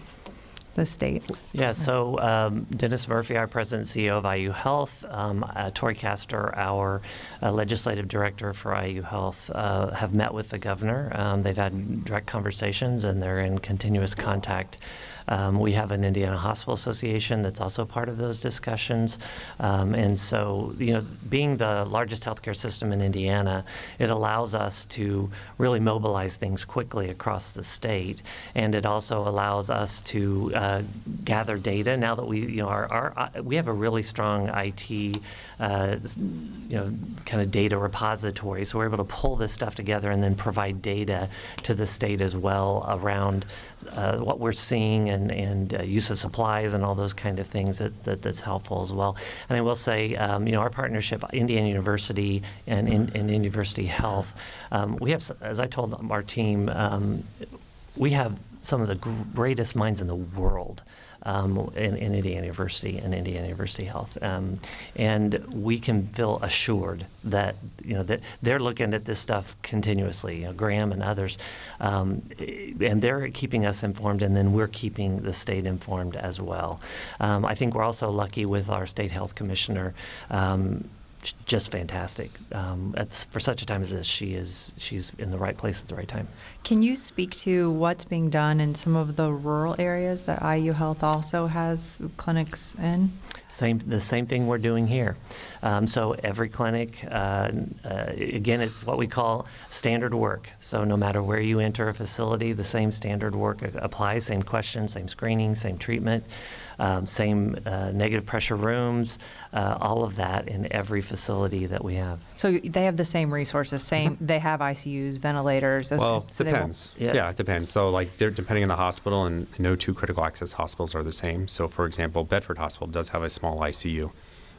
the 0.76 0.86
state? 0.86 1.24
Yeah, 1.54 1.72
so 1.72 2.20
um, 2.20 2.64
Dennis 2.76 3.08
Murphy, 3.08 3.38
our 3.38 3.48
president 3.48 3.88
CEO 3.88 4.24
of 4.24 4.38
IU 4.38 4.52
Health, 4.52 5.06
um, 5.10 5.46
uh, 5.56 5.70
Tori 5.74 5.96
Castor, 5.96 6.56
our 6.56 7.02
uh, 7.42 7.52
legislative 7.52 8.08
director 8.08 8.54
for 8.54 8.76
IU 8.82 9.02
Health, 9.02 9.50
uh, 9.54 9.92
have 9.92 10.14
met 10.14 10.34
with 10.34 10.50
the 10.50 10.58
governor. 10.58 11.12
Um, 11.16 11.44
they've 11.44 11.58
had 11.58 12.06
direct 12.06 12.28
conversations 12.28 13.04
and 13.04 13.22
they're 13.22 13.42
in 13.42 13.60
continuous 13.60 14.16
contact 14.16 14.78
um, 15.28 15.60
we 15.60 15.74
have 15.74 15.92
an 15.92 16.04
Indiana 16.04 16.38
Hospital 16.38 16.74
Association 16.74 17.42
that's 17.42 17.62
also 17.62 17.86
part 17.86 18.10
of 18.10 18.18
those 18.18 18.42
discussions. 18.42 19.20
Um, 19.60 19.94
and 19.94 20.20
so, 20.20 20.74
you 20.78 20.94
know, 20.94 21.06
being 21.30 21.58
the 21.58 21.86
largest 21.86 22.24
healthcare 22.24 22.56
system 22.56 22.92
in 22.92 23.02
Indiana, 23.02 23.64
it 24.00 24.10
allows 24.10 24.56
us 24.56 24.86
to 24.86 25.30
really 25.58 25.80
mobilize 25.80 26.36
things 26.38 26.66
quickly 26.66 27.10
across 27.10 27.54
the 27.54 27.64
state. 27.64 28.22
And 28.56 28.76
it 28.76 28.86
also 28.86 29.28
allows 29.28 29.70
us 29.70 30.02
to 30.02 30.52
uh, 30.56 30.82
gather 31.24 31.58
data 31.58 31.98
now 31.98 32.16
that 32.16 32.26
we, 32.26 32.40
you 32.40 32.64
know, 32.64 32.68
our, 32.68 32.92
our, 32.92 33.14
uh, 33.16 33.44
we 33.44 33.56
have 33.56 33.68
a 33.68 33.74
really 33.74 34.04
strong 34.04 34.50
IT, 34.50 35.20
uh, 35.60 35.98
you 36.18 36.78
know, 36.78 36.94
kind 37.26 37.42
of 37.42 37.52
data 37.52 37.78
repository. 37.78 38.66
So 38.66 38.78
we're 38.78 38.86
able 38.86 38.98
to 38.98 39.04
pull 39.04 39.36
this 39.36 39.54
stuff 39.54 39.76
together 39.76 40.12
and 40.12 40.24
then 40.24 40.36
provide 40.36 40.82
data 40.82 41.30
to 41.64 41.74
the 41.74 41.86
state 41.86 42.22
as 42.22 42.36
well 42.36 42.86
around 42.88 43.46
uh, 43.88 44.18
what 44.18 44.40
we're 44.40 44.52
seeing 44.52 45.10
and, 45.10 45.32
and 45.32 45.74
uh, 45.74 45.84
use 45.84 46.10
of 46.10 46.20
supplies 46.20 46.74
and 46.74 46.84
all 46.84 46.96
those 46.96 47.14
kind 47.14 47.40
of 47.40 47.48
things 47.48 47.80
that, 47.80 48.04
that, 48.04 48.22
that's 48.22 48.42
helpful 48.42 48.82
as 48.82 48.92
well. 48.92 49.16
And 49.50 49.58
I 49.58 49.62
will 49.62 49.76
say, 49.76 50.16
um, 50.16 50.48
you 50.48 50.54
know, 50.54 50.60
our 50.60 50.70
partnership, 50.70 51.24
Indiana 51.34 51.68
University 51.68 52.44
and, 52.68 52.88
and, 52.88 53.16
and 53.16 53.30
University 53.30 53.86
Health, 53.86 54.36
um, 54.72 54.98
we 54.98 55.12
have, 55.12 55.32
as 55.42 55.60
I 55.60 55.68
told 55.68 55.94
our 56.10 56.24
team, 56.24 56.70
um, 56.70 57.24
we 57.98 58.12
have 58.12 58.40
some 58.62 58.82
of 58.82 58.88
the 58.88 58.96
greatest 59.34 59.76
minds 59.76 60.02
in 60.02 60.08
the 60.08 60.16
world 60.16 60.84
um, 61.24 61.72
in, 61.76 61.96
in, 61.98 62.14
Indiana 62.14 62.46
University 62.46 62.98
and 62.98 63.14
Indiana 63.14 63.46
University 63.46 63.86
Health, 63.86 64.18
um, 64.22 64.60
and 64.96 65.46
we 65.52 65.80
can 65.80 66.08
feel 66.08 66.40
assured 66.42 67.06
that 67.24 67.56
you 67.84 67.94
know 67.94 68.04
that 68.04 68.22
they're 68.42 68.60
looking 68.60 68.94
at 68.94 69.06
this 69.06 69.20
stuff 69.20 69.56
continuously. 69.62 70.40
You 70.40 70.46
know, 70.48 70.54
Graham 70.54 70.92
and 70.92 71.04
others, 71.04 71.38
um, 71.80 72.24
and 72.40 73.02
they're 73.02 73.30
keeping 73.30 73.66
us 73.66 73.84
informed, 73.84 74.22
and 74.22 74.36
then 74.36 74.54
we're 74.54 74.68
keeping 74.68 75.18
the 75.18 75.34
state 75.34 75.66
informed 75.66 76.16
as 76.16 76.42
well. 76.42 76.82
Um, 77.20 77.46
I 77.46 77.56
think 77.56 77.76
we're 77.76 77.84
also 77.84 78.10
lucky 78.10 78.46
with 78.46 78.70
our 78.70 78.88
state 78.88 79.12
health 79.12 79.36
commissioner 79.36 79.94
um, 80.30 80.90
just 81.22 81.72
fantastic. 81.72 82.32
Um, 82.52 82.96
for 83.28 83.40
such 83.40 83.62
a 83.62 83.66
time 83.66 83.82
as 83.82 83.92
this, 83.92 84.08
she 84.08 84.34
is 84.34 84.74
she's 84.78 85.12
in 85.20 85.32
the 85.32 85.38
right 85.38 85.58
place 85.58 85.82
at 85.82 85.88
the 85.88 85.96
right 85.96 86.08
time. 86.08 86.28
Can 86.64 86.82
you 86.82 86.96
speak 86.96 87.36
to 87.38 87.70
what's 87.70 88.06
being 88.06 88.30
done 88.30 88.60
in 88.60 88.76
some 88.76 88.96
of 88.96 89.16
the 89.16 89.32
rural 89.32 89.76
areas 89.80 90.24
that 90.24 90.42
IU 90.42 90.74
Health 90.74 91.04
also 91.04 91.48
has 91.48 92.12
clinics 92.18 92.78
in? 92.80 93.12
Same, 93.50 93.80
the 93.80 94.00
same 94.00 94.26
thing 94.26 94.48
we're 94.48 94.58
doing 94.58 94.88
here. 94.88 95.18
Um, 95.62 95.86
so 95.86 96.16
every 96.24 96.48
clinic, 96.48 97.06
uh, 97.12 97.52
uh, 97.84 98.06
again, 98.16 98.62
it's 98.62 98.86
what 98.86 98.98
we 98.98 99.08
call 99.08 99.46
standard 99.70 100.14
work. 100.14 100.50
So 100.62 100.86
no 100.86 100.96
matter 100.96 101.22
where 101.22 101.42
you 101.42 101.60
enter 101.60 101.90
a 101.90 101.94
facility, 101.94 102.54
the 102.54 102.64
same 102.64 102.94
standard 102.94 103.36
work 103.36 103.62
applies. 103.76 104.26
Same 104.26 104.42
questions, 104.42 104.94
same 104.94 105.10
screening, 105.10 105.56
same 105.56 105.78
treatment 105.78 106.24
um, 106.82 107.06
same 107.06 107.56
uh, 107.66 107.92
negative 107.92 108.26
pressure 108.26 108.56
rooms, 108.56 109.20
uh, 109.54 109.78
all 109.80 110.04
of 110.04 110.16
that 110.16 110.48
in 110.48 110.68
every 110.74 111.00
facility 111.02 111.68
that 111.68 111.84
we 111.84 111.96
have. 111.96 112.20
So 112.34 112.58
they 112.58 112.86
have 112.86 112.98
the 112.98 113.06
same 113.06 113.32
resources, 113.32 113.84
same. 113.84 114.16
Mm-hmm. 114.16 114.26
They 114.26 114.40
have 114.40 114.60
ICUs, 114.62 115.20
ventilators. 115.20 115.90
Those 115.90 116.00
well, 116.00 116.28
so 116.28 116.44
depends. 116.44 116.94
Yeah. 116.98 117.14
yeah. 117.14 117.30
it 117.30 117.38
depends. 117.38 117.70
So 117.70 117.92
like 117.92 118.18
they're 118.18 118.32
depending 118.32 118.64
on 118.64 118.70
the 118.70 118.76
hospital, 118.76 119.26
and 119.26 119.48
no 119.60 119.76
two 119.76 119.94
critical 119.94 120.26
access 120.26 120.54
hospitals 120.54 120.96
are 120.96 121.04
the 121.04 121.14
same. 121.14 121.48
So 121.48 121.68
for 121.68 121.86
example, 121.86 122.24
Bedford 122.24 122.58
Hospital 122.58 122.88
does 122.88 123.10
have 123.10 123.22
a 123.22 123.30
small 123.30 123.60
ICU. 123.60 124.12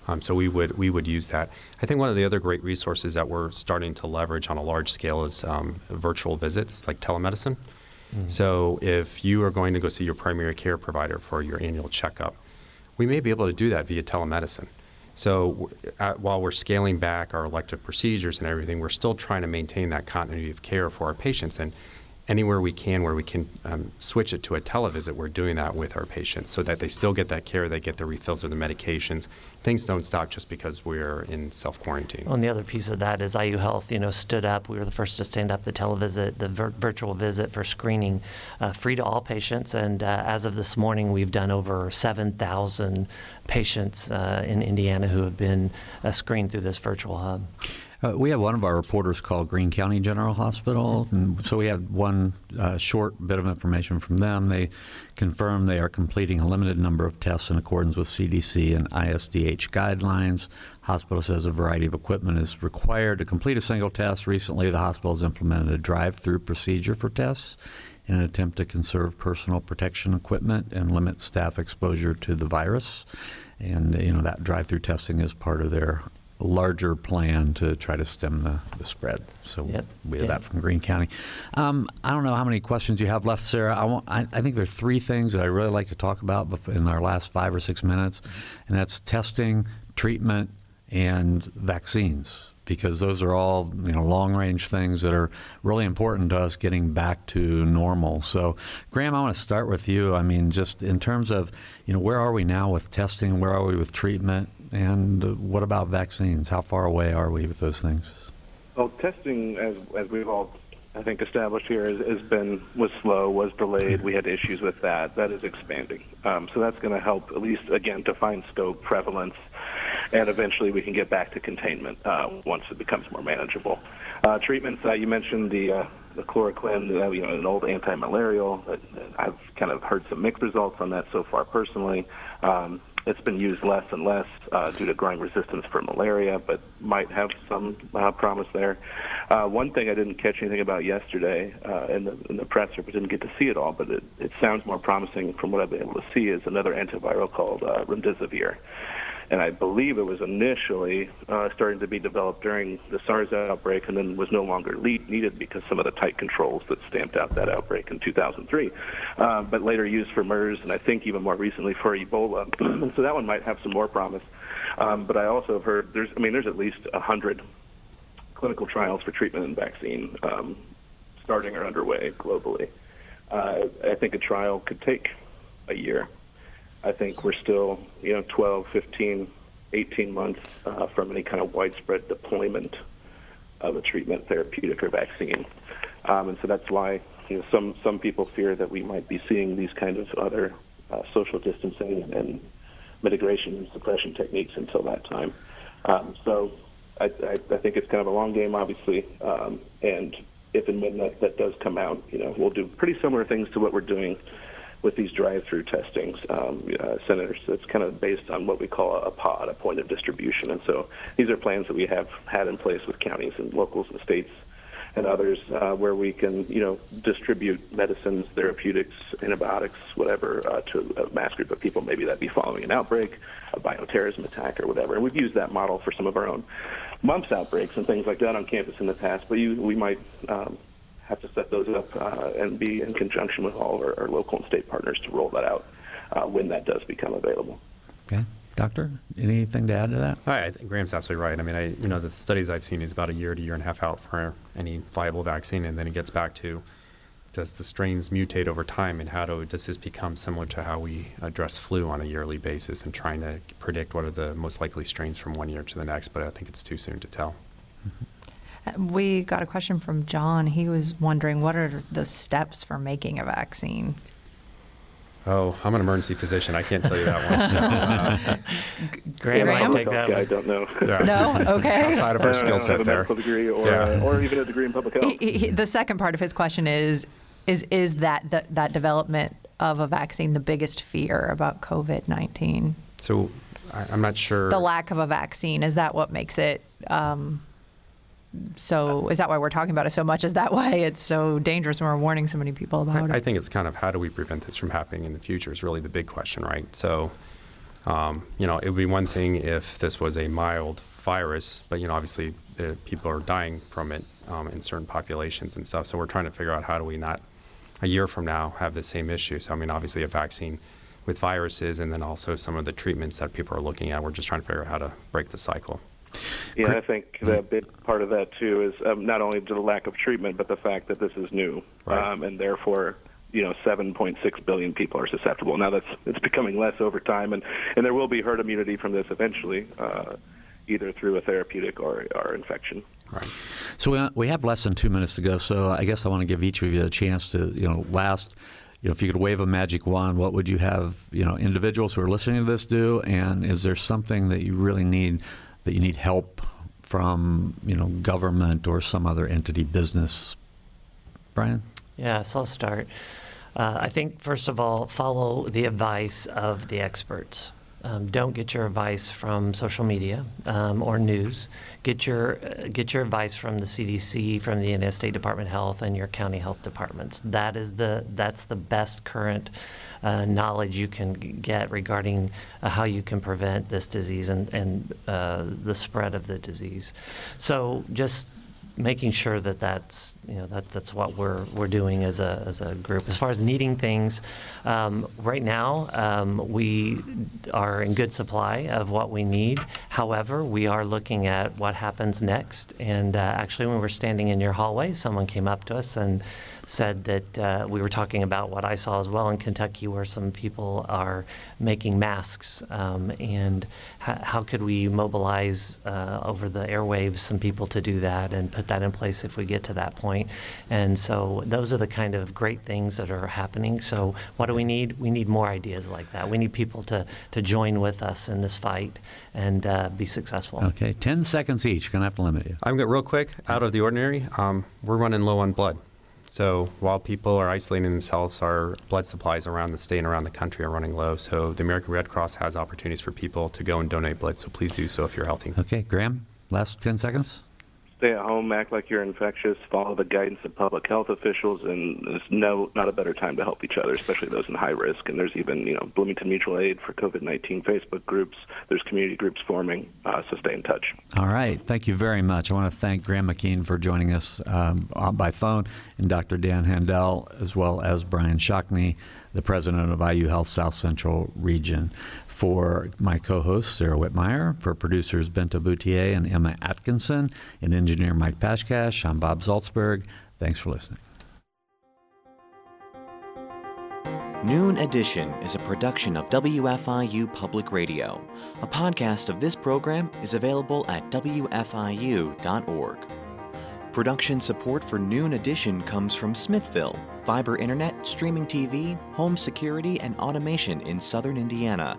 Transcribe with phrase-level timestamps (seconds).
[0.06, 1.50] Um, so we would we would use that.
[1.82, 4.62] I think one of the other great resources that we're starting to leverage on a
[4.62, 7.56] large scale is um, virtual visits, like telemedicine.
[8.14, 8.28] Mm-hmm.
[8.28, 11.88] So if you are going to go see your primary care provider for your annual
[11.88, 12.36] checkup,
[12.96, 14.70] we may be able to do that via telemedicine.
[15.14, 15.70] So
[16.18, 20.06] while we're scaling back our elective procedures and everything, we're still trying to maintain that
[20.06, 21.58] continuity of care for our patients.
[21.58, 21.72] And
[22.28, 25.74] anywhere we can where we can um, switch it to a televisit, we're doing that
[25.74, 28.50] with our patients so that they still get that care, they get the refills of
[28.50, 29.26] the medications.
[29.62, 32.24] Things don't stop just because we're in self quarantine.
[32.26, 34.68] Well, and the other piece of that is IU Health, you know, stood up.
[34.68, 38.22] We were the first to stand up the televisit, the vir- virtual visit for screening,
[38.60, 39.74] uh, free to all patients.
[39.74, 43.08] And uh, as of this morning, we've done over 7,000
[43.46, 45.70] patients uh, in Indiana who have been
[46.04, 47.42] uh, screened through this virtual hub.
[48.02, 51.66] Uh, we have one of our reporters called Greene County General Hospital, and so we
[51.66, 54.48] had one uh, short bit of information from them.
[54.48, 54.70] They
[55.14, 59.70] confirm they are completing a limited number of tests in accordance with CDC and ISDH
[59.70, 60.48] guidelines.
[60.80, 64.26] Hospital says a variety of equipment is required to complete a single test.
[64.26, 67.56] Recently, the hospital has implemented a drive-through procedure for tests
[68.06, 73.06] in an attempt to conserve personal protection equipment and limit staff exposure to the virus.
[73.60, 76.02] And you know that drive-through testing is part of their
[76.42, 79.22] larger plan to try to stem the, the spread.
[79.44, 79.86] So Yep.
[80.04, 80.34] we have Yeah.
[80.34, 81.08] that from Greene County.
[81.54, 83.76] Um, I don't know how many questions you have left, Sara.
[83.76, 86.48] I, want, I, I think there's three things that I really like to talk about
[86.68, 88.20] in our last five or six minutes,
[88.68, 89.66] and that's testing,
[89.96, 90.50] treatment,
[90.90, 92.48] and vaccines.
[92.64, 95.30] Because those are all you know long range things that are
[95.64, 98.22] really important to us getting back to normal.
[98.22, 98.54] So,
[98.92, 100.14] Graham, I want to start with you.
[100.14, 101.50] I mean, just in terms of
[101.86, 103.40] you know where are we now with testing?
[103.40, 104.48] Where are we with treatment?
[104.72, 106.48] And what about vaccines?
[106.48, 108.12] How far away are we with those things?
[108.74, 110.56] Well, testing, as as we've all,
[110.94, 114.00] I think, established here, has, has been was slow, was delayed.
[114.00, 115.14] We had issues with that.
[115.16, 116.02] That is expanding.
[116.24, 119.34] Um, so that's going to help, at least again, to find scope, prevalence,
[120.10, 123.78] and eventually we can get back to containment uh, once it becomes more manageable.
[124.24, 128.64] Uh, treatments, uh, you mentioned the uh, the chloroquine, uh, you know, an old anti-malarial.
[128.66, 128.76] Uh,
[129.18, 132.06] I've kind of heard some mixed results on that so far personally.
[132.42, 136.60] Um, it's been used less and less uh, due to growing resistance for malaria, but
[136.80, 138.78] might have some uh, promise there.
[139.28, 143.08] Uh, one thing I didn't catch anything about yesterday uh, in, the, in the didn't
[143.08, 145.82] get to see it all, but it, it sounds more promising from what I've been
[145.82, 148.56] able to see, is another antiviral called uh, remdesivir.
[149.32, 153.88] And I believe it was initially uh, starting to be developed during the SARS outbreak
[153.88, 157.16] and then was no longer le- needed because some of the tight controls that stamped
[157.16, 158.70] out that outbreak in 2003.
[159.16, 162.44] Uh, but later used for MERS and I think even more recently for Ebola.
[162.94, 164.22] so that one might have some more promise.
[164.76, 167.40] Um, but I also have heard there's, I mean, there's at least 100
[168.34, 170.58] clinical trials for treatment and vaccine um,
[171.24, 172.68] starting or underway globally.
[173.30, 175.08] Uh, I think a trial could take
[175.68, 176.06] a year.
[176.84, 179.30] I think we're still, you know, 12, 15,
[179.72, 182.76] 18 months uh, from any kind of widespread deployment
[183.60, 185.46] of a treatment, therapeutic, or vaccine.
[186.04, 189.20] Um, and so that's why you know, some some people fear that we might be
[189.28, 190.52] seeing these kind of other
[190.90, 192.40] uh, social distancing and
[193.02, 195.32] mitigation and suppression techniques until that time.
[195.84, 196.52] Um, so
[197.00, 199.06] I, I, I think it's kind of a long game, obviously.
[199.20, 200.16] Um, and
[200.52, 203.50] if and when that, that does come out, you know, we'll do pretty similar things
[203.52, 204.16] to what we're doing
[204.82, 207.38] with these drive-through testings, um, uh, senators.
[207.46, 210.50] It's kind of based on what we call a pod, a point of distribution.
[210.50, 213.86] And so these are plans that we have had in place with counties and locals
[213.90, 214.30] and states
[214.94, 220.80] and others uh, where we can, you know, distribute medicines, therapeutics, antibiotics, whatever, uh, to
[220.98, 221.80] a mass group of people.
[221.82, 223.18] Maybe that be following an outbreak,
[223.54, 224.94] a bioterrorism attack, or whatever.
[224.94, 226.44] And we've used that model for some of our own
[227.02, 229.24] mumps outbreaks and things like that on campus in the past.
[229.28, 230.58] But you, we might um,
[231.12, 234.08] have to set those up uh, and be in conjunction with all of our, our
[234.08, 235.64] local and state partners to roll that out
[236.12, 237.60] uh, when that does become available.
[238.06, 238.24] Okay,
[238.56, 240.18] doctor, anything to add to that?
[240.26, 241.38] I I think Graham's absolutely right.
[241.38, 243.54] I mean, I, you know, the studies I've seen is about a year to year
[243.54, 246.62] and a half out for any viable vaccine, and then it gets back to
[247.32, 250.78] does the strains mutate over time, and how do, does this become similar to how
[250.78, 254.60] we address flu on a yearly basis, and trying to predict what are the most
[254.60, 256.08] likely strains from one year to the next?
[256.08, 257.34] But I think it's too soon to tell.
[258.78, 260.46] We got a question from John.
[260.46, 263.96] He was wondering what are the steps for making a vaccine?
[265.26, 266.54] Oh, I'm an emergency physician.
[266.56, 267.48] I can't tell you that one.
[267.48, 268.36] So, uh,
[269.20, 269.46] Graham, Graham?
[269.70, 270.44] might take that health guy, one.
[270.44, 270.66] don't know.
[270.86, 270.98] yeah.
[271.44, 271.52] No?
[271.58, 271.92] Okay.
[271.92, 272.94] Outside of I our skill have set a there.
[272.96, 273.82] medical degree or, Yeah.
[273.82, 275.14] uh, or even a degree in public health.
[275.20, 277.06] He- he- the second part of his question is
[277.46, 282.74] is is that the, that development of a vaccine the biggest fear about COVID nineteen?
[282.98, 283.30] So
[283.72, 284.48] I, I'm not sure.
[284.50, 286.62] The lack of a vaccine is that what makes it?
[286.88, 287.42] Um,
[288.56, 290.24] so is that why we're talking about it so much?
[290.24, 293.20] Is that why it's so dangerous and we're warning so many people about I, I
[293.20, 295.62] think it's kind of how do we prevent this from happening in the future is
[295.62, 296.74] really the big question, right?
[296.74, 297.10] So,
[297.86, 301.80] um, you know, it would be one thing if this was a mild virus, but
[301.80, 305.86] you know, obviously uh, people are dying from it um, in certain populations and stuff.
[305.86, 307.20] So we're trying to figure out how do we not
[307.82, 309.40] a year from now have the same issue.
[309.40, 310.58] So I mean, obviously a vaccine
[311.04, 314.02] with viruses and then also some of the treatments that people are looking at.
[314.02, 315.80] We're just trying to figure out how to break the cycle.
[316.56, 319.86] Yeah, I think the big part of that too is um, not only the lack
[319.86, 322.12] of treatment, but the fact that this is new, Right.
[322.12, 322.96] um, and therefore,
[323.32, 325.56] you know, 7.6 billion people are susceptible.
[325.56, 327.42] Now that's it's becoming less over time, and
[327.76, 330.16] and there will be herd immunity from this eventually, uh,
[330.68, 332.82] either through a therapeutic or or infection.
[333.10, 333.28] Right.
[333.78, 335.38] So we, we have less than two minutes to go.
[335.38, 337.84] So I guess I want to give each of you a chance to, you know,
[337.90, 338.34] last.
[338.80, 341.06] You know, if you could wave a magic wand, what would you have?
[341.12, 344.54] You know, individuals who are listening to this do, and is there something that you
[344.56, 345.22] really need
[345.64, 346.40] that you need help
[346.82, 347.54] from?
[347.64, 350.36] You know, government or some other entity, business.
[351.34, 351.62] Brian.
[351.96, 352.88] Yeah, so I'll start.
[353.54, 357.52] Uh, I think, first of all, follow the advice of the experts.
[357.84, 361.48] Um, don't get your advice from social media um, or news.
[361.82, 365.52] Get your uh, get your advice from the CDC, from the United State Department of
[365.52, 367.20] Health, and your county health departments.
[367.20, 369.50] That is the that's the best current
[370.02, 372.30] uh, knowledge you can get regarding
[372.62, 376.92] uh, how you can prevent this disease and and uh, the spread of the disease.
[377.38, 378.38] So just
[378.76, 382.60] making sure that that's you know that that's what we're we're doing as a as
[382.60, 383.08] a group.
[383.08, 384.22] As far as needing things,
[384.64, 387.02] um, right now um, we
[387.52, 389.60] are in good supply of what we need.
[389.88, 392.72] However, we are looking at what happens next.
[392.80, 395.96] And uh, actually, when we were standing in your hallway, someone came up to us
[395.96, 396.22] and
[396.66, 400.04] said that uh, we were talking about what I saw as well in Kentucky, where
[400.04, 401.24] some people are
[401.58, 403.64] making masks, um, and
[404.06, 408.50] h- how could we mobilize uh, over the airwaves some people to do that and
[408.52, 410.28] put that in place if we get to that point.
[410.70, 413.80] And so those are the kind of great things that are happening.
[413.80, 414.98] So what do we need?
[414.98, 416.28] We need more ideas like that.
[416.30, 418.98] We need people to to join with us in this fight
[419.34, 420.62] and uh, be successful.
[420.64, 421.90] Okay, ten seconds each.
[421.92, 422.56] Gonna have to limit you.
[422.62, 424.26] I'm gonna real quick, out of the ordinary.
[424.36, 425.78] Um, we're running low on blood.
[426.32, 430.30] So while people are isolating themselves, our blood supplies around the state and around the
[430.30, 431.16] country are running low.
[431.16, 434.38] So the American Red Cross has opportunities for people to go and donate blood.
[434.38, 435.52] So please do so if you're healthy.
[435.58, 436.24] Okay, Graham.
[436.48, 437.42] Last ten seconds.
[438.02, 442.04] Stay at home, act like you're infectious, follow the guidance of public health officials, and
[442.04, 445.08] there's no not a better time to help each other, especially those in high risk.
[445.08, 448.36] And there's even you know Bloomington Mutual Aid for COVID-19 Facebook groups.
[448.68, 450.84] There's community groups forming, uh, so stay in touch.
[451.16, 451.64] All right.
[451.64, 452.50] Thank you very much.
[452.50, 456.38] I want to thank Graham McKeen for joining us um, by phone and Dr.
[456.38, 458.96] Dan Handel, as well as Brian Shockney,
[459.32, 461.92] the president of IU Health South Central Region.
[462.42, 467.30] For my co host, Sara Wittmeyer, for producers Bente Bouthier and Emma Atkinson,
[467.60, 470.02] and engineer Mike Pashkash, I'm Bob Zaltsberg.
[470.40, 470.98] Thanks for listening.
[474.42, 478.20] Noon Edition is a production of WFIU Public Radio.
[478.60, 482.98] A podcast of this program is available at WFIU.org.
[483.92, 490.16] Production support for Noon Edition comes from Smithville, fiber internet, streaming TV, home security, and
[490.16, 491.98] automation in southern Indiana.